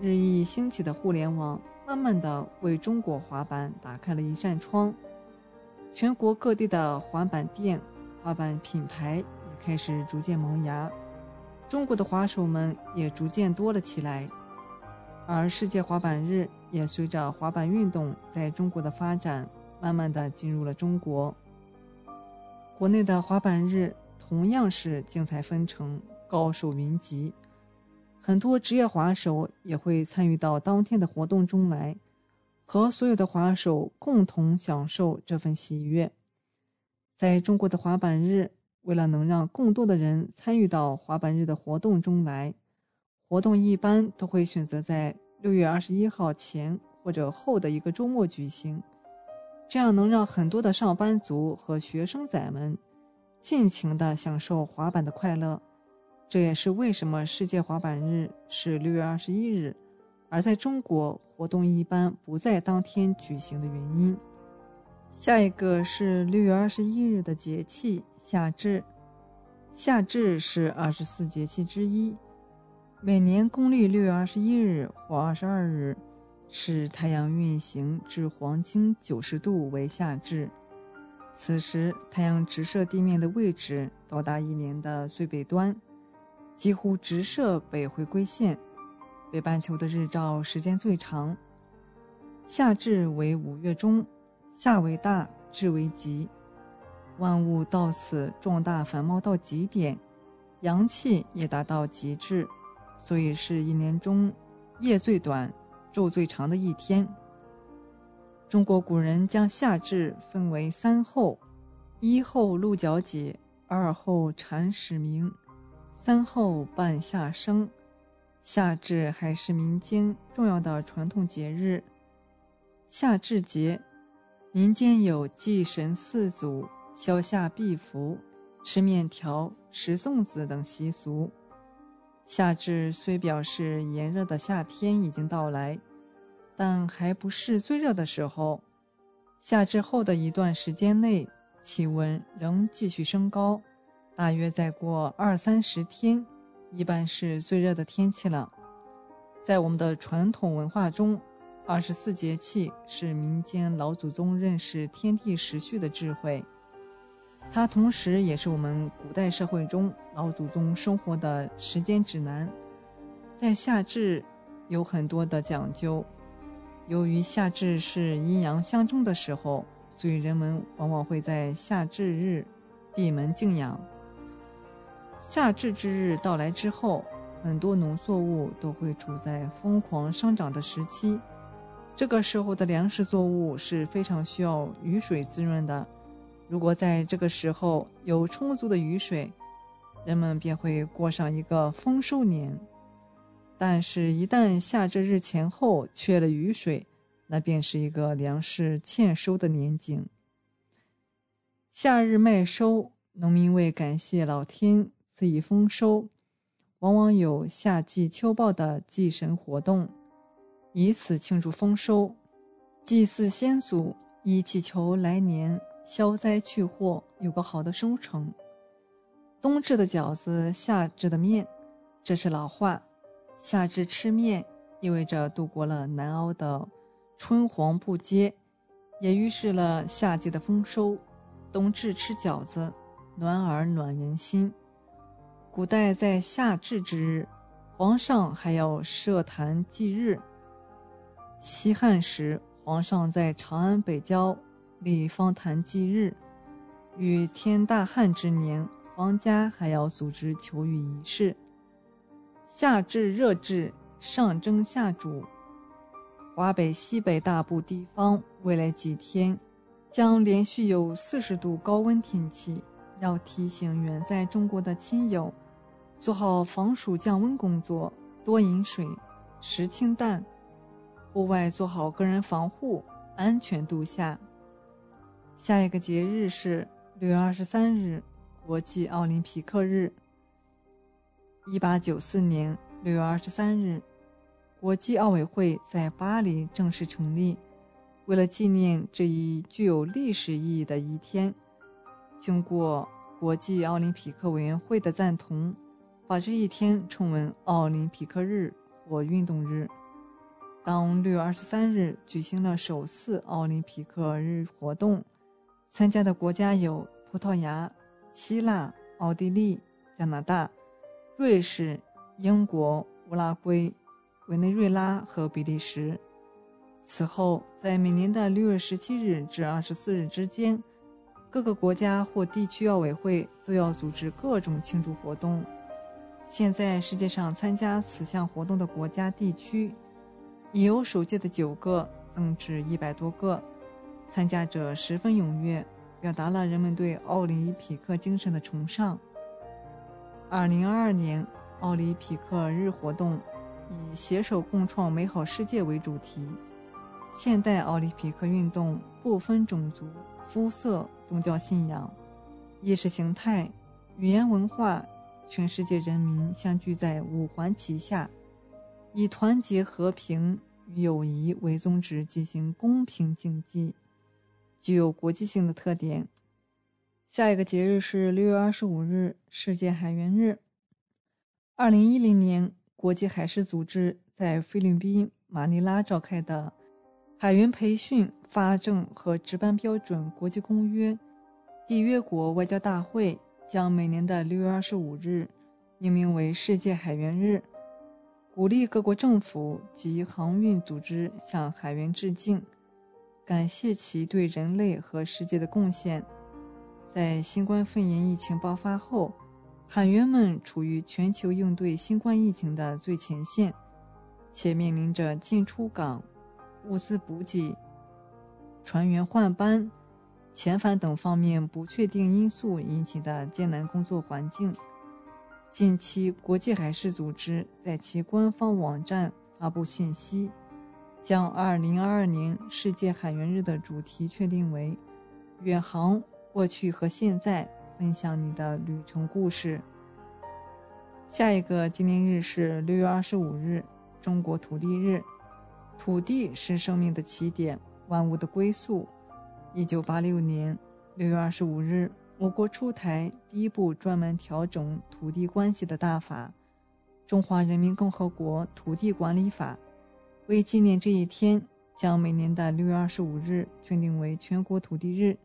[0.00, 4.92] 日益兴起的互联网慢慢的为中国滑板打开了一扇窗，
[5.94, 7.80] 全国各地的滑板店、
[8.22, 9.24] 滑板品牌也
[9.64, 10.90] 开始逐渐萌芽，
[11.68, 14.28] 中国的滑手们也逐渐多了起来。
[15.28, 19.48] 而世界滑板日也随着滑板运动在中国的发展，
[19.80, 21.32] 慢慢的进入了中国。
[22.76, 27.32] 国内的滑板日同样是精彩纷呈，高手云集，
[28.26, 31.94] 很多职业滑手也会参与到当天的活动中来，
[32.64, 36.10] 和所有的滑手共同享受这份喜悦。
[37.14, 38.50] 在中国的滑板日，
[38.82, 42.52] 为了能让更多的人参与到滑板日的活动中来。
[43.28, 48.82] 活动一般都会选择在六月二十一号前或者后的一个周末举行，
[49.68, 52.76] 这样能让很多的上班族和学生仔们
[53.40, 55.62] 尽情的享受滑板的快乐。
[56.28, 59.74] 这也是为什么世界滑板日是六月二十一日，
[60.28, 64.16] 而在中国活动一般不在当天举行的原因。
[65.12, 68.82] 下一个是六月二十一日的节气夏至，
[69.72, 72.16] 夏至是二十四节气之一。
[73.00, 75.96] 每年公历六月二十一日或二十二日，
[76.48, 80.50] 是太阳运行至黄经九十度为夏至。
[81.32, 85.74] 此时，太阳直射地面的位置到达一年的最北端，
[86.56, 88.58] 几乎直射北回归线，
[89.30, 91.36] 北半球的日照时间最长。
[92.46, 94.04] 夏至为五月中，
[94.52, 96.28] 夏为大，至为极，
[97.18, 99.98] 万物到此壮大繁茂到极点，
[100.60, 102.46] 阳气也达到极致。
[102.98, 104.32] 所以是一年中
[104.80, 105.52] 夜最短、
[105.92, 107.06] 昼最长的一天。
[108.48, 111.38] 中国古人将夏至分为三候：
[112.00, 115.30] 一候鹿角解，二候蝉始鸣，
[115.96, 117.68] 三后半夏生。
[118.42, 121.82] 夏至还是民间重要的传统节日。
[122.88, 123.80] 夏至节，
[124.52, 128.16] 民间有祭神四祖、消夏避伏、
[128.62, 131.28] 吃面条、吃粽子等习俗。
[132.24, 135.76] 夏至虽表示炎热的夏天已经到来，
[136.56, 138.60] 但还不是最热的时候。
[139.40, 141.26] 夏至后的一段时间内，
[141.64, 143.60] 气温仍继续升高，
[144.16, 146.24] 大约再过二三十天，
[146.72, 148.50] 一般是最热的天气了。
[149.42, 151.20] 在我们的传统文化中，
[151.66, 156.42] 二十四节气是民间老祖宗认识天地时序的智慧。
[157.52, 162.50] 它同时也是我们古代社会中老祖宗生活的时间指南。
[163.34, 164.24] 在夏至
[164.68, 166.02] 有很多的讲究，
[166.88, 169.62] 由于夏至是阴阳相冲的时候，
[169.94, 172.46] 所以人们往往会在夏至日
[172.94, 173.78] 闭门静养。
[175.20, 177.04] 夏至之日到来之后，
[177.42, 181.20] 很多农作物都会处在疯狂生长的时期，
[181.94, 185.86] 这个时候的粮食作物是非常需要雨水滋润的。
[186.48, 189.32] 如果在这个时候有充足的雨水，
[190.04, 192.56] 人们便会过上一个丰收年。
[193.58, 196.86] 但是，一旦夏至日前后缺了雨水，
[197.26, 200.06] 那便是一个粮食欠收的年景。
[201.72, 206.06] 夏日麦收，农民为感谢老天赐予丰收，
[206.80, 209.88] 往往有夏季秋报的祭神活动，
[210.74, 212.14] 以此庆祝丰收，
[212.84, 215.58] 祭祀先祖，以祈求来年。
[215.86, 218.30] 消灾去祸，有个好的收成。
[219.40, 221.48] 冬至的饺子，夏至的面，
[222.02, 222.82] 这是老话。
[223.38, 224.44] 夏至吃面，
[224.80, 226.68] 意味着度过了难熬的
[227.16, 228.34] 春黄不接，
[229.00, 230.98] 也预示了夏季的丰收。
[231.50, 232.70] 冬至吃饺子，
[233.16, 234.52] 暖耳暖人心。
[235.56, 237.26] 古代在夏至之日，
[237.78, 240.20] 皇上还要设坛祭日。
[241.40, 244.36] 西汉时，皇上在长安北郊。
[244.80, 246.14] 立方坛祭日，
[246.98, 251.34] 与天大旱之年，皇家还要组织求雨仪式。
[252.46, 255.24] 夏至热至，上蒸下煮。
[256.34, 259.40] 华北、西北大部地方未来几天
[259.90, 262.62] 将连续有四十度高温天气，
[263.00, 265.32] 要提醒远在中国的亲友
[265.98, 267.92] 做好防暑降温工作，
[268.24, 268.86] 多饮水，
[269.40, 270.24] 食清淡，
[271.12, 272.84] 户外做好个人防护，
[273.16, 274.18] 安全度夏。
[275.34, 276.66] 下一个节日是
[276.98, 278.02] 六月二十三日，
[278.46, 279.92] 国际奥林匹克日。
[281.46, 283.82] 一八九四年六月二十三日，
[284.60, 287.38] 国际奥委会在巴黎正式成立。
[288.06, 291.34] 为了纪念这一具有历史意义的一天，
[292.20, 295.54] 经过国际奥林匹克委员会的赞同，
[296.06, 298.52] 把这一天称为奥林匹克日
[298.84, 299.68] 或运动日。
[300.64, 305.04] 当六月二十三日举行了首次奥林匹克日活动，
[305.66, 307.70] 参加的国家有葡萄牙、
[308.12, 309.60] 希腊、奥地利、
[309.98, 310.48] 加拿大。
[311.16, 311.80] 瑞士、
[312.18, 313.72] 英国、乌拉圭、
[314.28, 315.98] 委内瑞拉和比利时。
[316.80, 320.62] 此后，在每年的六月十七日至二十四日之间，
[321.30, 325.44] 各个国家或地区奥委会都要组织各种庆祝活动。
[326.28, 329.72] 现在，世界上参加此项活动的国家地区
[330.52, 333.40] 已由首届的九个增至一百多个，
[334.08, 335.64] 参加者十分踊跃，
[336.00, 338.98] 表达了人们对奥林匹克精神的崇尚。
[340.28, 341.24] 二零二二年
[341.60, 343.18] 奥林匹克日活动
[343.70, 346.28] 以“携手共创美好世界”为主题。
[347.12, 349.86] 现代奥林匹克运动不分种族、
[350.26, 351.88] 肤色、宗教信仰、
[352.60, 353.48] 意识形态、
[353.96, 354.84] 语言文化，
[355.28, 358.08] 全世界人民相聚在五环旗下，
[358.94, 363.74] 以团结、和平与友谊为宗旨进行公平竞技，
[364.60, 366.08] 具有国际性的特点。
[367.08, 370.38] 下一个节日是六月二十五日，世界海员日。
[371.54, 376.52] 二零一零年，国际海事组织在菲律宾马尼拉召开的
[377.18, 380.98] 海员培训、发证和值班标准国际公约
[381.66, 385.28] 缔约国外交大会，将每年的六月二十五日
[385.78, 387.40] 命名为世界海员日，
[388.34, 392.42] 鼓励各国政府及航运组织向海员致敬，
[393.24, 396.04] 感谢其对人类和世界的贡献。
[396.86, 399.12] 在新冠肺炎疫情爆发后，
[399.68, 403.54] 海员们处于全球应对新冠疫情的最前线，
[404.32, 406.02] 且面临着进出港、
[406.64, 407.54] 物资补给、
[408.64, 409.70] 船员换班、
[410.36, 414.54] 遣返等方面不确定因素引起的艰难工作环境。
[415.50, 420.30] 近期，国际海事组织在其官方网站发布信息，
[421.02, 424.76] 将2022年世界海员日的主题确定为
[425.42, 426.02] “远航”。
[426.34, 429.58] 过去和现在，分享你的旅程故事。
[431.08, 433.64] 下一个纪念日是六月二十五日，
[434.02, 435.02] 中国土地日。
[435.78, 437.58] 土地是生命的起点，
[437.88, 438.86] 万物的归宿。
[439.56, 440.56] 一九八六年
[440.96, 446.30] 六月二十五日，我国出台第一部专门调整土地关系的大法
[447.08, 449.54] 《中华人民共和国土地管理法》。
[450.26, 451.40] 为纪念这一天，
[451.74, 455.16] 将每年的六月二十五日确定为全国土地日。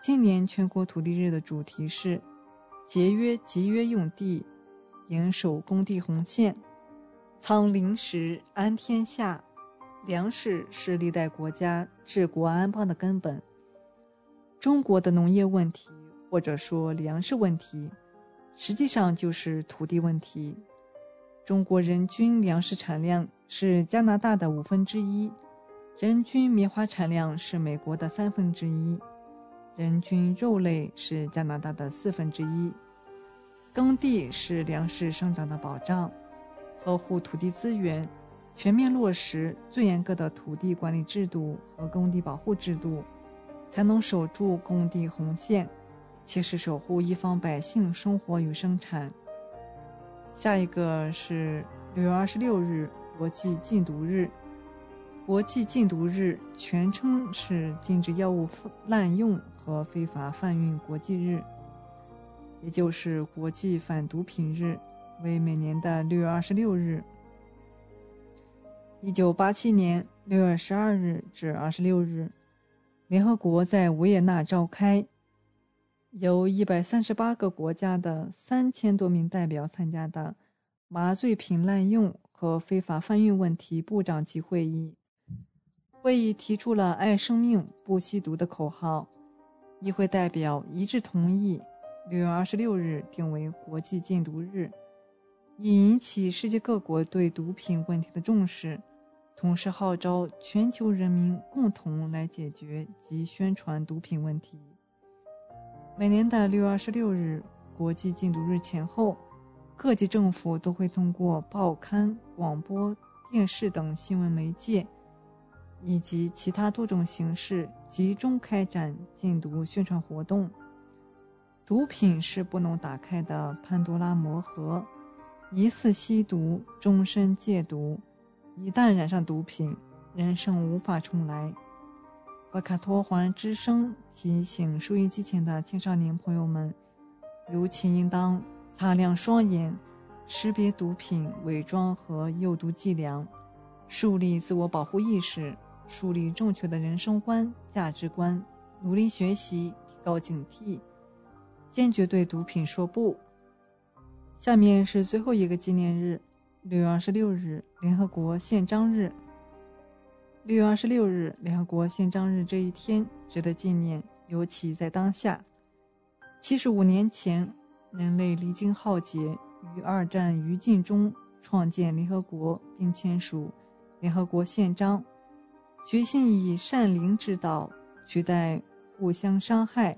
[0.00, 2.20] 今年全国土地日的主题是
[2.84, 4.44] “节约集约用地，
[5.06, 6.56] 严守工地红线，
[7.38, 9.44] 仓临时安天下”。
[10.06, 13.42] 粮食是历代国家治国安邦的根本。
[14.60, 15.90] 中国的农业问题，
[16.30, 17.90] 或者说粮食问题，
[18.54, 20.56] 实际上就是土地问题。
[21.44, 25.32] 中国人均粮食产量是加拿大的五分之一，
[25.98, 28.98] 人均棉花产量是美国的三分之一。
[29.76, 32.72] 人均肉类是加拿大的四分之一，
[33.72, 36.10] 耕地是粮食生长的保障，
[36.78, 38.08] 呵护土地资源，
[38.56, 43.04] 全面落实最严格的土地管理制度和耕地保护制度，
[43.70, 45.68] 才能守住工地红线，
[46.24, 49.12] 切实守护一方百姓生活与生产。
[50.32, 51.64] 下一个是
[51.94, 54.28] 六月二十六日，国际禁毒日。
[55.26, 58.48] 国际禁毒日全称是禁止药物
[58.86, 59.40] 滥用。
[59.66, 61.42] 和非法贩运国际日，
[62.62, 64.78] 也就是国际反毒品日，
[65.24, 67.02] 为每年的六月二十六日。
[69.06, 72.28] 一九八七年六月十二日至二十六日，
[73.06, 75.06] 联合国在维也纳召开，
[76.10, 80.34] 由一百三十八个国家的三千多名代表参加的
[80.88, 84.96] 麻醉品滥用和非法贩运问题部长级会议。
[85.92, 89.08] 会议提出了“爱生命，不吸毒”的口号。
[89.80, 91.62] 议会代表一致同意，
[92.10, 94.68] 六月二十六日定为国际禁毒日，
[95.58, 98.80] 以引起世界各国对毒品问题的重视，
[99.36, 104.58] 同时号召全球人民共同来解决及宣传毒品问题。
[105.98, 107.42] 每年的六月二十六日
[107.76, 109.14] 国际禁毒日前后，
[109.76, 112.96] 各级政府都会通过报刊、广播
[113.30, 114.86] 电视等新闻媒介，
[115.82, 120.50] 以及其他多种形式，集中开展禁毒宣传活动。
[121.66, 124.82] 毒品是不能打开的潘多拉魔盒，
[125.52, 128.00] 一次吸毒，终身戒毒。
[128.58, 129.76] 一旦染上毒品，
[130.14, 131.52] 人生无法重来。
[132.50, 136.74] 怀卡托环之声提醒收音机前的青少年朋友们，
[137.52, 138.42] 尤其应当
[138.72, 139.76] 擦亮双眼。
[140.28, 143.24] 识别毒品伪装和诱毒伎俩，
[143.86, 145.54] 树立自我保护意识，
[145.86, 148.42] 树立正确的人生观、价值观，
[148.80, 150.80] 努力学习，提高警惕，
[151.70, 153.14] 坚决对毒品说不。
[154.38, 156.20] 下面是最后一个纪念日，
[156.68, 159.12] 六月二十六日，联合国宪章日。
[160.42, 165.40] 六月二十六日，联合国宪章日这一天值得纪念，尤其在当下。
[166.40, 167.54] 七十五年前，
[167.92, 169.38] 人类历经浩劫。
[169.76, 173.48] 于二战余烬中创建联合国，并签署
[174.00, 175.04] 联合国宪章，
[175.86, 177.70] 决心以善灵之道
[178.04, 178.60] 取代
[178.98, 179.96] 互相伤害，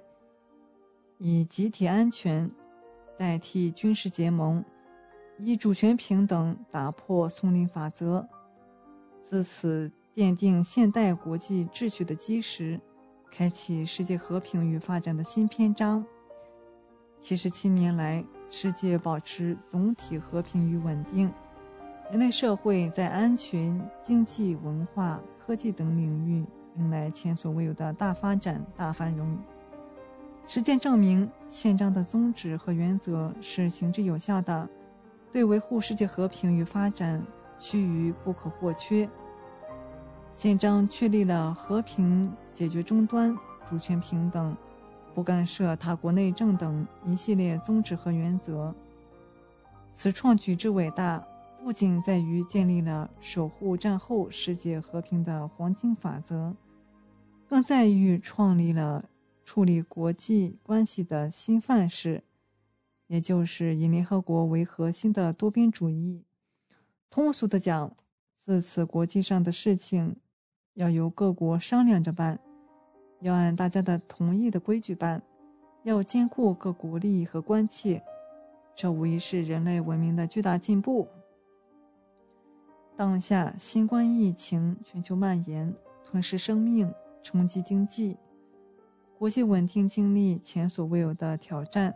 [1.16, 2.50] 以集体安全
[3.16, 4.62] 代替军事结盟，
[5.38, 8.28] 以主权平等打破丛林法则，
[9.20, 12.80] 自此奠定现代国际秩序的基石，
[13.30, 16.04] 开启世界和平与发展的新篇章。
[17.18, 18.24] 七十七年来。
[18.50, 21.30] 世界保持总体和平与稳定，
[22.10, 26.42] 人类社会在安全、经济、文化、科技等领域
[26.78, 29.36] 迎来前所未有的大发展、大繁荣。
[30.46, 34.66] 实践证明，宪章的宗旨和原则是行之有效的，
[35.30, 37.22] 对维护世界和平与发展
[37.58, 39.08] 趋于不可或缺。
[40.32, 43.36] 宪章确立了和平解决争端、
[43.66, 44.56] 主权平等。
[45.14, 48.72] 不干涉他国内政等一系列宗旨和原则。
[49.92, 51.26] 此创举之伟大，
[51.60, 56.54] 不仅在于建立了守护战后世界和平的黄金法则，
[57.48, 59.06] 更在于创立了
[59.44, 62.22] 处理国际关系的新范式，
[63.08, 66.24] 也就是以联合国为核心的多边主义。
[67.10, 67.96] 通俗的讲，
[68.36, 70.16] 自此国际上的事情
[70.74, 72.38] 要由各国商量着办。
[73.20, 75.20] 要按大家的同意的规矩办，
[75.82, 78.00] 要兼顾各国利益和关切，
[78.76, 81.08] 这无疑是人类文明的巨大进步。
[82.96, 85.74] 当下新冠疫情全球蔓延，
[86.04, 88.16] 吞噬生命，冲击经济，
[89.18, 91.92] 国际稳定经历前所未有的挑战。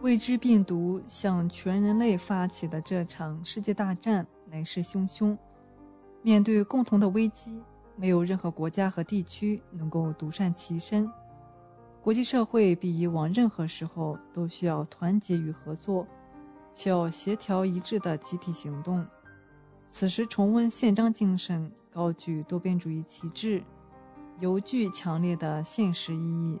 [0.00, 5.36] 未知病毒向全人类发起的这场世界大战来势汹汹，
[6.22, 7.60] 面对共同的危机。
[7.96, 11.10] 没有任何国家和地区能够独善其身，
[12.00, 16.06] 国际社会比以往任何时候都需要团结与合作，
[16.76, 19.04] 需要协调一致的集体行动。
[19.88, 23.64] 此时重温宪章精神，高举多边主义旗帜，
[24.38, 26.60] 尤具强烈的现实意义。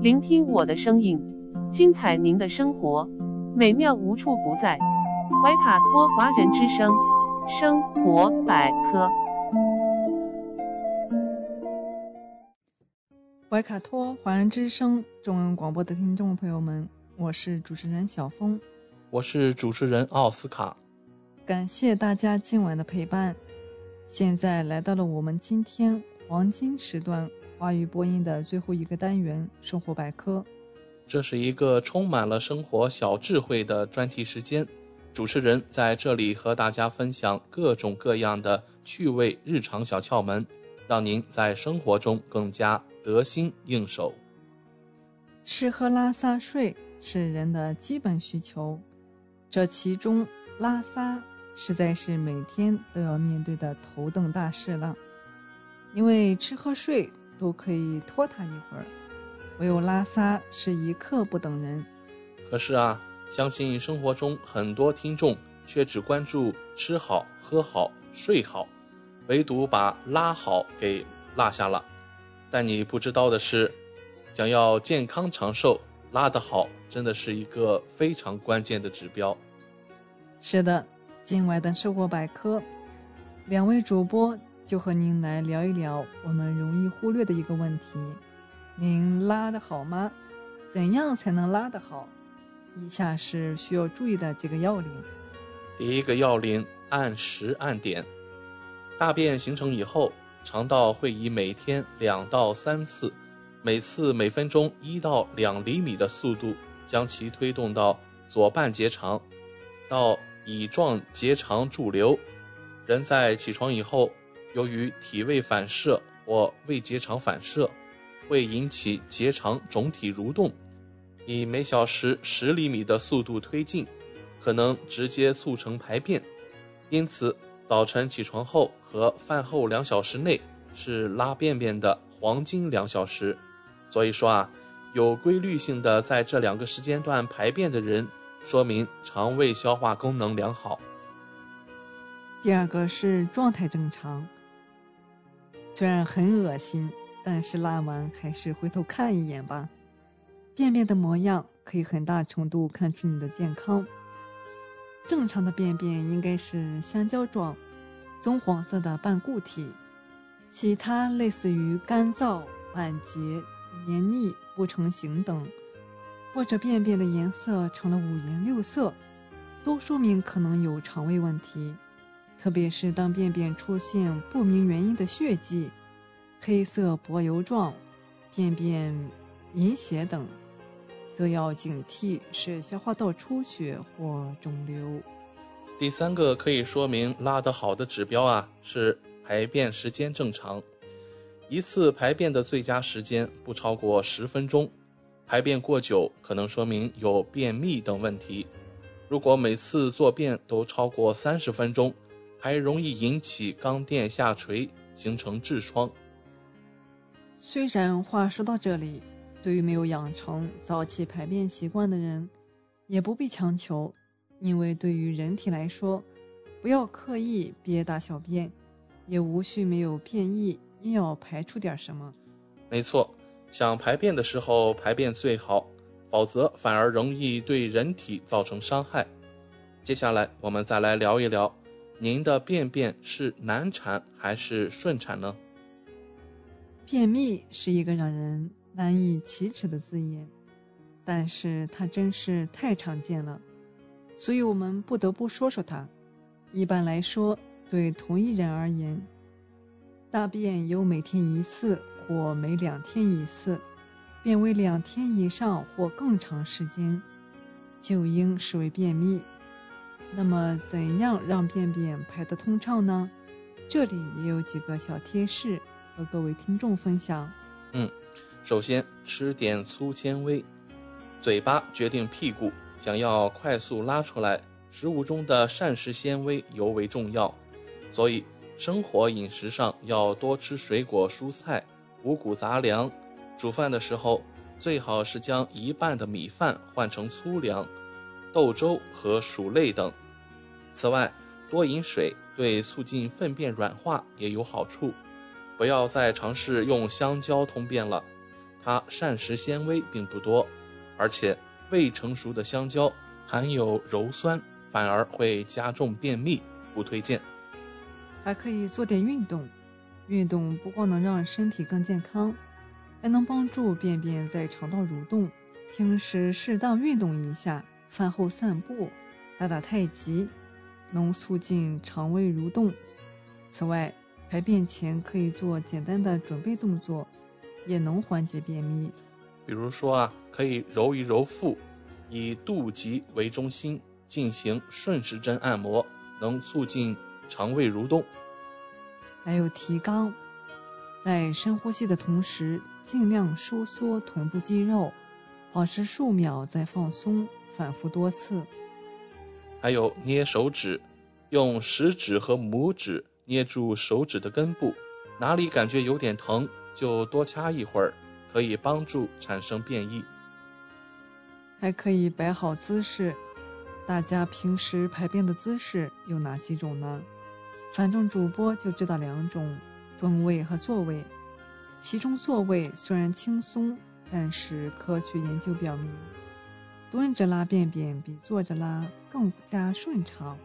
[0.00, 1.20] 聆听我的声音，
[1.72, 3.08] 精彩您的生活，
[3.54, 4.78] 美妙无处不在。
[5.42, 6.92] 怀卡托华人之声。
[7.48, 9.10] 生活百科，
[13.50, 18.60] 怀卡托华人之声中文广播的听众朋友们，我是主持人小峰，
[19.10, 20.76] 我是主持人奥斯卡，
[21.44, 23.34] 感谢大家今晚的陪伴。
[24.06, 27.28] 现在来到了我们今天黄金时段
[27.62, 30.44] 华语播音的最后一个单元——生活百科。
[31.06, 34.66] 这是一个充满了生活小智慧的专题时间。
[35.12, 40.44] 主持人在这里和大家分享各种各样的趣味日常小窍门，
[40.88, 44.12] 让您在生活中更加得心应手。
[45.44, 48.76] 吃喝拉撒睡是人的基本需求，
[49.48, 50.26] 这其中
[50.58, 51.22] 拉撒
[51.54, 54.92] 实在是每天都要面对的头等大事了。
[55.94, 57.08] 因为吃喝睡
[57.42, 58.86] 都可以拖沓一会儿，
[59.58, 61.84] 唯有拉撒是一刻不等人。
[62.48, 63.00] 可是啊。
[63.30, 68.68] 相信生活中很多听众却只关注吃好、喝好、睡好，
[69.26, 71.02] 唯独把拉好给
[71.34, 71.82] 落下了。
[72.50, 73.72] 但你不知道的是，
[74.34, 79.34] 想要健康长寿，拉得好真的是一个非常关键的指标。
[80.42, 80.86] 是的，
[81.24, 82.62] 今晚的生活百科，
[83.46, 84.38] 两位主播
[84.72, 87.98] 就和您来聊一聊我们容易忽略的一个问题：
[88.74, 90.10] 您拉得好吗？
[90.70, 92.08] 怎样才能拉得好？
[92.80, 94.90] 以下是需要注意的几个要领。
[95.76, 98.02] 第一个要领：按时按点。
[98.98, 100.10] 大便形成以后，
[100.42, 103.12] 肠道会以每天两到三次，
[103.60, 106.54] 每次每分钟一到两厘米的速度，
[106.86, 109.20] 将其推动到左半结肠，
[109.86, 112.18] 到乙状结肠驻留。
[112.86, 114.10] 人在起床以后，
[114.54, 117.70] 由于体位反射或胃结肠反射，
[118.28, 120.52] 会引起结肠总体蠕动，
[121.26, 123.86] 以每小时十厘米的速度推进，
[124.40, 126.22] 可能直接促成排便。
[126.90, 127.34] 因此，
[127.66, 130.40] 早晨起床后和饭后两小时内
[130.74, 133.36] 是拉便便的黄金两小时。
[133.90, 134.50] 所以说啊，
[134.92, 138.06] 有规律性的在这两个时间段排便的人，
[138.44, 140.78] 说明肠胃消化功能良好。
[142.42, 144.26] 第二个是状态正常，
[145.74, 146.92] 虽然很恶心，
[147.24, 149.66] 但是拉完还是回头看一眼吧。
[150.54, 153.82] 便便的模样可以很大程度看出你的健康。
[155.06, 157.56] 正常的便便应该是香蕉状、
[158.20, 159.72] 棕黄色的半固体，
[160.50, 162.42] 其他类似于干燥、
[162.74, 163.18] 板结、
[163.86, 165.42] 黏腻、不成形等，
[166.34, 168.92] 或者便便的颜色成了五颜六色，
[169.64, 171.74] 都说明可能有肠胃问题。
[172.42, 175.70] 特别是当便便出现不明原因的血迹、
[176.40, 177.72] 黑色柏油状、
[178.34, 178.92] 便便
[179.54, 180.26] 隐血等，
[181.14, 185.00] 则要警惕是消化道出血或肿瘤。
[185.78, 190.60] 第三个可以说明拉得好的指标啊，是排便时间正常。
[191.48, 194.68] 一次排便的最佳时间不超过十分钟，
[195.28, 198.48] 排便过久可能说明有便秘等问题。
[199.08, 201.94] 如果每次坐便都超过三十分钟，
[202.42, 205.88] 还容易引起肛垫下垂，形成痔疮。
[207.40, 209.00] 虽然话说到这里，
[209.44, 212.28] 对于没有养成早起排便习惯的人，
[212.88, 213.94] 也不必强求，
[214.40, 216.02] 因为对于人体来说，
[216.60, 218.50] 不要刻意憋大小便，
[219.06, 222.12] 也无需没有便意硬要排出点什么。
[222.68, 223.14] 没错，
[223.52, 225.64] 想排便的时候排便最好，
[226.10, 229.06] 否则反而容易对人体造成伤害。
[229.84, 231.56] 接下来我们再来聊一聊。
[232.02, 235.32] 您的便便是难产还是顺产呢？
[236.84, 240.26] 便秘是一个让人难以启齿的字眼，
[241.04, 243.40] 但是它真是太常见了，
[244.16, 245.88] 所以我们不得不说说它。
[246.52, 247.38] 一般来说，
[247.70, 249.00] 对同一人而言，
[250.10, 253.60] 大便有每天一次或每两天一次，
[254.24, 257.00] 便为两天以上或更长时间，
[257.80, 259.20] 就应视为便秘。
[260.14, 263.10] 那么，怎样让便便排得通畅呢？
[263.66, 265.58] 这里也有几个小贴士
[265.96, 267.30] 和各位听众分享。
[267.72, 267.90] 嗯，
[268.44, 270.44] 首先吃点粗纤维，
[271.20, 272.52] 嘴巴决定屁股。
[272.78, 274.38] 想要快速拉出来，
[274.70, 277.34] 食物中的膳食纤维尤为重要，
[277.90, 278.24] 所以
[278.58, 281.64] 生活饮食上要多吃水果、蔬菜、
[282.02, 282.90] 五谷杂粮。
[283.38, 284.22] 煮饭的时候，
[284.58, 287.66] 最好是将一半的米饭换成粗粮、
[288.32, 289.90] 豆粥和薯类等。
[290.72, 291.12] 此外，
[291.50, 294.92] 多饮水对促进粪便软化也有好处。
[295.58, 298.02] 不要再尝试用香蕉通便了，
[298.64, 300.46] 它膳食纤维并不多，
[300.96, 301.36] 而且
[301.70, 302.92] 未成熟的香蕉
[303.26, 304.40] 含有鞣酸，
[304.70, 306.42] 反而会加重便秘，
[306.74, 307.20] 不推荐。
[308.24, 309.48] 还可以做点运动，
[310.08, 312.34] 运动不光能让身体更健康，
[313.00, 315.30] 还能帮助便便在肠道蠕动。
[315.70, 318.90] 平时适当运动一下，饭后散步，
[319.38, 320.28] 打打太极。
[320.92, 322.72] 能促进肠胃蠕动。
[323.48, 323.92] 此外，
[324.30, 327.06] 排便前可以做简单的准备动作，
[327.66, 328.92] 也能缓解便秘。
[329.44, 331.58] 比如说啊，可以揉一揉腹，
[332.08, 335.84] 以肚脐为中心进行顺时针按摩，
[336.20, 336.96] 能促进
[337.28, 338.04] 肠胃蠕动。
[339.24, 340.12] 还有提肛，
[341.04, 344.92] 在深呼吸的同时，尽量收缩臀部肌肉，
[345.52, 348.42] 保持数秒再放松，反复多次。
[349.62, 350.80] 还有捏手指，
[351.30, 354.74] 用食指和拇指捏住手指的根部，
[355.20, 357.94] 哪里感觉有点疼，就多掐一会儿，
[358.32, 360.04] 可以帮助产生便意。
[361.60, 363.14] 还可以摆好姿势，
[363.86, 367.00] 大家平时排便的姿势有哪几种呢？
[367.72, 369.56] 反正主播就知道两种：
[370.00, 371.04] 蹲位和坐位。
[371.80, 373.78] 其中坐位虽然轻松，
[374.10, 375.88] 但是科学研究表明，
[376.92, 380.38] 蹲着拉便便比坐着拉更加顺畅。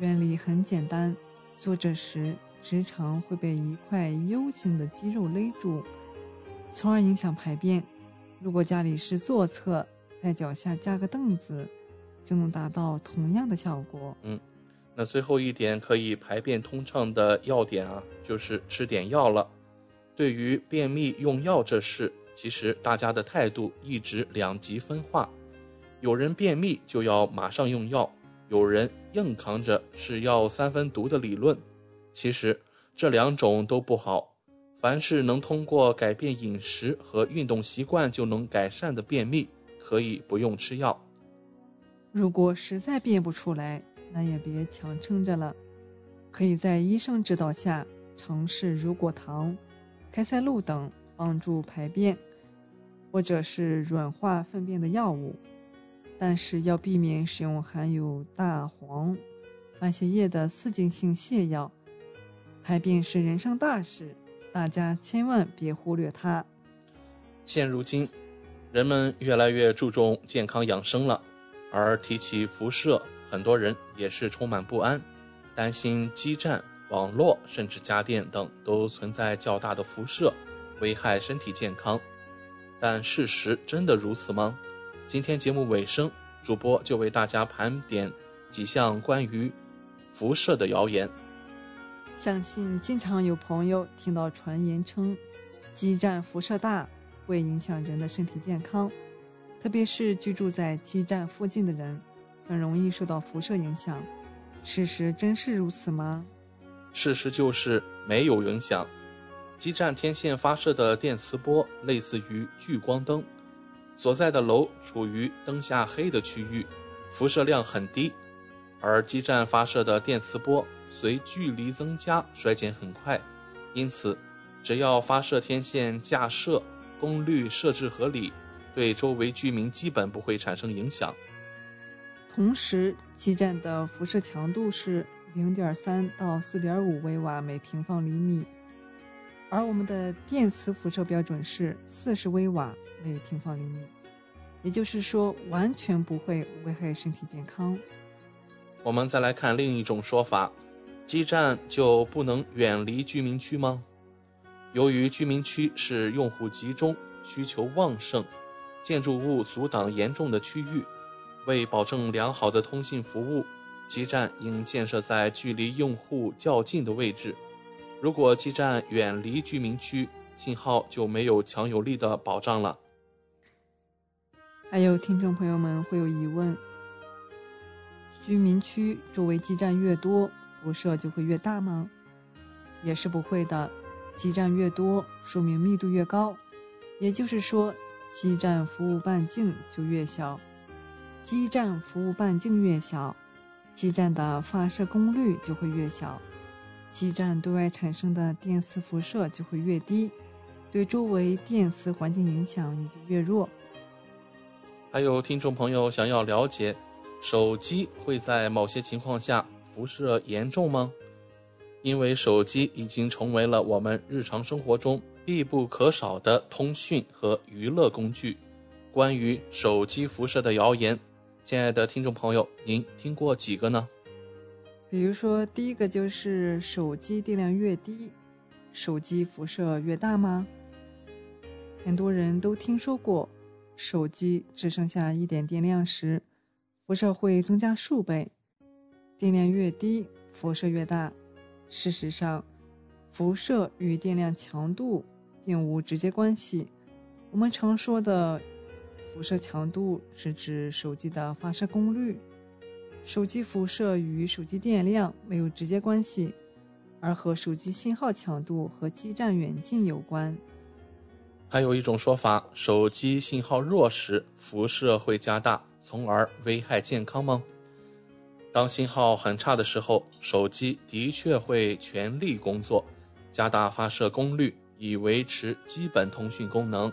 [0.00, 1.14] 原理很简单，
[1.54, 5.84] 坐着时直肠会被一块 U 型的肌肉勒住，
[6.72, 7.84] 从而影响排便。
[8.40, 9.86] 如果家里是坐厕，
[10.22, 11.68] 在脚下加个凳子。
[12.22, 14.14] 就能达到同样的效果。
[14.22, 14.38] 嗯，
[14.94, 19.48] 那最后一点可以排便通畅的要点啊，就是吃点药了。
[20.14, 25.28] 对于便秘用药这事，其实大家的态度一直两极分化。
[26.00, 28.10] 有人便秘就要马上用药，
[28.48, 31.56] 有人硬扛着是药三分毒的理论。
[32.14, 32.58] 其实
[32.96, 34.34] 这两种都不好。
[34.76, 39.46] 凡是能通过改变饮食和运动习惯就能改善的便秘，
[39.78, 40.98] 可以不用吃药。
[42.12, 45.54] 如果实在便不出来，那也别强撑着了，
[46.30, 47.86] 可以在医生指导下
[48.16, 49.54] 尝试乳果糖、
[50.10, 52.16] 开塞露等帮助排便，
[53.12, 55.36] 或者是软化粪便的药物。
[56.20, 59.16] 但是要避免使用含有大黄、
[59.78, 61.72] 番泻叶的刺激性泻药。
[62.62, 64.14] 排便是人生大事，
[64.52, 66.44] 大家千万别忽略它。
[67.46, 68.06] 现如今，
[68.70, 71.22] 人们越来越注重健康养生了。
[71.72, 75.00] 而提起辐射，很多人也是充满不安，
[75.54, 80.34] 担心基站、网络甚至家电等都存在较大的辐射，
[80.80, 81.98] 危害身体健康。
[82.78, 84.58] 但事实真的如此吗？
[85.10, 86.08] 今天节目尾声，
[86.40, 88.08] 主播就为大家盘点
[88.48, 89.50] 几项关于
[90.12, 91.10] 辐射的谣言。
[92.16, 95.16] 相信经常有朋友听到传言称，
[95.72, 96.88] 基站辐射大，
[97.26, 98.88] 会影响人的身体健康。
[99.60, 102.00] 特别是居住在基站附近的人，
[102.46, 104.00] 很容易受到辐射影响。
[104.62, 106.24] 事实真是如此吗？
[106.92, 108.86] 事实就是没有影响。
[109.58, 113.24] 基站天线发射的电磁波类似于聚光灯，
[114.00, 116.66] 所在的楼处于灯下黑的区域，
[117.10, 118.10] 辐射量很低。
[118.80, 123.20] 而基站发射的电磁波随距离增加衰减很快，
[123.74, 124.16] 因此，
[124.62, 126.62] 只要发射天线架设、
[126.98, 128.32] 功率设置合理。
[128.74, 131.14] 对周围居民基本不会产生影响。
[132.34, 135.04] 同时，基站的辐射强度是
[135.34, 138.46] 零点三到四点五微瓦每平方厘米，
[139.50, 142.74] 而我们的电磁辐射标准是四十微瓦
[143.04, 143.78] 每平方厘米，
[144.62, 147.78] 也就是说，完全不会危害身体健康。
[148.82, 150.50] 我们再来看另一种说法：
[151.06, 153.82] 基站就不能远离居民区吗？
[154.72, 158.24] 由于居民区是用户集中、需求旺盛。
[158.82, 160.82] 建筑物阻挡严重的区域，
[161.44, 163.44] 为保证良好的通信服务，
[163.86, 167.36] 基站应建设在距离用户较近的位置。
[168.00, 170.08] 如果基站远离居民区，
[170.38, 172.78] 信号就没有强有力的保障了。
[174.70, 176.56] 还有听众朋友们会有疑问：
[178.22, 180.30] 居民区周围基站越多，
[180.62, 181.90] 辐射就会越大吗？
[182.84, 183.68] 也是不会的，
[184.14, 186.36] 基站越多，说明密度越高，
[187.00, 187.74] 也就是说。
[188.12, 190.40] 基站服务半径就越小，
[191.22, 193.14] 基站服务半径越小，
[193.72, 196.20] 基站的发射功率就会越小，
[196.90, 200.10] 基站对外产生的电磁辐射就会越低，
[200.72, 203.48] 对周围电磁环境影响也就越弱。
[204.92, 206.74] 还有听众朋友想要了解，
[207.22, 210.92] 手机会在某些情况下辐射严重吗？
[211.82, 215.00] 因为手机已经成为了我们日常生活中。
[215.22, 218.36] 必不可少的通讯和娱乐工具。
[218.90, 220.98] 关于手机辐射的谣言，
[221.44, 223.86] 亲爱的听众朋友，您听过几个呢？
[224.88, 228.10] 比如说，第一个就是手机电量越低，
[228.72, 230.44] 手机辐射越大吗？
[231.84, 233.28] 很多人都听说过，
[233.82, 236.22] 手机只剩下一点电量时，
[236.86, 238.30] 辐射会增加数倍。
[239.16, 241.10] 电量越低，辐射越大。
[241.68, 242.44] 事实上，
[243.10, 245.04] 辐射与电量强度。
[245.42, 246.68] 并无直接关系。
[247.30, 248.40] 我们常说的
[249.12, 252.20] 辐射强度是指手机的发射功率。
[253.02, 256.32] 手机辐射与手机电量没有直接关系，
[257.00, 260.36] 而和手机信号强度和基站远近有关。
[261.52, 267.42] 还有一种说法，手机信号弱时，辐射会加大，从而危害健康吗？
[268.52, 272.86] 当信号很差的时候，手机的确会全力工作，
[273.32, 274.56] 加大发射功率。
[274.82, 276.90] 以维持基本通讯功能，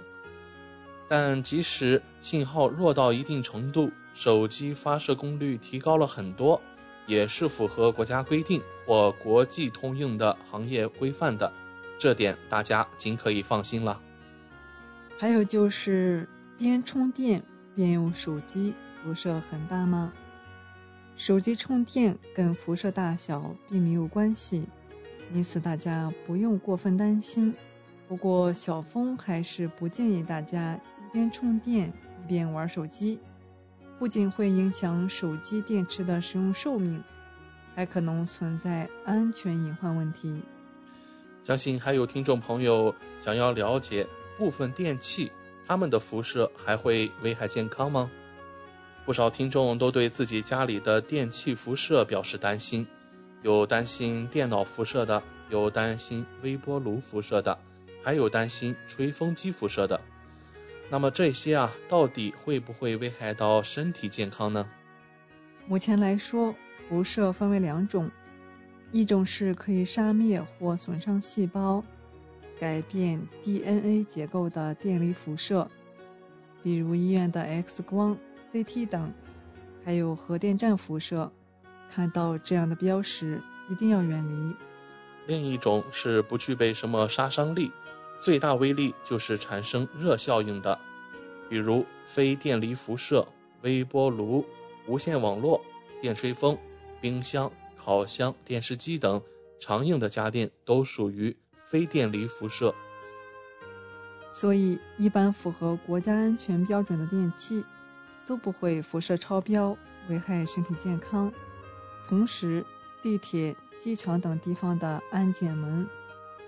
[1.08, 6.62] 但即使信号弱到一定程度，手机发射功率提高了很多，
[7.06, 11.50] 也是符合国家规定或国际通用的行业规范的，
[11.98, 14.02] 这点大家尽可以放心了。
[15.20, 16.28] 还有就是
[16.58, 17.42] 边充电
[17.76, 18.74] 边用手机，
[19.04, 20.14] 辐射很大吗？
[21.16, 24.68] 手机充电跟辐射大小并没有关系，
[25.34, 27.54] 因此大家不用过分担心。
[28.08, 33.20] 不过小峰还是不建议大家一边充电一边玩手机，
[33.98, 37.04] 不仅会影响手机电池的使用寿命，
[37.74, 40.42] 还可能存在安全隐患问题。
[41.44, 44.08] 相信还有听众朋友想要了解
[44.38, 45.32] 部分电器，
[45.66, 48.10] 它们的辐射还会危害健康吗？
[49.06, 52.86] 不少听众都对自己家里的电器辐射表示担心，
[53.42, 57.58] 有担心电脑辐射的，有担心微波炉辐射的，
[58.04, 60.00] 还有担心吹风机辐射的。
[60.90, 64.66] 那么这些啊，到底会不会危害到身体健康呢？
[65.68, 66.54] 目前来说，
[66.88, 68.10] 辐射分为两种，
[68.92, 71.84] 一种是可以杀灭或损伤细胞、
[72.60, 75.68] 改变 DNA 结构的电离辐射，
[76.64, 78.18] 比如医院的 X 光。
[78.54, 79.14] CT 等，
[79.84, 81.30] 还有核电站辐射，
[81.90, 84.56] 看到这样的标识一定要远离。
[85.28, 87.70] 另一种是不具备什么杀伤力，
[88.22, 90.80] 最大威力就是产生热效应的，
[91.50, 93.28] 比如非电离辐射、
[93.64, 94.46] 微波炉、
[94.88, 95.62] 无线网络、
[96.02, 96.58] 电吹风、
[97.02, 99.22] 冰箱、烤箱、电视机等
[99.60, 101.36] 常用的家电都属于
[101.70, 102.74] 非电离辐射。
[104.30, 107.66] 所以，一般符合国家安全标准的电器。
[108.28, 109.74] 都不会辐射超标，
[110.10, 111.32] 危害身体健康。
[112.10, 112.62] 同时，
[113.02, 115.88] 地铁、机场等地方的安检门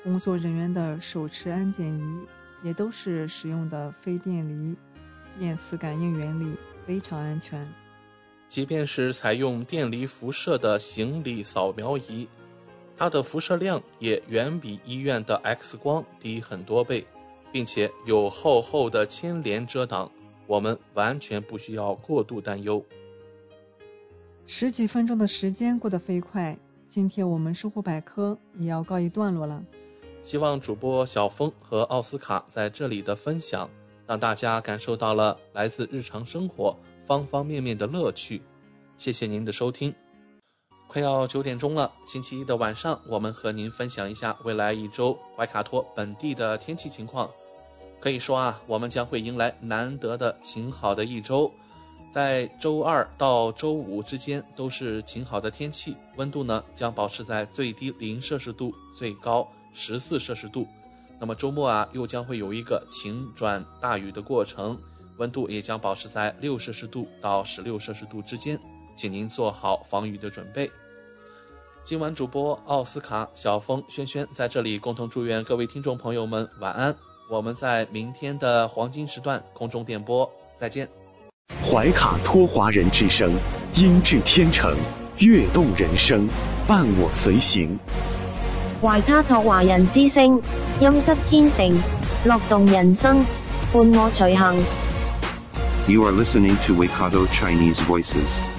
[0.03, 2.27] 工作人员的手持安检仪
[2.61, 4.75] 也都是使用的非电离
[5.37, 7.65] 电磁感应原理，非常安全。
[8.49, 12.27] 即便是采用电离辐射的行李扫描仪，
[12.99, 17.07] 它的辐射量也远比医院的 X 光低很多倍，
[17.49, 20.11] 并且有厚厚的铅帘遮挡。
[20.45, 22.84] 我们完全不需要过度担忧。
[24.45, 26.57] 十几分钟的时间过得飞快，
[26.89, 29.63] 今天我们生活百科也要告一段落了。
[30.26, 33.69] 希望主播小峰和奥斯卡在这里的分享，
[34.05, 38.41] 让大家感受到了来自日常生活方方面面的乐趣。
[38.97, 39.95] 谢谢您的收听。
[40.89, 47.29] 快要九点钟了，星期一的晚上，我们和您分享一下未来一周怀卡托本地的天气情况。
[47.99, 51.53] 可以说啊，我们将会迎来难得的晴好的一周，
[52.11, 60.67] 在周二到周五之间都是晴好的天气，温度呢将保持在最低零摄氏度，最高十四摄氏度。
[61.19, 64.75] 那么周末啊，又将会有一个晴转大雨的过程，
[65.17, 68.59] 温度也将保持在六摄氏度到十六摄氏度之间，
[68.99, 70.69] 请您做好防雨的准备。
[71.85, 76.93] 今晚主播奥斯卡、小峰、轩轩在这里共同祝愿各位听众朋友们晚安。
[77.31, 80.85] 我们在明天的黄金时段空中电波再见。
[81.63, 83.31] 怀卡托华人之声，
[83.73, 84.76] 音质天成，
[85.19, 86.27] 悦动人生，
[86.67, 87.80] 伴我随行。
[88.81, 90.41] 怀卡托华人之声，
[90.81, 91.73] 音质天成，
[92.26, 93.26] 乐动人生，
[93.71, 94.57] 伴我随行。
[95.88, 98.59] You are listening to Waikato Chinese Voices.